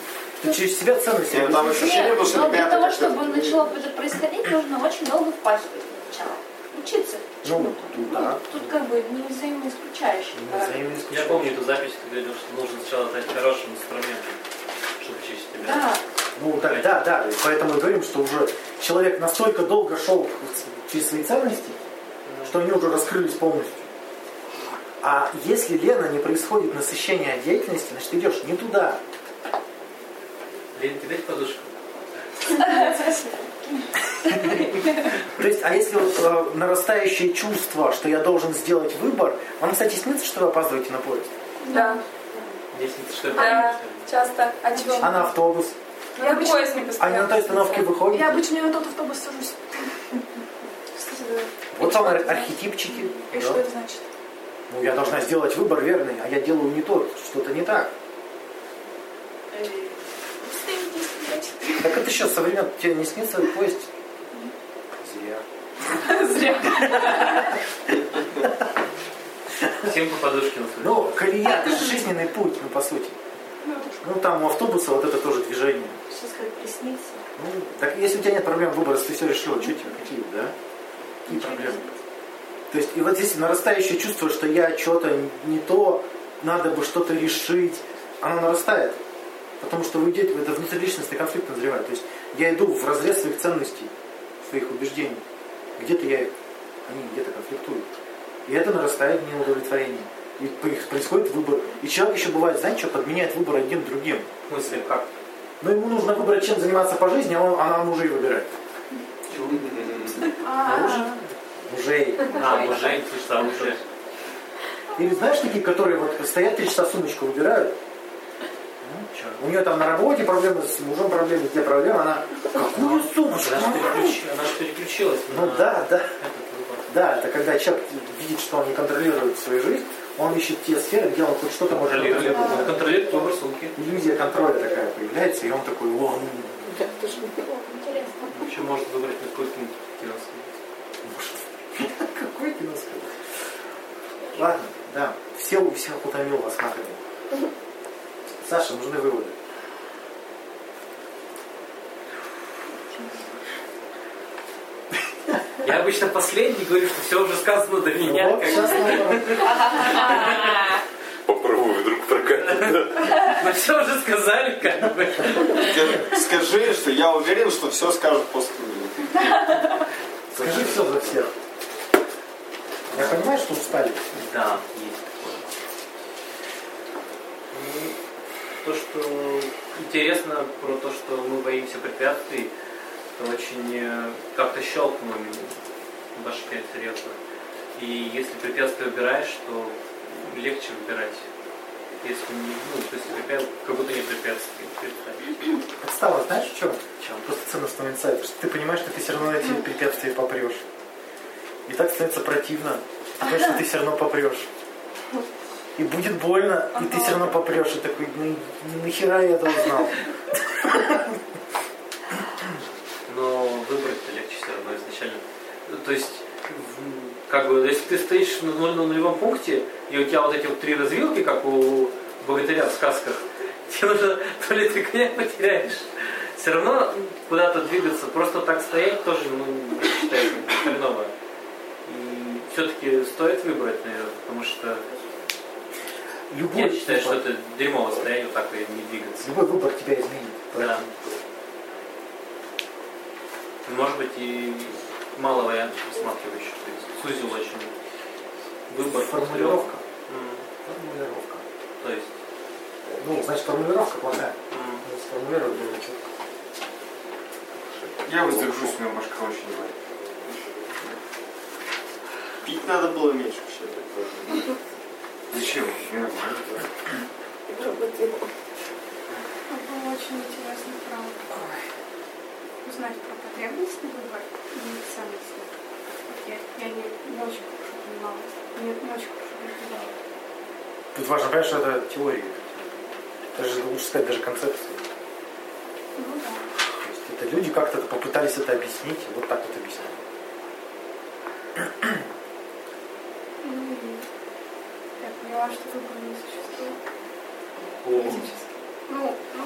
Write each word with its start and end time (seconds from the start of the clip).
Что 0.43 0.55
через 0.55 0.78
себя 0.78 0.95
ценности. 0.97 1.36
И 1.36 1.53
там 1.53 1.68
ощущение, 1.68 2.12
потому 2.12 2.28
что 2.28 2.39
Но 2.39 2.49
для 2.49 2.68
того, 2.68 2.91
чтобы 2.91 3.26
начало 3.26 3.68
это 3.76 3.89
происходить, 3.91 4.51
нужно 4.51 4.86
очень 4.86 5.07
долго 5.07 5.32
впахивать 5.32 5.82
сначала. 6.11 6.32
Учиться. 6.80 7.16
Ну, 7.47 7.74
да. 8.12 8.39
Тут 8.53 8.62
как 8.68 8.89
бы 8.89 9.03
не. 9.11 9.22
Не 9.22 9.28
взаимоисключающие. 9.28 10.34
Я 11.11 11.22
помню 11.24 11.53
эту 11.53 11.64
запись, 11.64 11.93
ты 12.05 12.11
говорил, 12.11 12.34
что 12.34 12.61
нужно 12.61 12.78
сначала 12.80 13.09
стать 13.09 13.24
хорошим 13.34 13.72
инструментом, 13.72 14.32
чтобы 15.03 15.18
чистить 15.22 15.53
тебя. 15.53 15.74
Да. 15.74 15.95
Ну 16.41 16.59
так, 16.62 16.82
да, 16.82 17.03
да. 17.05 17.24
И 17.28 17.32
поэтому 17.43 17.76
и 17.76 17.80
говорим, 17.80 18.03
что 18.03 18.20
уже 18.20 18.49
человек 18.80 19.18
настолько 19.18 19.62
долго 19.62 19.97
шел 19.97 20.28
через 20.93 21.09
свои 21.09 21.24
ценности, 21.24 21.70
что 22.47 22.61
они 22.61 22.70
уже 22.70 22.91
раскрылись 22.91 23.34
полностью. 23.34 23.74
А 25.03 25.30
если, 25.45 25.76
Лена, 25.78 26.09
не 26.09 26.18
происходит 26.18 26.74
насыщение 26.74 27.41
деятельности, 27.45 27.89
значит, 27.91 28.11
ты 28.11 28.18
идешь 28.18 28.45
не 28.45 28.57
туда. 28.57 28.99
Лен, 30.81 30.99
тебе 31.01 31.16
дать 31.16 31.24
подушку? 31.24 31.61
То 35.39 35.47
есть, 35.49 35.61
а 35.62 35.74
если 35.74 35.97
вот 35.97 36.14
э, 36.18 36.45
нарастающее 36.57 37.33
чувство, 37.33 37.93
что 37.93 38.09
я 38.09 38.18
должен 38.20 38.55
сделать 38.55 38.95
выбор, 38.97 39.37
вам, 39.61 39.72
кстати, 39.72 39.95
снится, 39.97 40.24
что 40.24 40.41
вы 40.41 40.47
опаздываете 40.49 40.91
на 40.93 40.99
поезд? 40.99 41.26
Да, 41.66 41.99
Если 42.81 42.97
ты 43.03 43.12
что-то 43.12 43.35
да, 43.37 43.76
часто. 44.11 44.53
А 44.62 44.76
чего? 44.76 44.95
А 45.03 45.11
на 45.11 45.22
автобус? 45.24 45.66
Я 46.18 46.33
обычно- 46.33 46.55
поезд 46.55 46.76
не 46.76 46.85
А 46.99 47.11
не 47.11 47.18
на 47.18 47.26
той 47.29 47.39
остановке 47.41 47.83
выходите? 47.83 48.24
Я 48.24 48.31
обычно 48.31 48.62
на 48.62 48.72
тот 48.72 48.87
автобус 48.87 49.18
сажусь. 49.18 49.53
Вот 51.79 51.95
вам 51.95 52.07
ар- 52.07 52.24
архетипчики. 52.29 53.11
И 53.33 53.41
что 53.41 53.59
это 53.59 53.70
значит? 53.70 53.99
Ну, 54.72 54.83
я 54.83 54.95
должна 54.95 55.20
сделать 55.20 55.57
выбор 55.57 55.81
верный, 55.83 56.14
а 56.24 56.29
я 56.29 56.41
делаю 56.41 56.70
не 56.74 56.83
тот, 56.83 57.11
что-то 57.24 57.53
не 57.53 57.62
так. 57.62 57.89
Так 61.82 61.96
это 61.96 62.10
что, 62.10 62.28
со 62.28 62.40
времен 62.42 62.68
тебе 62.80 62.94
не 62.94 63.04
снится 63.04 63.40
поезд? 63.40 63.78
Зря. 65.14 66.56
всем 69.98 70.10
по 70.10 70.16
подушке 70.28 70.60
на 70.60 70.66
Ну, 70.84 71.12
колея, 71.14 71.62
это 71.64 71.70
же 71.70 71.84
жизненный 71.84 72.26
путь, 72.26 72.54
ну, 72.62 72.68
по 72.68 72.80
сути. 72.80 73.08
Ну, 74.06 74.14
там 74.22 74.44
у 74.44 74.46
автобуса 74.46 74.92
вот 74.92 75.04
это 75.04 75.18
тоже 75.18 75.42
движение. 75.44 75.82
Сейчас 76.08 76.30
как 76.38 76.48
приснится. 76.54 77.10
Ну, 77.42 77.60
так 77.80 77.96
если 77.98 78.18
у 78.18 78.22
тебя 78.22 78.32
нет 78.32 78.44
проблем 78.44 78.70
выбора, 78.72 78.96
если 78.96 79.08
ты 79.08 79.14
все 79.14 79.28
решила, 79.28 79.60
что 79.62 79.72
тебе, 79.72 79.90
какие, 80.00 80.24
да? 80.32 80.46
Какие 81.24 81.40
проблемы? 81.40 81.76
То 82.72 82.78
есть, 82.78 82.90
и 82.96 83.00
вот 83.00 83.16
здесь 83.16 83.36
нарастающее 83.36 83.98
чувство, 83.98 84.28
что 84.28 84.46
я 84.46 84.76
что-то 84.76 85.16
не 85.46 85.58
то, 85.58 86.04
надо 86.42 86.70
бы 86.70 86.84
что-то 86.84 87.14
решить, 87.14 87.74
оно 88.20 88.40
нарастает. 88.40 88.92
Потому 89.61 89.84
что 89.84 89.98
вы 89.98 90.11
идете, 90.11 90.34
это 90.34 90.52
внутриличностный 90.52 91.18
конфликт 91.18 91.48
назревает. 91.50 91.86
То 91.86 91.92
есть, 91.92 92.04
я 92.36 92.54
иду 92.54 92.66
в 92.66 92.86
разрез 92.86 93.20
своих 93.20 93.38
ценностей, 93.38 93.86
своих 94.50 94.70
убеждений. 94.70 95.16
Где-то 95.80 96.06
я, 96.06 96.18
они 96.18 97.02
где-то 97.12 97.30
конфликтуют. 97.32 97.84
И 98.48 98.54
это 98.54 98.72
нарастает 98.72 99.20
неудовлетворение. 99.32 100.00
И 100.40 100.46
происходит 100.90 101.34
выбор. 101.34 101.61
И 101.82 101.88
человек 101.88 102.16
еще 102.16 102.28
бывает, 102.30 102.61
знаете, 102.61 102.80
что 102.80 102.88
подменяет 102.88 103.34
выбор 103.34 103.56
один 103.56 103.84
другим. 103.84 104.18
В 104.48 104.52
смысле, 104.52 104.82
как? 104.86 105.04
Но 105.62 105.72
ему 105.72 105.88
нужно 105.88 106.14
выбрать, 106.14 106.46
чем 106.46 106.61
заниматься 106.61 106.94
по 106.94 107.11
жизни, 107.11 107.34
а 107.34 107.42
он, 107.42 107.61
она 107.61 107.82
мужей 107.84 108.09
выбирает. 108.09 108.44
А, 110.46 111.14
Мужей. 111.72 112.16
А, 112.42 112.56
мужей, 112.64 113.02
ты 113.11 113.18
что, 113.18 113.40
уже. 113.40 113.76
Или 114.98 115.14
знаешь 115.14 115.38
такие, 115.40 115.62
которые 115.62 115.98
вот 115.98 116.14
стоят 116.24 116.56
три 116.56 116.66
часа 116.66 116.86
сумочку 116.86 117.26
выбирают? 117.26 117.74
У 119.42 119.48
нее 119.48 119.62
там 119.62 119.78
на 119.78 119.86
работе 119.86 120.24
проблемы, 120.24 120.62
с 120.62 120.80
мужем 120.80 121.11
проблемы, 121.11 121.48
где 121.52 121.62
проблемы, 121.62 122.00
она 122.00 122.22
какую? 122.52 122.88
Она 123.26 123.38
же 123.38 123.50
переключ- 123.50 124.22
она 124.32 124.42
же 124.44 124.54
переключилась 124.59 125.20
Ну 125.36 125.46
на 125.46 125.52
да, 125.54 125.86
да. 125.90 126.02
Да, 126.94 127.16
это 127.16 127.28
когда 127.28 127.59
человек 127.59 127.84
видит, 128.20 128.40
что 128.40 128.59
он 128.59 128.68
не 128.68 128.74
контролирует 128.74 129.38
свою 129.38 129.62
жизнь, 129.62 129.84
он 130.18 130.34
ищет 130.34 130.62
те 130.64 130.76
сферы, 130.76 131.11
где 131.11 131.22
он 131.22 131.34
хоть 131.34 131.52
что-то 131.52 131.76
может 131.76 131.92
контролировать. 132.00 132.36
он 132.59 132.64
контролирует 132.64 133.12
выбор 133.12 133.32
сумки. 133.34 133.68
Иллюзия 133.76 134.16
контроля 134.16 134.54
такая 134.54 134.90
появляется, 134.90 135.46
и 135.46 135.50
он 135.50 135.61
такой, 135.62 135.88
о, 135.88 136.18
ну, 136.18 136.20
Интересно. 136.78 138.12
Вообще 138.40 138.61
может 138.61 138.88
выбрать 138.88 139.16
на 139.22 139.28
какой 139.30 139.46
пункт 139.46 139.72
кино 140.00 140.12
Какой 142.20 142.52
кино 142.52 142.72
сказал? 142.76 143.09
Ладно, 144.38 144.64
да. 144.94 145.12
Все, 145.36 145.70
всех 145.72 146.04
утомил 146.04 146.38
вас 146.38 146.56
нахрен. 146.56 147.50
Саша, 148.49 148.74
нужны 148.74 148.99
выводы. 148.99 149.26
Я 155.66 155.80
обычно 155.80 156.07
последний 156.09 156.64
говорю, 156.64 156.86
что 156.86 157.01
все 157.07 157.22
уже 157.24 157.36
сказано 157.36 157.80
до 157.80 157.90
меня. 157.90 158.28
Вот, 158.30 158.44
сейчас. 158.44 158.70
Попробую, 161.26 161.74
вдруг 161.82 162.07
прокатит. 162.07 163.44
Но 163.44 163.53
все 163.53 163.82
уже 163.82 164.01
сказали, 164.01 164.59
как 164.61 164.94
бы. 164.94 165.07
Скажи- 165.72 166.09
Скажи, 166.22 166.72
что 166.72 166.90
я 166.90 167.11
уверен, 167.12 167.51
что 167.51 167.70
все 167.70 167.92
скажут 167.92 168.24
после 168.28 168.55
меня. 168.61 169.86
Скажи 170.34 170.64
все 170.64 170.84
за 170.84 171.01
всех. 171.01 171.26
Я 172.96 173.05
понимаю, 173.05 173.38
что 173.38 173.53
устали. 173.53 173.92
Да, 174.32 174.57
есть 174.76 174.96
такое. 175.05 175.34
Ну, 177.74 177.92
То, 178.68 178.74
что 178.74 179.40
интересно 179.80 180.44
про 180.60 180.74
то, 180.74 180.92
что 180.92 181.16
мы 181.16 181.40
боимся 181.40 181.78
препятствий, 181.78 182.50
это 183.18 183.32
очень 183.32 183.74
э, 183.74 184.10
как-то 184.36 184.60
щелкнули 184.60 185.24
в 186.18 186.22
башке 186.22 186.62
серьезно. 186.74 187.08
И 187.80 188.10
если 188.12 188.34
препятствие 188.42 188.90
убираешь, 188.90 189.38
то 189.46 189.70
легче 190.38 190.68
выбирать. 190.82 191.14
Если 192.04 192.34
не, 192.34 192.54
ну, 192.76 192.82
то 192.90 192.96
есть 192.96 193.06
препя- 193.06 193.48
как 193.66 193.74
будто 193.74 193.90
нет 193.90 194.04
препятствий. 194.04 194.66
представь. 194.78 195.80
Подстава, 195.80 196.24
знаешь, 196.24 196.50
в 196.50 196.60
чем? 196.60 196.70
Чем? 197.06 197.16
Просто 197.24 197.50
ценностного 197.50 197.88
инсайта, 197.88 198.22
что 198.22 198.34
ты 198.42 198.48
понимаешь, 198.48 198.80
что 198.80 198.90
ты 198.90 199.00
все 199.00 199.14
равно 199.14 199.32
эти 199.32 199.50
препятствия 199.64 200.12
попрешь. 200.12 200.60
И 201.70 201.72
так 201.72 201.90
становится 201.90 202.20
противно, 202.20 202.76
потому 203.18 203.38
что 203.38 203.52
ты 203.54 203.64
все 203.64 203.78
равно 203.78 203.96
попрешь. 203.96 204.46
И 205.79 205.85
будет 205.85 206.14
больно, 206.20 206.68
и 206.81 206.85
ты 206.87 206.99
все 206.99 207.12
равно 207.12 207.29
попрешь. 207.29 207.74
И 207.76 207.79
такой, 207.79 208.09
ну 208.16 208.35
нахера 208.85 209.22
я 209.22 209.37
это 209.37 209.47
узнал? 209.49 209.89
но 213.18 213.49
выбрать-то 213.68 214.12
легче 214.12 214.37
все 214.37 214.47
равно 214.47 214.76
изначально. 214.76 215.18
То 215.85 215.93
есть, 215.93 216.12
как 217.29 217.49
бы, 217.49 217.66
если 217.66 217.83
ты 217.89 217.99
стоишь 217.99 218.43
на, 218.43 218.53
нулевом 218.74 219.18
пункте, 219.18 219.62
и 219.91 219.99
у 219.99 220.05
тебя 220.05 220.22
вот 220.22 220.35
эти 220.35 220.47
вот 220.47 220.61
три 220.61 220.74
развилки, 220.74 221.22
как 221.22 221.45
у 221.45 221.91
богатыря 222.26 222.66
в 222.66 222.72
сказках, 222.72 223.14
тебе 223.70 223.89
нужно 223.89 224.18
то 224.47 224.55
ли 224.55 224.68
ты 224.68 224.83
коня 224.83 225.11
потеряешь. 225.16 225.79
Все 226.37 226.53
равно 226.53 226.95
куда-то 227.29 227.62
двигаться, 227.62 228.07
просто 228.07 228.41
так 228.41 228.62
стоять 228.62 229.03
тоже, 229.05 229.24
ну, 229.31 229.45
я 229.83 229.89
считаю, 230.01 230.31
как 230.31 230.41
бы 230.41 230.72
хреново. 230.72 231.05
И 231.89 232.41
все-таки 232.53 233.05
стоит 233.05 233.45
выбрать, 233.45 233.85
наверное, 233.85 234.11
потому 234.24 234.45
что 234.45 234.79
Любой 236.33 236.62
я 236.62 236.70
считаю, 236.70 237.01
что 237.01 237.14
выбор, 237.14 237.31
это 237.31 237.41
дерьмово 237.59 237.91
стоять 237.91 238.24
вот 238.24 238.35
так 238.35 238.49
и 238.53 238.59
не 238.72 238.83
двигаться. 238.91 239.29
любой 239.29 239.47
выбор 239.47 239.72
тебя 239.72 239.95
изменит. 239.95 240.31
Да. 240.57 240.81
Может 243.70 243.97
быть 243.97 244.12
и 244.16 244.55
мало 245.18 245.43
вариантов 245.43 245.79
рассматривающих. 245.89 246.55
То 246.64 246.70
есть 247.11 247.20
сузил 247.20 247.35
очень 247.35 247.59
выбор. 248.76 249.05
Формулировка. 249.05 249.76
Формулировка. 250.66 251.37
То 251.85 251.93
есть. 251.93 252.07
Ну, 253.07 253.22
значит, 253.22 253.45
формулировка 253.45 253.99
плохая. 253.99 254.35
Надо 254.51 255.03
Сформулировать 255.03 255.55
более 255.55 255.81
четко. 255.81 256.09
Я 258.11 258.24
воздержусь, 258.24 258.74
у 258.79 258.83
меня 258.83 258.93
башка 258.95 259.24
очень 259.24 259.57
болит. 259.57 259.74
Пить 262.45 262.66
надо 262.66 262.89
было 262.89 263.12
меньше 263.12 263.39
вообще. 263.41 264.55
Зачем? 265.35 265.66
Нормально. 265.93 266.39
Было 269.68 269.93
очень 269.93 270.16
интересно 270.16 270.72
про 270.89 270.99
узнать 272.68 272.97
про 272.97 273.14
потребностный 273.14 273.91
выбор 273.91 274.20
и 274.55 274.59
ценностный. 274.95 275.47
Вот 276.09 276.18
Я, 276.26 276.35
я 276.64 276.72
не, 276.72 276.83
не 276.83 277.22
очень 277.22 277.43
хорошо 277.43 277.76
понимала, 277.87 278.16
не, 278.61 278.68
не 278.68 278.72
очень 278.72 279.09
хорошо 279.09 279.35
разбирала. 279.45 279.91
Тут 280.97 281.07
важно 281.07 281.29
понять, 281.29 281.47
что 281.47 281.59
это 281.59 281.95
теория. 281.95 282.24
Даже 283.39 283.62
лучше 283.64 283.85
сказать, 283.85 284.07
даже 284.07 284.20
концепция. 284.20 284.70
Ну 285.99 286.05
да. 286.14 286.31
То 286.31 286.91
есть 286.91 287.03
это 287.11 287.37
люди 287.37 287.51
как-то 287.51 287.79
попытались 287.79 288.37
это 288.37 288.53
объяснить, 288.53 288.99
вот 289.14 289.29
так 289.29 289.41
вот 289.47 289.57
объясняют. 289.57 289.93
Ну, 293.45 293.76
и 295.31 295.35
поняла, 295.49 295.55
что 295.55 295.78
выбора 295.78 295.99
не 296.05 296.14
существует. 296.14 296.78
О, 297.86 298.11
Физически. 298.11 298.49
Ну, 298.90 299.14
ну, 299.36 299.44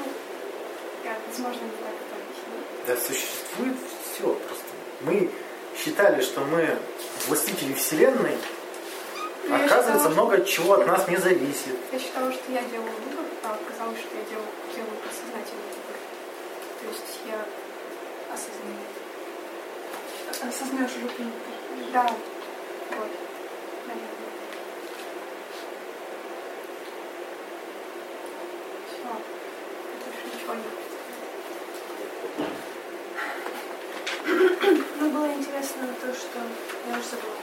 я, 1.05 1.16
возможно, 1.28 1.61
не 1.64 1.76
знаю, 1.78 1.94
как 1.98 2.07
это 2.07 2.16
объяснить. 2.22 2.66
Да 2.86 2.96
существует 2.96 3.76
все 4.14 4.34
просто. 4.34 4.66
Мы 5.03 5.30
считали, 5.76 6.22
что 6.22 6.40
мы 6.42 6.78
властители 7.26 7.72
Вселенной, 7.74 8.36
Ну, 9.48 9.55
оказывается, 9.57 10.09
считала, 10.09 10.26
много 10.28 10.44
чего 10.44 10.74
от 10.74 10.86
нас 10.86 11.09
не 11.09 11.16
зависит. 11.16 11.76
Я 11.92 11.98
считала, 11.98 12.32
что 12.32 12.53
я 12.53 12.62
делаю 12.62 12.92
выбор, 13.05 13.24
а 13.44 13.55
оказалось, 13.55 13.98
что 13.98 14.16
я 14.16 14.22
делаю, 14.30 14.46
делаю 14.74 14.96
подсознательный 15.03 15.66
выбор. 15.70 15.96
То 16.80 16.88
есть 16.88 17.20
я 17.26 17.44
осознаю. 18.32 18.78
Осознаешь 20.42 21.03
руки. 21.03 21.24
Да, 21.92 22.03
вот, 22.90 23.11
наверное. 23.86 24.32
Все. 28.88 29.12
Больше 30.05 30.22
ничего 30.34 30.55
нет. 30.55 30.74
Ну, 35.00 35.11
было 35.11 35.32
интересно 35.32 35.86
то, 36.00 36.12
что... 36.12 36.38
Я 36.88 36.98
уже 36.98 37.09
забыла. 37.09 37.34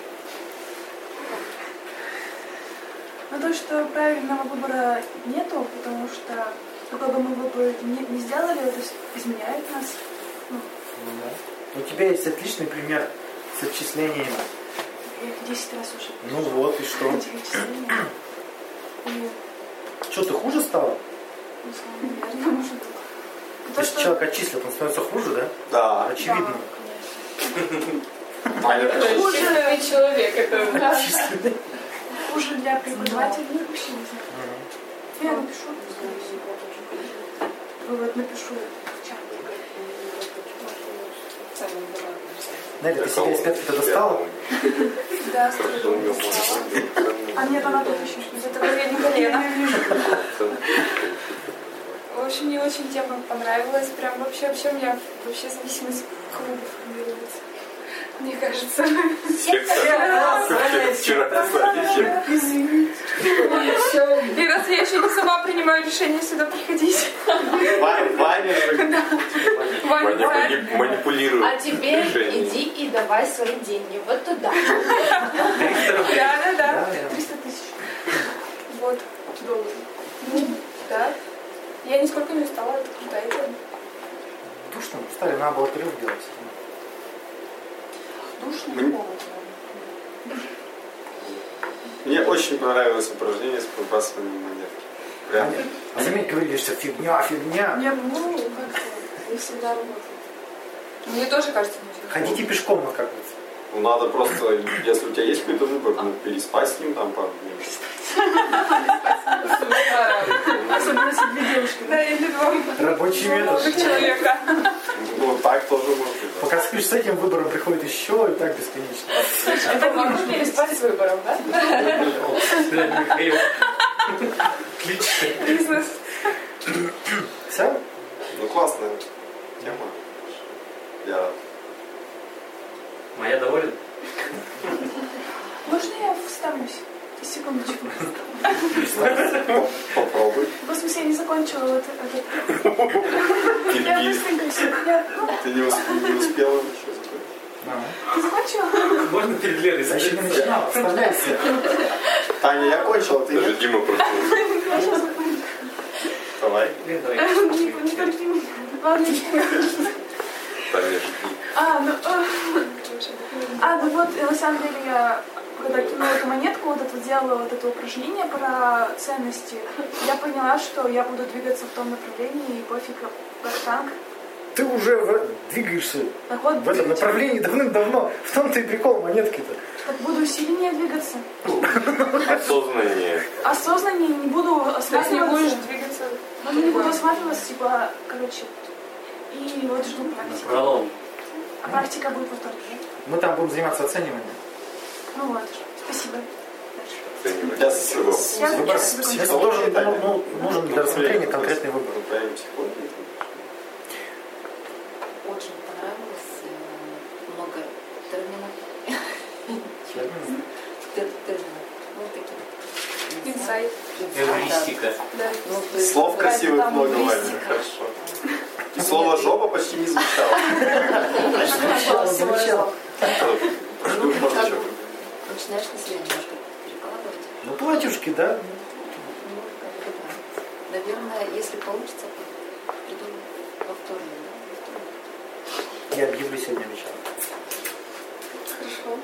Ну, 3.32 3.39
то, 3.39 3.53
что 3.70 3.86
правильного 3.86 4.41
выбора 4.47 4.99
нету, 5.26 5.67
потому 5.78 6.07
что 6.07 6.47
какой 6.89 7.13
бы 7.13 7.20
мы 7.20 7.36
выбор 7.36 7.72
не, 7.84 7.99
не 8.15 8.20
сделали, 8.20 8.61
это 8.61 8.80
изменяет 9.15 9.63
нас. 9.72 9.86
Ну, 10.49 10.57
Ну 11.05 11.11
да. 11.24 11.80
У 11.80 11.84
тебя 11.84 12.09
есть 12.09 12.26
отличный 12.26 12.65
пример 12.65 13.07
с 13.59 13.63
отчислениями. 13.63 14.26
я 15.22 15.30
их 15.30 15.36
10 15.47 15.74
раз 15.74 15.93
уже 15.99 16.09
Ну 16.32 16.41
вот, 16.49 16.80
и 16.80 16.84
что? 16.84 17.13
Что, 20.09 20.24
ты 20.24 20.34
хуже 20.34 20.61
стала? 20.61 20.97
ну, 21.63 21.72
слава, 21.72 22.15
наверное, 22.24 22.51
может 22.53 22.74
быть. 22.74 23.76
То, 23.76 23.82
Если 23.82 24.01
человек 24.01 24.24
отчислит, 24.24 24.65
он 24.65 24.72
становится 24.72 25.01
хуже, 25.01 25.30
да? 25.36 25.47
Да. 25.72 26.05
Очевидно. 26.07 26.55
Ваня, 28.63 28.89
Хуже 29.20 29.38
человек, 29.88 30.36
это 30.36 30.72
да. 32.30 32.34
хуже 32.34 32.55
для 32.55 32.75
преподавателей, 32.77 33.47
ну, 33.51 33.59
вообще 33.59 33.91
не 33.91 34.05
знаю. 34.05 34.30
Я 35.21 35.32
напишу. 35.34 35.67
Вывод 37.88 38.15
напишу 38.15 38.53
в 38.53 39.07
чат. 39.07 39.17
Нелли, 42.82 43.01
ты 43.01 43.09
себя 43.09 43.32
из 43.34 43.39
пятки-то 43.41 43.73
достала? 43.73 44.21
Да, 45.34 45.51
А 47.36 47.45
мне 47.45 47.59
там 47.59 47.73
надо 47.73 47.89
еще. 47.91 48.19
Это 48.45 48.59
колени 48.59 48.95
колено. 49.01 49.43
В 52.15 52.25
общем, 52.25 52.45
мне 52.45 52.61
очень 52.61 52.91
тема 52.93 53.21
понравилась. 53.27 53.88
Прям 53.97 54.19
вообще, 54.19 54.47
вообще 54.47 54.69
у 54.69 54.73
меня 54.75 54.97
вообще 55.25 55.49
зависимость 55.49 56.05
клуба 56.32 56.61
формируется. 56.77 57.49
Мне 58.20 58.36
кажется. 58.36 58.84
Вчера. 60.93 62.24
Извините. 62.28 62.93
И 64.38 64.47
раз 64.47 64.67
я 64.67 64.78
еще 64.82 64.97
не 64.99 65.09
сама 65.09 65.43
принимаю 65.43 65.86
решение 65.86 66.22
сюда 66.22 66.45
приходить. 66.45 67.11
Ваня, 67.80 68.11
манипулирует. 70.78 71.43
А 71.45 71.57
теперь 71.57 72.05
иди 72.05 72.63
и 72.63 72.89
давай 72.89 73.26
свои 73.26 73.55
деньги 73.61 74.01
вот 74.05 74.24
туда. 74.26 74.49
300 74.51 75.97
рублей. 75.97 76.15
Да, 76.15 76.38
да, 76.43 76.53
да. 76.53 76.74
Да, 76.74 76.95
я- 76.95 77.09
300 77.09 77.36
тысяч. 77.38 77.67
Вот. 78.82 78.99
долларов. 79.45 79.74
Ну, 80.34 80.47
да. 80.89 81.13
Я 81.86 82.01
нисколько 82.01 82.34
не 82.34 82.43
устала, 82.43 82.74
это 82.74 82.88
крутая 82.99 83.28
тема. 83.30 83.53
Душно, 84.74 84.99
стали, 85.15 85.36
надо 85.38 85.55
было 85.57 85.67
перерыв 85.67 85.99
делать. 85.99 86.15
Душно 88.42 88.74
Мне- 88.76 88.98
Мне 92.06 92.22
очень 92.22 92.58
понравилось 92.58 93.10
упражнение 93.10 93.62
с 93.62 93.66
подбрасыванием 93.66 94.42
монет. 94.42 94.70
Прям. 95.32 95.54
А 95.96 96.04
заметь, 96.04 96.28
говорили, 96.28 96.58
что 96.58 96.74
фигня, 96.74 97.22
фигня. 97.22 97.80
Я, 97.82 97.94
ну, 97.96 98.34
как-то 98.34 99.32
не 99.32 99.38
всегда 99.38 99.70
работает. 99.70 100.04
Мне 101.08 101.26
тоже 101.26 101.52
кажется, 101.52 101.78
не. 102.04 102.10
Ходите 102.10 102.44
пешком, 102.44 102.84
ну 102.84 102.92
как 102.92 103.06
бы. 103.08 103.14
Ну, 103.74 103.82
надо 103.82 104.09
просто, 104.09 104.53
если 104.84 105.05
у 105.07 105.11
тебя 105.11 105.24
есть 105.24 105.41
какой-то 105.45 105.65
выбор, 105.65 105.93
ну, 106.03 106.13
переспать 106.24 106.70
с 106.70 106.80
ним 106.80 106.93
там 106.93 107.11
пару 107.11 107.30
дней. 107.43 107.55
Особенно 110.76 111.07
если 111.09 111.26
две 111.34 111.53
девушки. 111.55 111.84
Да, 111.88 112.03
или 112.03 112.28
два 112.28 112.53
Рабочий 112.80 113.28
метод. 113.28 113.76
человека. 113.78 114.38
Ну, 115.17 115.38
так 115.38 115.67
тоже 115.67 115.88
можно. 115.89 116.13
Пока 116.41 116.59
спишь 116.61 116.88
с 116.88 116.93
этим 116.93 117.15
выбором, 117.17 117.49
приходит 117.49 117.84
еще 117.84 118.30
и 118.32 118.39
так 118.39 118.55
бесконечно. 118.57 119.11
Это 119.72 119.89
не 119.89 119.95
можно 119.95 120.34
переспать 120.34 120.78
с 120.78 120.82
выбором, 120.82 121.20
да? 121.26 121.38
Отлично. 124.80 125.28
Бизнес. 125.47 125.86
Все? 127.49 127.80
Ну, 128.39 128.47
классная 128.47 128.89
тема. 129.61 129.86
Я 131.05 131.30
Моя 133.20 133.38
доволен? 133.38 133.72
Можно 135.67 135.93
я 136.01 136.15
вставлюсь? 136.28 136.80
Секундочку. 137.22 137.86
попробуй. 139.93 140.47
В 140.70 140.74
смысле, 140.76 141.01
я 141.01 141.07
не 141.09 141.13
закончила 141.13 141.65
вот 141.65 141.84
это. 141.84 142.99
Я 143.78 143.99
быстренько 144.01 144.49
все. 144.49 144.74
Я, 144.86 145.05
ну, 145.17 145.30
Ты 145.43 145.49
не, 145.53 145.61
усп- 145.63 146.09
не 146.09 146.15
успела 146.17 146.55
еще 146.59 146.93
закончить. 146.95 148.15
ты 148.15 148.22
закончила? 148.22 149.09
Можно 149.11 149.36
перед 149.36 149.59
Леной 149.59 149.84
Я 149.86 149.95
еще 149.95 150.11
не 150.11 150.15
задать? 150.15 150.38
начинал, 150.38 150.67
вставляйся. 150.70 151.38
Таня, 152.41 152.65
я 152.67 152.78
кончил, 152.84 153.15
а 153.22 153.26
ты 153.26 153.34
Даже 153.34 153.47
нет? 153.49 153.59
Дима. 153.59 153.80
Я 153.80 154.80
закончу. 154.80 155.41
Давай. 156.39 156.70
Лен, 156.88 157.01
давай. 157.01 157.17
Не, 157.17 157.65
меня. 157.65 158.41
Ладно. 158.82 159.05
Таня, 160.72 160.88
жди. 160.99 161.07
А, 161.55 161.80
ну, 161.82 162.63
а, 163.62 163.74
а, 163.74 163.82
ну 163.84 163.89
вот, 163.91 164.10
на 164.32 164.36
самом 164.36 164.62
деле 164.62 164.76
я, 164.86 165.22
когда 165.62 165.82
кинула 165.82 166.08
эту 166.10 166.28
монетку, 166.28 166.70
вот 166.70 166.82
это 166.82 166.97
делала 166.97 167.36
вот 167.36 167.52
это 167.54 167.68
упражнение 167.68 168.26
про 168.26 168.89
ценности, 168.97 169.56
я 170.08 170.16
поняла, 170.16 170.58
что 170.60 170.88
я 170.88 171.04
буду 171.04 171.24
двигаться 171.24 171.66
в 171.66 171.70
том 171.76 171.89
направлении, 171.91 172.60
и 172.60 172.64
пофиг, 172.64 172.95
как 173.43 173.52
танк. 173.66 173.91
Ты 174.56 174.66
уже 174.66 174.97
в- 174.97 175.28
двигаешься 175.52 176.00
Так 176.28 176.43
вот, 176.43 176.56
в 176.58 176.68
этом 176.70 176.89
направлении 176.89 177.39
давным-давно. 177.39 178.12
В 178.26 178.34
том-то 178.34 178.60
и 178.60 178.64
прикол 178.64 179.02
монетки-то. 179.02 179.54
так 179.88 179.95
буду 179.97 180.26
сильнее 180.26 180.74
двигаться. 180.74 181.18
Осознание. 182.28 183.24
Осознаннее 183.43 184.10
не 184.10 184.28
буду 184.28 184.66
есть 184.76 184.91
не 184.91 185.20
будешь 185.20 185.54
осматриваться. 185.54 185.56
двигаться. 185.68 186.04
Ну, 186.43 186.52
не 186.52 186.72
буду 186.72 186.89
осматриваться, 186.89 187.47
типа, 187.47 187.89
короче. 188.08 188.43
И 189.34 189.68
вот 189.68 189.86
жду 189.86 190.04
практики. 190.06 190.45
А 191.62 191.70
практика 191.70 192.10
будет 192.10 192.30
во 192.30 192.36
вторник. 192.38 192.78
Мы 193.08 193.18
там 193.18 193.36
будем 193.36 193.50
заниматься 193.52 193.84
оцениванием. 193.84 194.24
Ну 195.18 195.26
вот, 195.34 195.41
спасибо. 195.86 196.18
Я 197.60 197.68
Я 197.68 198.56
Выбор, 198.58 198.80
должен, 199.28 199.74
ну, 199.74 200.24
ну, 200.39 200.43
нужен 200.43 200.68
для 200.68 200.84
рассмотрения 200.84 201.28
конкретный 201.28 201.72
выбор. 201.72 201.93
Психологию. 202.36 202.89
Очень 205.28 205.56
понравилось. 205.68 206.30
э, 206.43 207.36
Много 207.36 207.60
терминов. 208.10 208.52
Термин. 209.93 210.41
Тер- 210.95 211.12
терминов. 211.28 211.64
Вот 211.97 212.14
таких. 212.14 213.26
Не 213.26 213.34
знаю. 213.43 213.66
Инсайт. 213.66 213.72
Эвристика. 214.16 214.93
Ну, 215.47 215.80
Слов 215.82 216.18
красивых 216.18 216.72
много, 216.72 216.88
Ваня. 216.88 217.04
эвристика. 217.14 217.45
Хорошо. 217.47 217.84
И 218.76 218.82
слово 218.82 219.18
жопа 219.18 219.47
почти 219.50 219.76
не 219.78 219.88
звучало. 219.88 220.38
Звучало, 221.47 222.06
звучало. 222.08 222.74
Ну, 223.02 223.08
Начинаешь 225.30 225.68
на 225.72 225.80
себя 225.80 225.95
немножко 226.00 226.36
перекладывать. 226.66 227.26
Ну, 227.45 227.54
платьюшки, 227.54 228.10
да? 228.10 228.38
Ну, 228.38 229.41
как 229.62 229.72
бы 229.86 229.91
да. 230.72 230.78
Наверное, 230.78 231.28
если 231.34 231.56
получится, 231.58 232.06
приду 232.88 233.06
во 233.60 233.74
вторник. 233.74 234.10
да, 234.26 234.34
во 234.50 234.56
вторник. 235.56 235.97
Я 235.97 236.08
объявлю 236.10 236.38
сегодня 236.38 236.66
вечером. 236.68 236.95
Хорошо. 238.58 239.00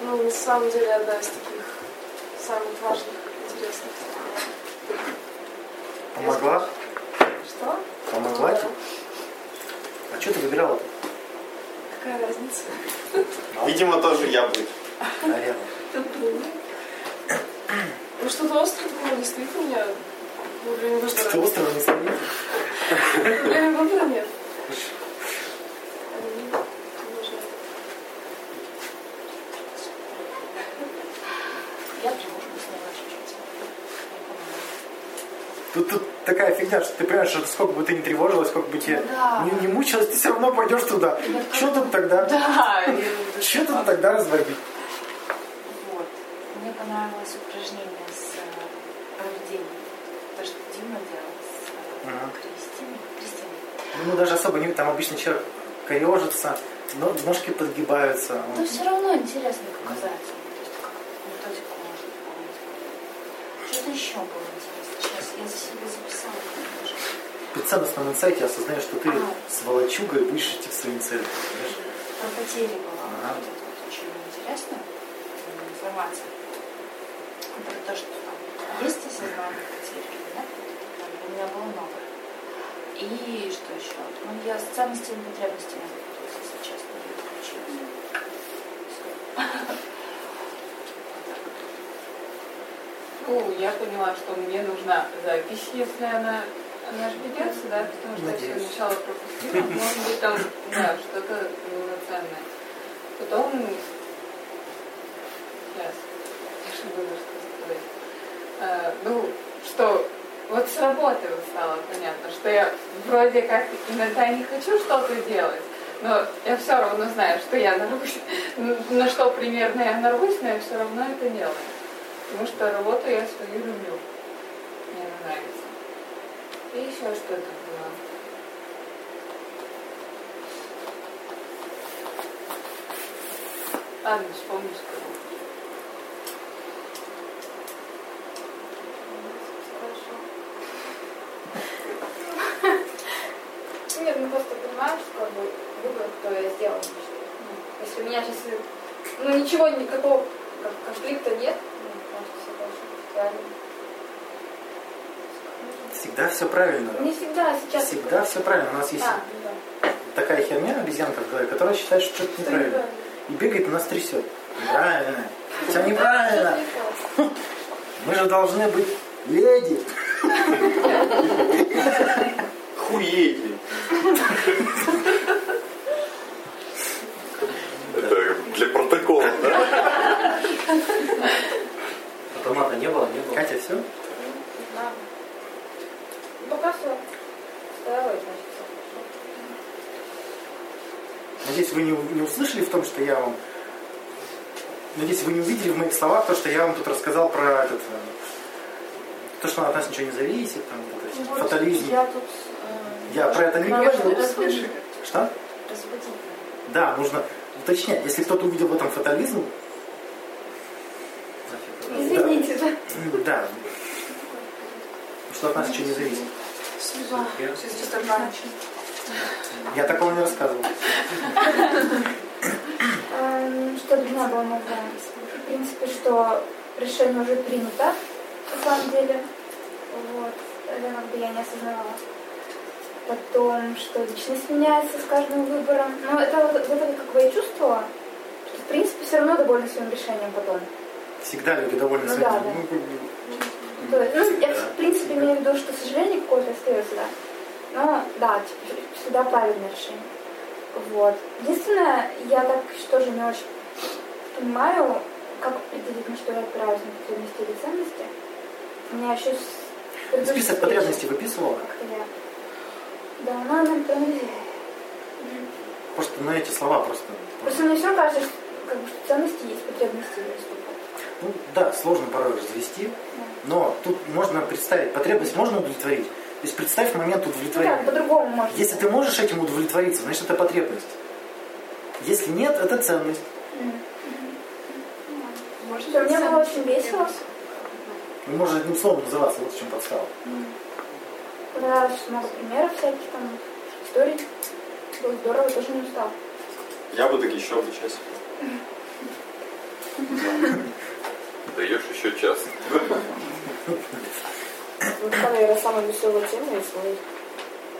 Ну, 0.00 0.22
на 0.22 0.30
самом 0.30 0.70
деле, 0.70 0.94
одна 0.94 1.18
из 1.18 1.26
таких 1.26 1.64
самых 2.46 2.80
важных, 2.82 3.14
интересных. 3.50 3.92
Помогла? 6.14 6.68
Что? 7.18 7.78
Помогла 8.10 8.54
тебе? 8.54 8.70
А 10.16 10.20
что 10.20 10.32
ты 10.32 10.40
выбирала-то? 10.40 10.95
Какая 12.06 12.24
разница? 12.24 12.62
Видимо, 13.66 14.00
тоже 14.00 14.28
я 14.28 14.46
бы. 14.46 14.54
Наверное. 15.22 15.56
Ну 18.22 18.30
что-то 18.30 18.62
острое 18.62 18.88
такое 18.90 19.18
не 19.18 19.24
стоит 19.24 19.48
у 19.56 19.62
меня 19.62 19.84
во 20.64 20.74
время 20.76 20.98
выбора. 20.98 21.10
Что 21.10 21.42
острого 21.42 21.70
не 21.72 21.80
стоит? 21.80 22.12
Время 23.42 23.78
выбора 23.78 24.04
нет. 24.04 24.28
Тут, 35.74 35.90
тут 35.90 36.05
такая 36.26 36.54
фигня, 36.54 36.80
что 36.82 36.92
ты 36.98 37.04
понимаешь, 37.04 37.30
что 37.30 37.46
сколько 37.46 37.72
бы 37.72 37.82
ты 37.84 37.94
ни 37.96 38.02
тревожилась, 38.02 38.48
сколько 38.48 38.68
бы 38.68 38.78
тебе 38.78 39.00
Ну 39.00 39.06
да. 39.12 39.44
не, 39.44 39.60
не 39.66 39.68
мучилась, 39.72 40.08
ты 40.08 40.16
все 40.16 40.28
равно 40.30 40.52
пойдешь 40.52 40.82
туда. 40.82 41.18
Что 41.52 41.68
тут 41.72 41.90
тогда? 41.90 42.24
Да, 42.26 42.84
Что 43.40 43.64
тут 43.66 43.86
тогда 43.86 44.12
разводить? 44.12 44.56
Вот. 45.92 46.06
Мне 46.62 46.72
понравилось 46.72 47.34
упражнение 47.36 48.06
с 48.10 48.36
э, 48.36 48.42
проведением. 49.16 49.66
То, 50.38 50.44
что 50.44 50.54
Дима 50.74 50.98
делал 51.10 51.32
с 51.40 51.70
э, 51.70 52.08
Ага. 52.08 52.30
Кристиной. 52.34 52.98
Кристиной. 53.18 54.06
Ну, 54.06 54.16
даже 54.16 54.34
особо 54.34 54.58
не... 54.58 54.72
Там 54.72 54.88
обычно 54.90 55.16
человек 55.16 55.42
корежится, 55.86 56.58
но 56.96 57.14
ножки 57.24 57.50
подгибаются. 57.50 58.42
Но 58.56 58.66
все 58.66 58.82
равно 58.84 59.14
интересно 59.14 59.64
показать. 59.84 60.20
То 60.20 60.60
есть 60.60 60.72
как 60.82 60.92
методика 61.30 61.72
может 61.86 62.06
помочь. 62.26 63.70
Что-то 63.70 63.90
еще 63.90 64.14
было 64.16 64.46
интересно. 64.54 64.82
Сейчас 65.00 65.26
я 65.38 65.44
за 65.46 65.56
себя 65.56 65.86
записала. 65.86 66.34
конечно. 66.54 66.96
При 67.54 67.55
ценностном 67.66 68.08
инсайте 68.10 68.44
осознаешь, 68.44 68.82
что 68.84 68.96
ты 68.98 69.08
Ага. 69.08 69.26
с 69.48 69.62
волочугой 69.64 70.22
будешь 70.24 70.54
идти 70.54 70.68
к 70.68 70.72
своим 70.72 71.00
целям. 71.00 71.24
понимаешь? 71.26 71.76
Про 72.20 72.28
потери 72.42 72.74
была 72.78 73.04
Ага. 73.06 73.34
вот 73.34 73.44
эта 73.44 73.64
вот 73.66 73.76
очень 73.88 74.08
интересная 74.30 74.78
м, 74.78 75.74
информация. 75.74 76.24
Про 77.66 77.74
то, 77.92 77.96
что 77.98 78.06
там 78.06 78.86
есть 78.86 78.98
осознание 79.06 79.64
потери 79.72 80.06
или 80.14 80.26
нет. 80.36 80.46
Это 80.98 81.16
для 81.18 81.28
меня 81.34 81.46
было 81.54 81.64
много. 81.64 81.96
И 82.96 83.50
что 83.52 83.70
еще? 83.76 83.96
Ну, 84.24 84.30
я 84.46 84.56
с 84.58 84.64
ценностями 84.74 85.20
и 85.20 85.30
потребностями 85.30 85.84
запуталась, 85.90 86.36
если 86.40 86.58
честно, 86.64 86.92
я 86.96 87.12
отключилась. 87.12 87.76
Ну, 93.28 93.52
я 93.58 93.70
поняла, 93.72 94.14
что 94.14 94.36
мне 94.40 94.62
нужна 94.62 95.06
запись, 95.24 95.68
если 95.74 96.04
она, 96.04 96.42
она 96.88 97.10
же 97.10 97.16
ведется, 97.18 97.66
да, 97.70 97.86
потому 97.90 98.16
что 98.16 98.26
я 98.30 98.36
все 98.36 98.46
Надеюсь. 98.48 98.68
сначала 98.68 98.94
пропустила. 98.94 99.62
Может 99.62 99.98
быть, 100.06 100.20
там, 100.20 100.38
да, 100.74 100.96
что-то 100.96 101.48
ценное. 102.06 102.44
Потом, 103.18 103.52
сейчас, 105.74 105.94
я 106.66 106.72
же 106.76 106.82
буду 106.94 107.08
сказать. 107.16 107.82
А, 108.60 108.94
ну, 109.04 109.28
что 109.64 110.08
вот 110.48 110.68
с 110.68 110.78
работы 110.78 111.26
стало 111.50 111.78
понятно, 111.92 112.30
что 112.30 112.48
я 112.48 112.72
вроде 113.06 113.42
как 113.42 113.66
иногда 113.88 114.28
не 114.28 114.44
хочу 114.44 114.78
что-то 114.78 115.14
делать, 115.28 115.62
но 116.02 116.24
я 116.44 116.56
все 116.56 116.72
равно 116.72 117.06
знаю, 117.14 117.40
что 117.40 117.56
я 117.56 117.76
нарвусь, 117.76 118.18
на 118.90 119.08
что 119.08 119.30
примерно 119.30 119.82
я 119.82 119.98
нарвусь, 119.98 120.36
но 120.40 120.48
я 120.50 120.60
все 120.60 120.78
равно 120.78 121.04
это 121.04 121.28
делаю. 121.30 121.54
Потому 122.30 122.46
что 122.46 122.70
работу 122.70 123.10
я 123.10 123.26
свою 123.26 123.58
люблю. 123.58 123.98
Мне 124.92 125.02
она 125.02 125.16
нравится. 125.24 125.65
И 126.74 126.78
еще 126.78 127.14
что-то 127.14 127.36
было. 127.36 127.90
Ладно, 134.04 134.26
вспомню 134.34 134.70
скоро. 134.74 135.06
Нет, 144.04 144.16
ну 144.20 144.28
просто 144.28 144.54
понимаешь, 144.54 145.00
как 145.18 145.30
бы 145.32 145.50
выбор, 145.82 146.06
кто 146.20 146.32
я 146.32 146.50
сделала. 146.50 146.80
Если 147.80 148.02
у 148.02 148.04
меня 148.04 148.22
сейчас 148.22 148.36
ну, 149.24 149.38
ничего, 149.38 149.68
никакого 149.68 150.24
как, 150.62 150.72
конфликта 150.84 151.34
нет, 151.36 151.56
ну, 151.82 151.90
кажется, 152.12 152.36
все 152.42 152.52
быть 152.52 153.04
правильно. 153.12 153.65
Всегда 156.16 156.30
все 156.30 156.46
правильно. 156.46 156.90
Не 157.00 157.12
всегда, 157.12 157.50
а 157.50 157.58
сейчас... 157.60 157.84
Всегда 157.88 158.24
все 158.24 158.40
правильно. 158.40 158.70
У 158.70 158.76
нас 158.78 158.90
есть 158.90 159.04
Да, 159.04 159.20
да. 159.82 159.92
такая 160.14 160.42
херня, 160.42 160.74
обезьянка 160.80 161.20
в 161.20 161.28
голове, 161.28 161.46
которая 161.46 161.74
считает, 161.74 162.02
что 162.02 162.14
что-то 162.14 162.40
неправильно. 162.40 162.84
И 163.28 163.32
бегает 163.34 163.66
и 163.66 163.70
нас 163.70 163.84
трясет. 163.84 164.24
Неправильно. 164.62 165.28
Все 165.68 165.82
неправильно. 165.82 166.58
Мы 168.06 168.14
же 168.14 168.24
должны 168.24 168.66
быть 168.68 168.88
леди. 169.26 169.78
Хуети. 172.78 173.58
Это 177.94 178.34
для 178.54 178.66
протокола, 178.68 179.28
да? 179.42 180.38
Автомата 182.36 182.76
не 182.76 182.88
было, 182.88 183.06
не 183.12 183.20
было. 183.20 183.34
Катя, 183.34 183.58
все? 183.58 183.74
Да. 184.74 184.90
Ну, 186.48 186.56
пока 186.56 186.72
все. 186.72 186.75
Второй, 187.82 188.14
значит, 188.22 188.46
все 188.52 188.64
Надеюсь, 191.48 191.72
вы 191.72 191.82
не, 191.82 191.90
не 192.14 192.22
услышали 192.22 192.62
в 192.62 192.70
том, 192.70 192.84
что 192.84 193.02
я 193.02 193.14
вам... 193.20 193.34
Надеюсь, 194.96 195.22
вы 195.22 195.32
не 195.34 195.40
увидели 195.40 195.70
в 195.70 195.78
моих 195.78 195.92
словах 195.92 196.26
то, 196.26 196.34
что 196.34 196.48
я 196.48 196.66
вам 196.66 196.74
тут 196.74 196.88
рассказал 196.88 197.28
про 197.28 197.64
этот... 197.64 197.80
э, 197.80 199.42
То, 199.42 199.48
что 199.48 199.66
от 199.68 199.74
нас 199.74 199.88
ничего 199.88 200.06
не 200.06 200.12
зависит, 200.12 200.68
там, 200.68 200.78
вот 200.92 201.02
это 201.04 201.12
все, 201.14 201.24
хорошо. 201.24 201.42
фатализм. 201.48 201.90
Я 201.90 202.04
тут... 202.06 202.22
э, 202.24 203.14
Я 203.14 203.28
про 203.28 203.44
это 203.44 203.60
не 203.60 203.68
говорил. 203.68 203.92
Что? 205.04 205.30
Разводить. 205.70 206.04
Да, 206.72 206.96
нужно 206.96 207.22
уточнять. 207.62 208.04
Если 208.04 208.24
кто-то 208.24 208.46
увидел 208.46 208.68
в 208.68 208.74
этом 208.74 208.90
фатализм, 208.90 209.44
Извините, 211.98 212.58
да. 212.58 212.72
да, 213.24 213.48
что 215.32 215.48
от 215.48 215.56
нас 215.56 215.68
ничего 215.68 215.86
не 215.86 215.94
зависит. 215.94 216.24
Я 219.74 219.84
такого 219.84 220.10
не 220.12 220.20
рассказывал. 220.20 220.62
Эм, 223.18 223.78
Что 223.78 223.96
меня 223.96 224.26
было 224.28 224.42
новое? 224.42 224.60
В 225.36 225.46
принципе, 225.46 225.86
что 225.86 226.42
решение 226.78 227.22
уже 227.22 227.36
принято, 227.36 227.92
на 228.56 228.64
самом 228.64 228.90
деле. 228.90 229.20
Вот. 230.14 230.32
Это 230.68 230.94
как 230.94 231.04
бы 231.06 231.18
я 231.18 231.28
не 231.28 231.40
осознавала. 231.40 231.92
Потом, 233.08 233.76
что 233.76 234.00
личность 234.04 234.50
меняется 234.50 234.98
с 234.98 235.04
каждым 235.08 235.44
выбором. 235.46 235.94
Но 236.10 236.20
это 236.20 236.36
вот, 236.38 236.68
вот 236.68 236.82
это 236.82 236.92
как 236.92 237.06
бы 237.12 237.20
я 237.22 237.30
чувствовала, 237.30 237.84
что 238.48 238.58
в 238.58 238.64
принципе 238.64 239.04
все 239.04 239.18
равно 239.18 239.36
довольна 239.36 239.68
своим 239.68 239.90
решением 239.90 240.32
потом. 240.34 240.60
Всегда 241.22 241.54
люди 241.60 241.76
довольны 241.78 242.06
Ну 242.06 242.14
своим. 242.14 242.22
да, 242.24 242.40
да. 242.40 242.50
Ну, 243.90 243.96
То 243.96 244.02
есть, 244.02 244.14
ну, 244.14 244.38
я 244.40 244.54
в 244.54 244.72
принципе 244.76 245.14
имею 245.14 245.36
в 245.36 245.40
виду, 245.40 245.56
что 245.56 245.72
сожаление 245.72 246.20
какое-то 246.20 246.50
остается, 246.50 246.94
да. 246.96 247.04
Но 247.74 248.02
да, 248.18 248.40
типа, 248.40 248.80
всегда 249.00 249.22
правильное 249.24 249.70
решение. 249.70 250.02
Вот. 250.90 251.14
Единственное, 251.42 252.10
я 252.28 252.42
так 252.42 252.62
тоже 252.90 253.10
не 253.10 253.22
очень 253.22 253.46
понимаю, 254.38 254.96
как 255.40 255.54
определить, 255.56 256.08
на 256.08 256.16
что 256.16 256.32
я 256.32 256.40
опираюсь, 256.40 256.80
на 256.80 256.92
потребности 257.00 257.42
или 257.42 257.56
ценности. 257.62 258.04
У 258.92 258.96
меня 258.96 259.12
еще 259.14 259.34
с 259.34 260.28
Список 260.28 260.60
потребностей 260.60 261.06
выписывала? 261.06 261.54
как-то 261.54 261.84
я... 261.84 262.04
Да, 263.24 263.32
она 263.40 263.62
нам 263.62 263.84
проанализировала. 263.84 264.30
Просто 265.96 266.22
на 266.22 266.36
эти 266.36 266.50
слова 266.50 266.80
просто. 266.80 267.04
Просто 267.42 267.62
мне 267.64 267.76
все 267.76 267.94
кажется, 267.94 268.20
что, 268.20 268.32
как 268.68 268.78
бы, 268.78 268.88
что 268.88 269.08
ценности 269.08 269.46
есть, 269.46 269.62
потребности 269.62 270.18
есть. 270.18 270.46
Ну, 271.22 271.28
да, 271.54 271.72
сложно 271.72 272.06
порой 272.06 272.32
развести, 272.32 272.90
но 273.46 273.76
тут 273.84 273.96
можно 274.14 274.40
представить, 274.40 274.92
потребность 274.92 275.36
можно 275.36 275.58
удовлетворить. 275.58 276.06
То 276.06 276.42
есть 276.42 276.56
представь 276.56 276.94
момент 276.94 277.24
Ну 277.24 277.30
удовлетворения. 277.32 277.76
да, 277.76 277.82
по-другому 277.90 278.26
можно. 278.26 278.56
Если 278.56 278.76
ты 278.76 278.88
можешь 278.90 279.18
этим 279.18 279.40
удовлетвориться, 279.40 280.02
значит 280.02 280.24
это 280.24 280.34
потребность. 280.34 280.86
Если 282.02 282.30
нет, 282.30 282.54
это 282.56 282.76
ценность. 282.78 283.20
Может, 285.68 285.88
мне 285.88 286.18
было 286.18 286.40
очень 286.40 286.62
весело. 286.62 287.08
Ну, 288.26 288.36
может 288.36 288.56
одним 288.56 288.76
словом 288.76 289.04
называться, 289.04 289.40
вот 289.40 289.52
в 289.52 289.58
чем 289.58 289.68
подстава. 289.68 290.04
Понравилось 291.54 292.00
много 292.08 292.28
примеров 292.28 292.72
всяких 292.76 292.98
там, 293.12 293.38
историй. 293.86 294.16
Было 295.02 295.12
здорово, 295.14 295.50
тоже 295.50 295.68
не 295.70 295.82
устал. 295.82 296.10
Я 296.94 297.08
буду 297.08 297.26
еще 297.26 297.54
бы 297.62 297.72
час. 297.72 297.98
Даешь 301.56 301.82
еще 301.92 302.12
час. 302.18 302.38
Ну, 303.68 305.08
это, 305.08 305.35
наверное, 305.46 305.62
самая 305.62 305.86
веселая 305.86 306.26
тема 306.26 306.52
из 306.58 306.74
моих 306.82 306.98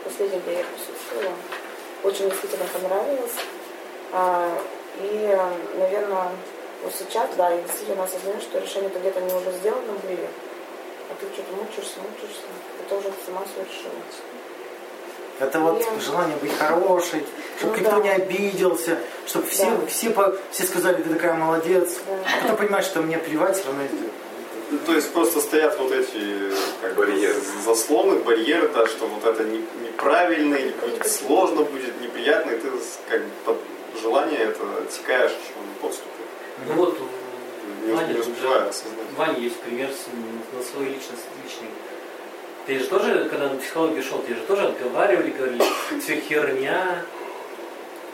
последних, 0.03 0.41
где 0.43 0.53
я 0.59 0.63
присутствовала. 0.63 1.35
Очень 2.03 2.29
действительно 2.29 2.65
понравилось. 2.73 3.33
А, 4.13 4.57
и, 5.01 5.37
наверное, 5.77 6.29
Вот 6.83 6.93
сейчас, 6.93 7.27
да, 7.35 7.51
и 7.55 7.63
действительно 7.63 8.03
осознаешь, 8.03 8.43
что 8.43 8.59
решения-то 8.59 8.99
где-то 8.99 9.19
не 9.19 9.33
уже 9.33 9.51
сделаны 9.57 9.93
были, 10.03 10.27
а 11.09 11.13
ты 11.19 11.25
что-то 11.33 11.55
мучаешься, 11.55 11.95
мучаешься, 11.99 12.43
это 12.85 12.95
уже 12.97 13.11
сама 13.25 13.41
все 13.45 13.61
решила. 13.63 13.91
Это 15.39 15.59
вот 15.59 15.81
Я- 15.83 15.99
желание 15.99 16.37
быть 16.37 16.55
хорошей, 16.55 17.25
чтобы 17.57 17.73
Ну 17.73 17.79
никто 17.79 17.95
да. 17.95 18.03
не 18.03 18.09
обиделся, 18.11 18.99
чтобы 19.25 19.47
все, 19.47 19.65
Да. 19.65 19.87
все, 19.87 20.11
по- 20.11 20.35
все 20.51 20.63
сказали, 20.65 21.01
ты 21.01 21.09
такая 21.09 21.33
молодец. 21.33 21.95
Да. 22.07 22.13
А 22.37 22.41
потом 22.43 22.57
понимаешь, 22.57 22.85
что 22.85 23.01
мне 23.01 23.17
плевать, 23.17 23.55
все 23.57 23.65
равно 23.65 23.81
это- 23.83 23.95
Ну, 24.69 24.79
То 24.85 24.93
есть 24.93 25.13
просто 25.13 25.39
стоят 25.39 25.77
вот 25.79 25.91
эти 25.91 26.51
как 26.81 26.95
бы, 26.95 27.05
Барьеры. 27.05 27.35
заслоны, 27.63 28.17
барьеры, 28.19 28.67
да, 28.69 28.85
что 28.85 29.07
вот 29.07 29.23
это 29.23 29.43
не- 29.45 29.65
неправильно, 29.83 30.55
или 30.55 30.73
будет 30.73 31.07
сложно, 31.07 31.61
будет 31.63 32.01
неприятно, 32.01 32.51
и 32.51 32.59
ты 32.59 32.67
как 33.09 33.21
бы 33.21 33.29
под 33.45 33.57
желание 34.01 34.39
это 34.39 34.63
отсекаешь 34.85 35.31
еще 35.31 35.53
на 35.59 35.81
подступы. 35.81 36.09
Ну 36.67 36.73
вот, 36.73 36.97
Не, 37.85 37.93
Ваня, 37.93 38.13
не 38.13 38.19
осознать. 38.19 38.83
Ваня 39.15 39.39
есть 39.39 39.55
пример 39.61 39.89
на 40.53 40.63
свой 40.63 40.85
личность, 40.85 41.23
личный. 41.43 41.69
Ты 42.65 42.79
же 42.79 42.85
тоже, 42.87 43.27
когда 43.29 43.47
на 43.47 43.57
психологию 43.57 44.03
шел, 44.03 44.21
тебе 44.23 44.35
же 44.35 44.41
тоже 44.41 44.63
отговаривали, 44.63 45.29
говорили, 45.31 45.63
все 46.01 46.19
херня. 46.19 47.03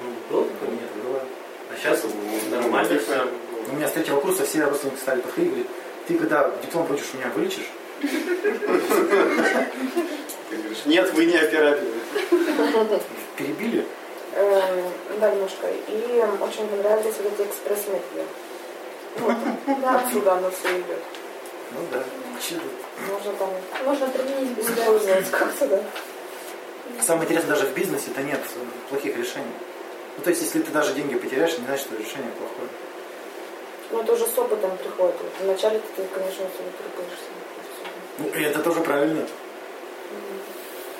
Ну, 0.04 0.10
было 0.30 0.46
такое? 0.48 0.70
Нет, 0.70 0.90
было. 1.04 1.22
А 1.72 1.76
сейчас 1.82 2.04
нормально 2.52 3.00
все. 3.00 3.26
У 3.72 3.76
меня 3.76 3.88
с 3.88 3.94
третьего 3.94 4.20
курса 4.20 4.46
все 4.46 4.64
родственники 4.66 5.00
стали 5.00 5.22
подходить 5.22 5.48
и 5.48 5.50
говорят, 5.56 5.68
ты 6.08 6.18
когда 6.18 6.52
диплом 6.62 6.88
получишь, 6.88 7.14
меня 7.14 7.30
вылечишь? 7.36 7.70
Ты 8.02 8.10
говоришь, 10.58 10.86
нет, 10.86 11.14
вы 11.14 11.26
не 11.26 11.38
операбельны. 11.38 12.00
Перебили? 13.38 13.86
Эм, 14.36 14.92
да, 15.20 15.32
немножко. 15.32 15.68
И 15.88 16.24
очень 16.42 16.68
понравились 16.68 17.16
вот 17.22 17.34
эти 17.34 17.48
экспресс-методы. 17.48 18.26
Ну, 19.20 19.30
отсюда 19.88 20.34
оно 20.34 20.50
все 20.52 20.70
идет. 20.80 21.00
Ну 21.72 21.80
да. 21.92 22.04
Тут? 22.50 22.62
Можно 23.10 23.34
там 23.34 23.50
Можно 23.86 24.08
применить 24.08 24.58
без 24.58 24.70
использовать 24.70 25.32
как-то, 25.32 25.68
да. 25.68 25.84
Самое 27.02 27.26
интересное, 27.26 27.56
даже 27.56 27.68
в 27.68 27.74
бизнесе 27.74 28.12
это 28.12 28.22
нет 28.22 28.40
э, 28.40 28.60
плохих 28.90 29.16
решений. 29.18 29.46
Ну, 30.18 30.24
то 30.24 30.30
есть, 30.30 30.42
если 30.42 30.62
ты 30.62 30.72
даже 30.72 30.94
деньги 30.94 31.16
потеряешь, 31.16 31.58
не 31.58 31.66
значит, 31.66 31.88
что 31.88 31.96
решение 31.96 32.32
плохое. 32.38 32.70
Ну, 33.94 34.02
это 34.02 34.14
уже 34.14 34.26
с 34.26 34.36
опытом 34.40 34.76
приходит. 34.78 35.16
Вот 35.22 35.32
Вначале 35.42 35.80
ты, 35.96 36.02
конечно, 36.16 36.46
все 36.50 36.64
перепышешься. 36.80 37.30
Ну, 38.18 38.28
и 38.34 38.44
это 38.44 38.60
тоже 38.64 38.82
правильно. 38.82 39.28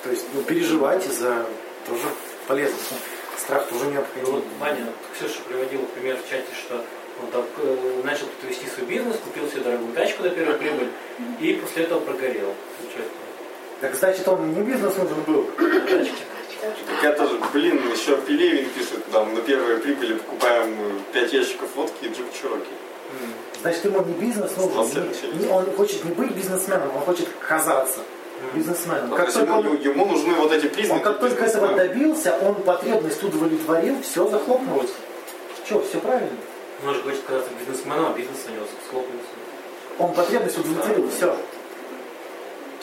То 0.04 0.12
есть, 0.12 0.26
ну, 0.34 0.44
переживать 0.44 1.04
из-за 1.08 1.48
тоже 1.88 2.04
полезно. 2.48 2.78
Ну, 2.92 2.98
Страх 3.40 3.68
тоже 3.68 3.88
необходим. 3.88 4.32
вот 4.32 4.44
Ваня, 4.60 4.86
Ксюша 5.12 5.42
приводила 5.50 5.86
пример 5.86 6.18
в 6.18 6.30
чате, 6.30 6.54
что 6.54 6.86
он 7.20 7.32
так, 7.32 7.46
э, 7.58 8.02
начал 8.04 8.28
тут 8.28 8.50
вести 8.50 8.68
свой 8.68 8.86
бизнес, 8.86 9.18
купил 9.18 9.50
себе 9.50 9.62
дорогую 9.62 9.92
тачку 9.94 10.24
на 10.24 10.30
первую 10.30 10.60
прибыль, 10.60 10.90
и 11.40 11.54
после 11.54 11.84
этого 11.84 12.00
прогорел. 12.00 12.54
Ну? 12.82 13.04
Так 13.82 13.96
значит, 13.96 14.28
он 14.28 14.54
не 14.54 14.62
бизнес 14.62 14.96
нужен 14.96 15.22
был. 15.24 15.50
Так 15.58 17.04
это 17.04 17.28
же, 17.28 17.40
блин, 17.52 17.82
еще 17.92 18.18
Пелевин 18.18 18.70
пишет, 18.70 19.04
там, 19.12 19.34
на 19.34 19.42
первые 19.42 19.80
прибыли 19.80 20.14
покупаем 20.14 21.02
5 21.12 21.34
ящиков 21.34 21.76
водки 21.76 22.06
и 22.06 22.08
джип 22.08 22.32
Чироки. 22.40 22.70
Значит, 23.62 23.86
ему 23.86 24.02
не 24.04 24.14
бизнес 24.14 24.52
нужен. 24.58 25.08
Не- 25.34 25.46
не- 25.46 25.50
он 25.52 25.66
хочет 25.76 26.04
не 26.04 26.12
быть 26.12 26.32
бизнесменом, 26.32 26.90
он 26.96 27.02
хочет 27.02 27.28
казаться 27.48 28.00
бизнесменом. 28.54 29.10
Ну, 29.10 29.16
то 29.16 29.24
Как 29.24 29.34
только 29.34 29.54
ему, 29.54 29.70
он, 29.72 29.78
ему 29.78 30.06
нужны 30.06 30.34
вот 30.36 30.52
эти 30.52 30.68
признаки. 30.68 30.98
он 30.98 31.04
как 31.04 31.20
только 31.20 31.46
этого 31.46 31.68
добился, 31.74 32.38
он 32.42 32.56
потребность 32.56 33.24
удовлетворил, 33.24 34.02
все 34.02 34.28
захлопнулось. 34.28 34.92
Че, 35.68 35.82
все 35.82 36.00
правильно. 36.00 36.30
Он 36.86 36.94
же 36.94 37.02
хочет 37.04 37.22
казаться 37.26 37.52
бизнесменом, 37.58 38.08
а 38.14 38.18
бизнес 38.18 38.38
у 38.50 38.54
него 38.54 38.66
схлопнулся. 38.88 39.28
Он 40.00 40.14
потребность 40.14 40.58
удовлетворил, 40.58 41.10
все. 41.10 41.38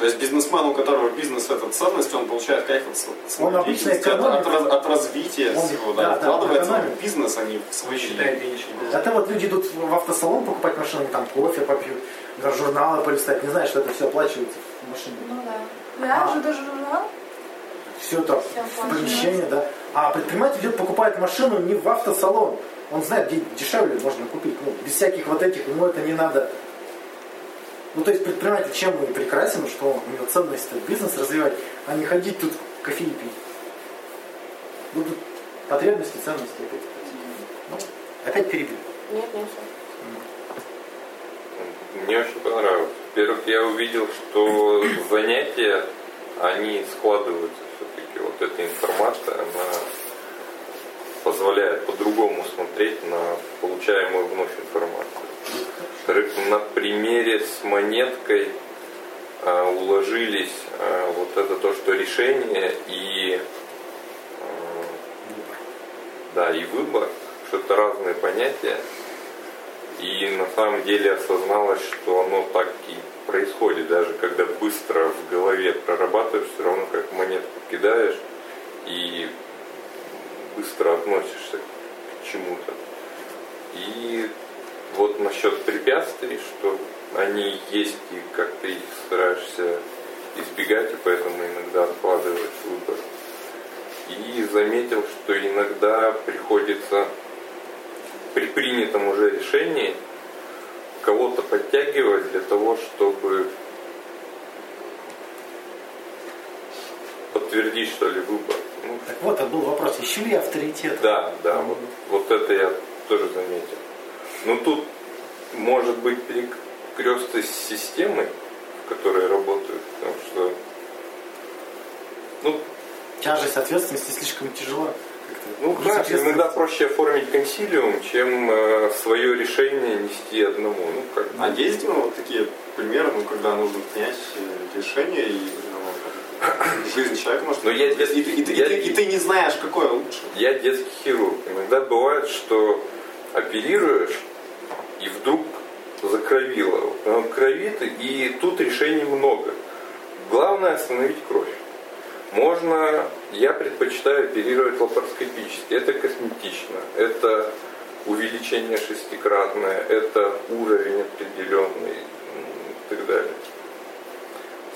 То 0.01 0.07
есть 0.07 0.18
бизнесмен, 0.18 0.64
у 0.64 0.72
которого 0.74 1.11
бизнес 1.11 1.51
это 1.51 1.68
ценность, 1.68 2.12
он 2.14 2.26
получает 2.26 2.64
кайф 2.64 2.82
от, 2.88 2.96
с- 2.96 3.34
своей 3.34 3.48
Он 3.51 3.57
обычно 3.57 3.92
деятельности, 3.92 4.09
от, 4.09 4.46
от 4.46 4.72
от 4.72 4.86
развития 4.86 5.53
Он- 5.55 5.68
всего, 5.68 5.92
да, 5.92 6.03
да, 6.03 6.16
вкладывается 6.16 6.72
в 6.72 7.03
бизнес, 7.03 7.36
а 7.36 7.44
не 7.44 7.61
в 7.70 7.74
свои 7.74 7.98
Считает 7.98 8.40
денежки. 8.40 8.66
Это 8.92 9.11
вот 9.12 9.28
люди 9.30 9.44
идут 9.46 9.66
в 9.74 9.94
автосалон 9.94 10.44
покупать 10.46 10.78
машину, 10.78 11.07
там 11.12 11.26
кофе 11.26 11.61
попьют, 11.61 11.98
даже 12.42 12.57
журналы 12.57 13.03
полистать, 13.05 13.42
не 13.44 13.51
знаю, 13.51 13.68
что 13.68 13.80
это 13.80 13.92
все 13.92 14.07
оплачивается 14.09 14.57
в 14.86 14.90
машине. 14.90 15.16
Ну 15.28 15.42
да. 15.44 16.07
Да, 16.07 16.24
А. 16.24 16.30
уже 16.30 16.40
даже 16.40 16.64
журнал. 16.64 17.03
Все 18.01 18.18
это 18.20 18.42
помещение, 18.88 19.44
да. 19.51 19.66
А 19.92 20.11
предприниматель 20.11 20.61
идет 20.61 20.76
покупает 20.78 21.18
машину 21.18 21.59
не 21.59 21.74
в 21.74 21.86
автосалон. 21.86 22.57
Он 22.90 23.03
знает, 23.05 23.30
где 23.30 23.42
дешевле 23.59 24.01
можно 24.03 24.24
купить. 24.26 24.57
Ну, 24.64 24.72
без 24.82 24.94
всяких 24.94 25.26
вот 25.26 25.42
этих, 25.42 25.68
ему 25.68 25.84
это 25.86 26.01
не 26.01 26.14
надо. 26.14 26.51
Ну, 27.95 28.05
то 28.05 28.12
есть 28.12 28.22
предприниматель 28.24 28.72
чем 28.72 29.03
и 29.03 29.12
прекрасен, 29.12 29.66
что 29.66 30.01
у 30.07 30.11
него 30.12 30.26
ценность 30.26 30.72
бизнес 30.88 31.18
развивать, 31.18 31.55
а 31.86 31.95
не 31.97 32.05
ходить 32.05 32.38
тут 32.38 32.53
кофе 32.84 33.05
пить. 33.05 33.32
Ну, 34.95 35.03
тут 35.05 35.18
потребности, 35.68 36.18
ценности 36.24 36.55
опять. 36.59 36.80
Ну, 37.70 37.78
опять 38.24 38.51
перебили. 38.51 38.78
Нет, 39.12 39.24
нет, 39.34 39.47
все. 39.53 39.61
Мне 42.07 42.20
очень 42.20 42.41
понравилось. 42.41 42.91
Во-первых, 43.09 43.41
я 43.47 43.64
увидел, 43.64 44.07
что 44.07 44.84
занятия, 45.11 45.84
они 46.41 46.84
складываются 46.93 47.62
все-таки. 47.76 48.18
Вот 48.20 48.41
эта 48.41 48.64
информация, 48.64 49.34
она 49.34 49.64
позволяет 51.24 51.86
по-другому 51.86 52.45
смотреть 52.55 53.05
на 53.09 53.36
получаемую 53.61 54.26
вновь 54.26 54.51
информацию. 54.61 55.26
Во-вторых, 56.11 56.32
на 56.48 56.58
примере 56.58 57.38
с 57.38 57.62
монеткой 57.62 58.48
а, 59.42 59.70
уложились 59.70 60.50
а, 60.80 61.12
вот 61.12 61.36
это 61.36 61.54
то, 61.54 61.72
что 61.72 61.92
решение 61.92 62.74
и 62.88 63.40
а, 64.40 64.84
да, 66.34 66.50
и 66.50 66.64
выбор, 66.64 67.06
что 67.46 67.58
это 67.58 67.76
разные 67.76 68.14
понятия. 68.14 68.76
И 70.00 70.36
на 70.36 70.48
самом 70.56 70.82
деле 70.82 71.12
осозналось, 71.12 71.80
что 71.80 72.24
оно 72.24 72.44
так 72.52 72.66
и 72.88 73.30
происходит, 73.30 73.86
даже 73.86 74.12
когда 74.14 74.46
быстро 74.46 75.11
в 75.11 75.30
голове 75.30 75.74
прорабатываешь, 75.74 76.48
все 76.54 76.64
равно 76.64 76.88
как 76.90 77.12
монетку 77.12 77.61
кидаешь 77.70 78.16
и 78.88 79.28
быстро 80.56 80.94
относишься 80.94 81.58
к 81.58 82.32
чему-то. 82.32 82.74
И 83.76 84.28
вот 84.97 85.20
насчет 85.20 85.62
препятствий, 85.64 86.38
что 86.38 86.78
они 87.16 87.61
есть 87.70 87.97
и 88.11 88.36
как 88.36 88.53
ты 88.62 88.72
их 88.72 88.82
стараешься 89.07 89.78
избегать, 90.36 90.93
и 90.93 90.97
поэтому 91.03 91.36
иногда 91.45 91.84
откладываешь 91.84 92.51
выбор. 92.64 92.97
И 94.09 94.43
заметил, 94.53 95.03
что 95.03 95.38
иногда 95.38 96.12
приходится 96.26 97.07
при 98.34 98.47
принятом 98.47 99.09
уже 99.09 99.30
решении 99.30 99.95
кого-то 101.03 101.43
подтягивать 101.43 102.30
для 102.32 102.41
того, 102.41 102.76
чтобы 102.76 103.47
подтвердить, 107.32 107.91
что 107.91 108.09
ли, 108.09 108.20
выбор. 108.20 108.57
Ну, 108.86 108.99
Так 109.07 109.16
вот, 109.22 109.38
это 109.41 109.47
был 109.47 109.61
вопрос, 109.61 109.99
ищу 110.01 110.24
ли 110.24 110.34
авторитет? 110.34 110.99
да, 111.03 111.32
да, 111.43 111.61
вот, 111.61 111.78
вот 112.11 112.30
это 112.30 112.53
я 112.53 112.72
тоже 113.09 113.28
заметил. 113.28 113.76
Но 114.45 114.57
тут 114.57 114.84
может 115.55 115.99
быть 115.99 116.18
перекрестность 116.24 117.55
с 117.55 117.68
системой, 117.68 118.26
в 118.86 118.88
которой 118.88 119.26
работают, 119.28 119.82
потому 120.01 120.14
что 120.26 120.53
ну, 122.43 122.61
Тяжесть 123.20 123.57
ответственности 123.57 124.12
слишком 124.12 124.51
тяжела. 124.53 124.95
Ну 125.61 125.72
ответственности. 125.72 126.24
иногда 126.26 126.49
проще 126.49 126.86
оформить 126.86 127.30
консилиум, 127.30 128.01
чем 128.11 128.51
э, 128.51 128.91
свое 129.03 129.34
решение 129.34 129.97
нести 129.97 130.43
одному. 130.43 130.74
Ну, 130.95 131.03
как 131.14 131.30
бы. 131.32 131.45
А 131.45 131.49
есть 131.51 131.86
ну, 131.86 131.93
вот 131.95 132.14
такие 132.16 132.47
примеры, 132.76 133.12
ну, 133.14 133.22
когда 133.24 133.55
нужно 133.57 133.78
принять 133.93 134.14
э, 134.36 134.78
решение 134.78 135.28
и 135.28 135.38
ну, 135.72 136.51
жизнь 136.95 137.22
человека 137.22 137.45
может... 137.45 137.62
Но 137.64 137.70
я 137.70 137.91
и, 137.91 137.95
здесь- 137.95 138.11
и 138.11 138.22
ты- 138.22 138.30
и 138.30 138.43
ты- 138.45 138.53
я- 138.55 138.66
и 138.66 138.68
ты- 138.68 138.88
и 138.88 138.95
ты 138.95 139.07
не 139.07 139.18
знаешь, 139.18 139.55
какое 139.61 139.88
лучше. 139.88 140.20
Я 140.36 140.55
детский 140.59 140.91
хирург. 141.05 141.36
Иногда 141.55 141.82
бывает, 141.82 142.26
что 142.28 142.82
оперируешь, 143.34 144.11
и 144.12 144.30
вдруг 145.20 145.46
закровило. 146.02 146.92
Оно 147.06 147.22
кровит, 147.22 147.82
и 147.82 148.36
тут 148.40 148.60
решений 148.60 149.04
много. 149.04 149.52
Главное 150.30 150.74
остановить 150.74 151.18
кровь. 151.28 151.48
Можно, 152.32 153.04
я 153.32 153.52
предпочитаю 153.52 154.24
оперировать 154.26 154.80
лапароскопически. 154.80 155.74
Это 155.74 155.92
косметично, 155.92 156.76
это 156.96 157.50
увеличение 158.06 158.78
шестикратное, 158.78 159.84
это 159.88 160.32
уровень 160.50 161.02
определенный 161.02 161.92
и 161.92 162.88
так 162.88 163.06
далее. 163.06 163.32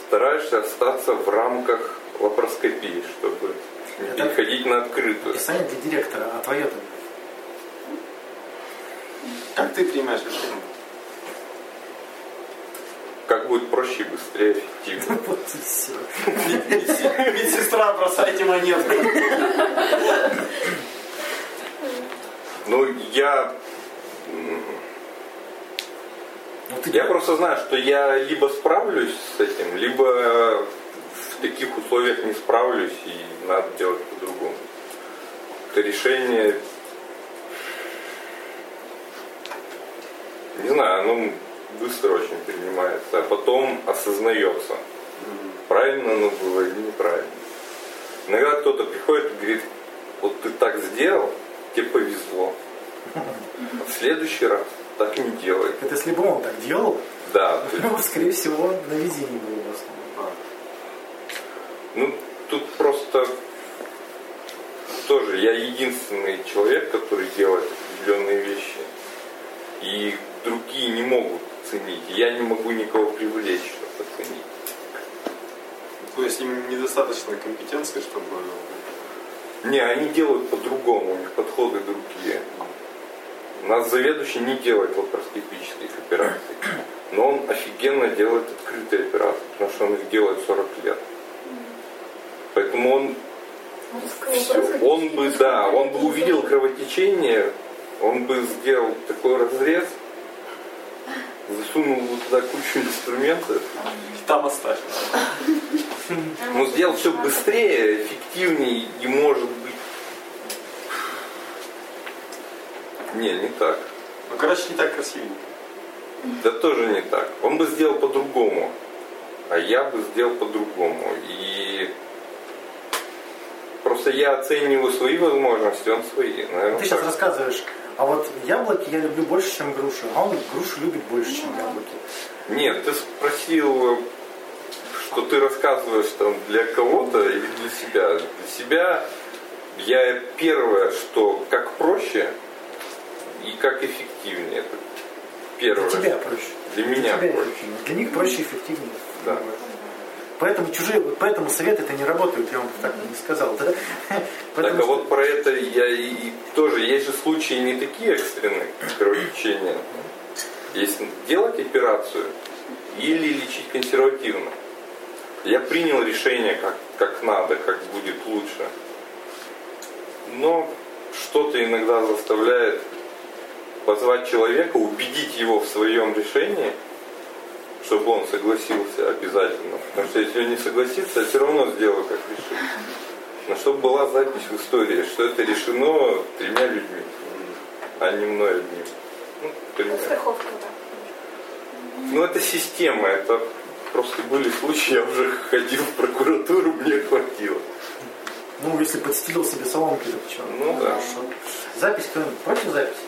Стараешься 0.09 0.61
остаться 0.61 1.15
в 1.15 1.29
рамках 1.29 2.01
лапароскопии, 2.19 3.05
чтобы 3.19 3.55
не 4.01 4.17
переходить 4.17 4.67
на 4.67 4.83
открытую. 4.83 5.35
Описание 5.35 5.69
для 5.69 5.91
директора, 5.91 6.25
а 6.35 6.43
твое-то? 6.43 6.75
Как 9.55 9.73
ты 9.73 9.85
принимаешь 9.85 10.21
решение? 10.23 10.63
Как 13.29 13.49
будет 13.49 13.71
проще 13.71 14.03
и 14.03 14.05
быстрее, 14.05 14.53
эффективнее. 14.53 15.19
Вот 15.27 15.39
и 15.39 15.59
все. 15.59 15.93
Медсестра, 17.33 17.93
бросайте 17.95 18.45
монетку. 18.45 18.95
Ну, 22.67 22.87
я... 23.13 23.53
Ну, 24.33 24.59
Я 26.87 27.05
просто 27.05 27.37
знаю, 27.37 27.59
что 27.59 27.77
я 27.77 28.19
либо 28.19 28.49
справлюсь 28.49 29.15
с 29.37 29.41
этим, 29.41 29.77
либо 29.77 30.67
в 31.15 31.41
таких 31.43 31.77
условиях 31.79 32.25
не 32.25 32.33
справлюсь 32.33 32.93
и 33.07 33.47
надо 33.47 33.69
делать 33.79 34.03
по-другому. 34.05 34.55
Это 35.71 35.81
решение... 35.81 36.57
Не 40.63 40.69
знаю, 40.69 41.01
оно 41.03 41.33
быстро 41.81 42.13
очень 42.15 42.37
принимается, 42.47 43.19
а 43.19 43.23
потом 43.23 43.81
осознается, 43.87 44.75
правильно 45.69 46.13
оно 46.13 46.31
было 46.31 46.61
или 46.63 46.79
неправильно. 46.79 47.31
Иногда 48.29 48.61
кто-то 48.61 48.85
приходит 48.85 49.33
и 49.33 49.35
говорит, 49.37 49.63
вот 50.21 50.41
ты 50.43 50.51
так 50.51 50.79
сделал, 50.79 51.31
тебе 51.75 51.87
повезло. 51.87 52.55
А 53.15 53.21
в 53.87 53.93
следующий 53.93 54.47
раз 54.47 54.65
так 54.97 55.19
не 55.19 55.31
делай. 55.43 55.73
Это 55.83 55.95
если 55.95 56.13
бы 56.13 56.27
он 56.27 56.43
так 56.43 56.59
делал, 56.65 56.99
Да, 57.33 57.59
то 57.59 57.77
есть, 57.77 57.91
ну, 57.91 57.99
скорее 57.99 58.33
всего, 58.33 58.69
на 58.89 58.95
везении 58.95 59.39
было 59.39 59.57
бы 59.57 59.71
основном. 59.75 60.33
ну 61.97 62.15
тут 62.49 62.67
просто 62.75 63.27
тоже 65.09 65.39
я 65.39 65.53
единственный 65.53 66.43
человек, 66.45 66.91
который 66.91 67.27
делает 67.37 67.65
определенные 67.99 68.41
вещи. 68.41 68.77
И 69.85 70.17
другие 70.45 70.89
не 70.91 71.03
могут 71.03 71.43
ценить. 71.71 72.01
Я 72.09 72.33
не 72.33 72.41
могу 72.41 72.71
никого 72.71 73.11
привлечь, 73.13 73.61
чтобы 73.61 74.09
оценить. 74.09 74.43
То 76.17 76.23
есть 76.23 76.41
им 76.41 76.71
недостаточно 76.71 77.37
компетенции, 77.37 78.01
чтобы... 78.01 78.25
Не, 79.65 79.81
они 79.81 80.09
делают 80.11 80.49
по-другому, 80.49 81.13
у 81.13 81.17
них 81.17 81.31
подходы 81.33 81.81
другие. 81.81 82.41
У 83.63 83.67
нас 83.67 83.91
заведующий 83.91 84.41
не 84.41 84.55
делает 84.57 84.97
лапароскопических 84.97 85.91
операций. 85.99 86.57
Но 87.13 87.29
он 87.29 87.51
офигенно 87.51 88.09
делает 88.09 88.45
открытые 88.49 89.09
операции, 89.09 89.43
потому 89.53 89.71
что 89.71 89.85
он 89.85 89.95
их 89.95 90.09
делает 90.11 90.39
40 90.47 90.67
лет. 90.85 90.99
Поэтому 92.55 92.95
он 92.95 93.15
Всё. 94.33 94.61
Он 94.83 95.09
бы, 95.11 95.31
да, 95.39 95.69
он 95.69 95.91
бы 95.91 96.01
увидел 96.01 96.43
кровотечение, 96.43 97.53
он 98.01 98.25
бы 98.25 98.43
сделал 98.43 98.95
такой 99.09 99.37
разрез, 99.39 99.85
засунул 101.49 101.97
бы 102.03 102.17
туда 102.25 102.41
кучу 102.43 102.79
инструментов, 102.87 103.63
Там 104.27 104.47
оставь. 104.47 104.79
но 106.55 106.67
сделал 106.67 106.97
все 106.97 107.11
быстрее, 107.13 108.03
эффективнее 108.05 108.87
и 109.01 109.07
может 109.07 109.49
быть... 109.49 109.75
Не, 113.15 113.33
не 113.33 113.49
так. 113.49 113.79
Ну, 114.31 114.37
короче, 114.37 114.63
не 114.71 114.75
так 114.77 114.95
красиво. 114.95 115.27
Да 116.43 116.51
тоже 116.51 116.87
не 116.87 117.03
так. 117.03 117.31
Он 117.43 117.59
бы 117.59 117.67
сделал 117.67 117.95
по-другому, 117.97 118.73
а 119.51 119.59
я 119.59 119.85
бы 119.85 120.01
сделал 120.03 120.35
по-другому. 120.35 121.13
И 121.29 121.91
просто 123.85 124.11
я 124.11 124.39
оцениваю 124.39 124.93
свои 124.93 125.19
возможности, 125.19 125.91
он 125.91 126.03
свои. 126.15 126.45
Наверное, 126.47 126.79
Ты 126.79 126.87
сейчас 126.87 126.99
так. 127.01 127.07
рассказываешь, 127.07 127.63
а 127.97 128.07
вот 128.07 128.29
яблоки 128.47 128.89
я 128.91 129.01
люблю 129.01 129.25
больше, 129.25 129.57
чем 129.57 129.73
груши, 129.73 130.05
а 130.15 130.25
он 130.25 130.37
грушу 130.53 130.81
любит 130.81 131.03
больше, 131.05 131.35
чем 131.35 131.57
яблоки. 131.57 131.95
Нет, 132.49 132.85
ты 132.85 132.93
спросил, 132.93 133.99
что 135.07 135.23
ты 135.23 135.39
рассказываешь 135.41 136.11
там 136.19 136.35
для 136.49 136.65
кого-то 136.65 137.23
или 137.23 137.47
для 137.47 137.71
себя. 137.71 138.09
Для 138.19 138.49
себя 138.59 139.07
я 139.79 140.21
первое, 140.37 140.91
что 140.91 141.45
как 141.51 141.73
проще 141.73 142.31
и 143.45 143.53
как 143.59 143.83
эффективнее. 143.83 144.61
Это 144.61 144.77
первое. 145.59 145.91
Для 145.91 146.01
тебя 146.01 146.17
проще. 146.19 146.43
Для 146.75 146.85
Для 146.85 146.97
меня 146.97 147.17
проще. 147.17 147.33
эффективнее. 147.33 147.79
Для 147.87 147.95
них 147.95 148.13
проще 148.13 148.37
и 148.37 148.43
эффективнее. 148.43 148.91
Да. 149.25 149.39
Поэтому 150.39 150.73
чужие, 150.73 151.01
вот 151.01 151.19
поэтому 151.19 151.49
советы 151.49 151.83
это 151.83 151.93
не 151.93 152.05
работают, 152.05 152.51
я 152.51 152.59
вам 152.59 152.69
так 152.83 152.95
не 153.09 153.15
сказал, 153.15 153.57
да? 153.57 153.73
Так, 154.57 154.81
а 154.81 154.85
вот 154.85 155.09
про 155.09 155.25
это 155.25 155.51
я 155.51 155.87
и, 155.87 156.09
и 156.09 156.33
тоже, 156.55 156.81
есть 156.81 157.07
же 157.07 157.13
случаи 157.13 157.55
не 157.55 157.75
такие 157.75 158.15
экстренные, 158.15 158.67
как 158.81 158.97
кровотечение. 158.99 159.77
Есть 160.75 161.01
делать 161.29 161.59
операцию 161.61 162.27
или 162.99 163.29
лечить 163.35 163.69
консервативно. 163.73 164.51
Я 165.45 165.61
принял 165.61 166.03
решение, 166.03 166.55
как, 166.55 166.77
как 166.99 167.23
надо, 167.23 167.55
как 167.57 167.81
будет 167.93 168.17
лучше. 168.27 168.69
Но 170.33 170.69
что-то 171.13 171.63
иногда 171.63 172.05
заставляет 172.07 172.81
позвать 173.85 174.29
человека, 174.29 174.77
убедить 174.77 175.39
его 175.39 175.61
в 175.61 175.69
своем 175.69 176.15
решении, 176.15 176.73
чтобы 177.87 178.11
он 178.13 178.27
согласился 178.29 179.09
обязательно. 179.11 179.79
Потому 179.91 180.09
что 180.09 180.21
если 180.21 180.41
он 180.43 180.51
не 180.51 180.57
согласится, 180.57 181.21
я 181.21 181.27
все 181.27 181.39
равно 181.39 181.71
сделаю, 181.73 182.05
как 182.05 182.19
решил. 182.31 182.59
Но 183.49 183.57
чтобы 183.57 183.79
была 183.79 184.09
запись 184.09 184.43
в 184.51 184.57
истории, 184.57 185.05
что 185.05 185.25
это 185.27 185.43
решено 185.43 186.23
тремя 186.39 186.67
людьми, 186.67 187.03
а 188.01 188.13
не 188.13 188.27
мной 188.27 188.51
одним. 188.53 188.87
Ну, 189.43 189.51
примерно. 189.77 190.03
Страховка, 190.03 190.47
да. 190.63 190.69
Ну, 192.11 192.23
это 192.23 192.41
система, 192.41 193.09
это 193.09 193.41
просто 193.93 194.23
были 194.23 194.51
случаи, 194.51 194.95
я 194.95 195.03
уже 195.03 195.31
ходил 195.51 195.83
в 195.83 195.93
прокуратуру, 195.93 196.73
мне 196.73 197.01
хватило. 197.01 197.59
Ну, 198.63 198.81
если 198.81 198.99
подстелил 198.99 199.45
себе 199.45 199.67
соломки, 199.67 200.05
то 200.05 200.31
что? 200.31 200.43
Ну 200.59 200.79
да. 200.81 200.99
Запись 201.79 202.07
кто-нибудь 202.11 202.39
против 202.39 202.73
записи? 202.73 203.01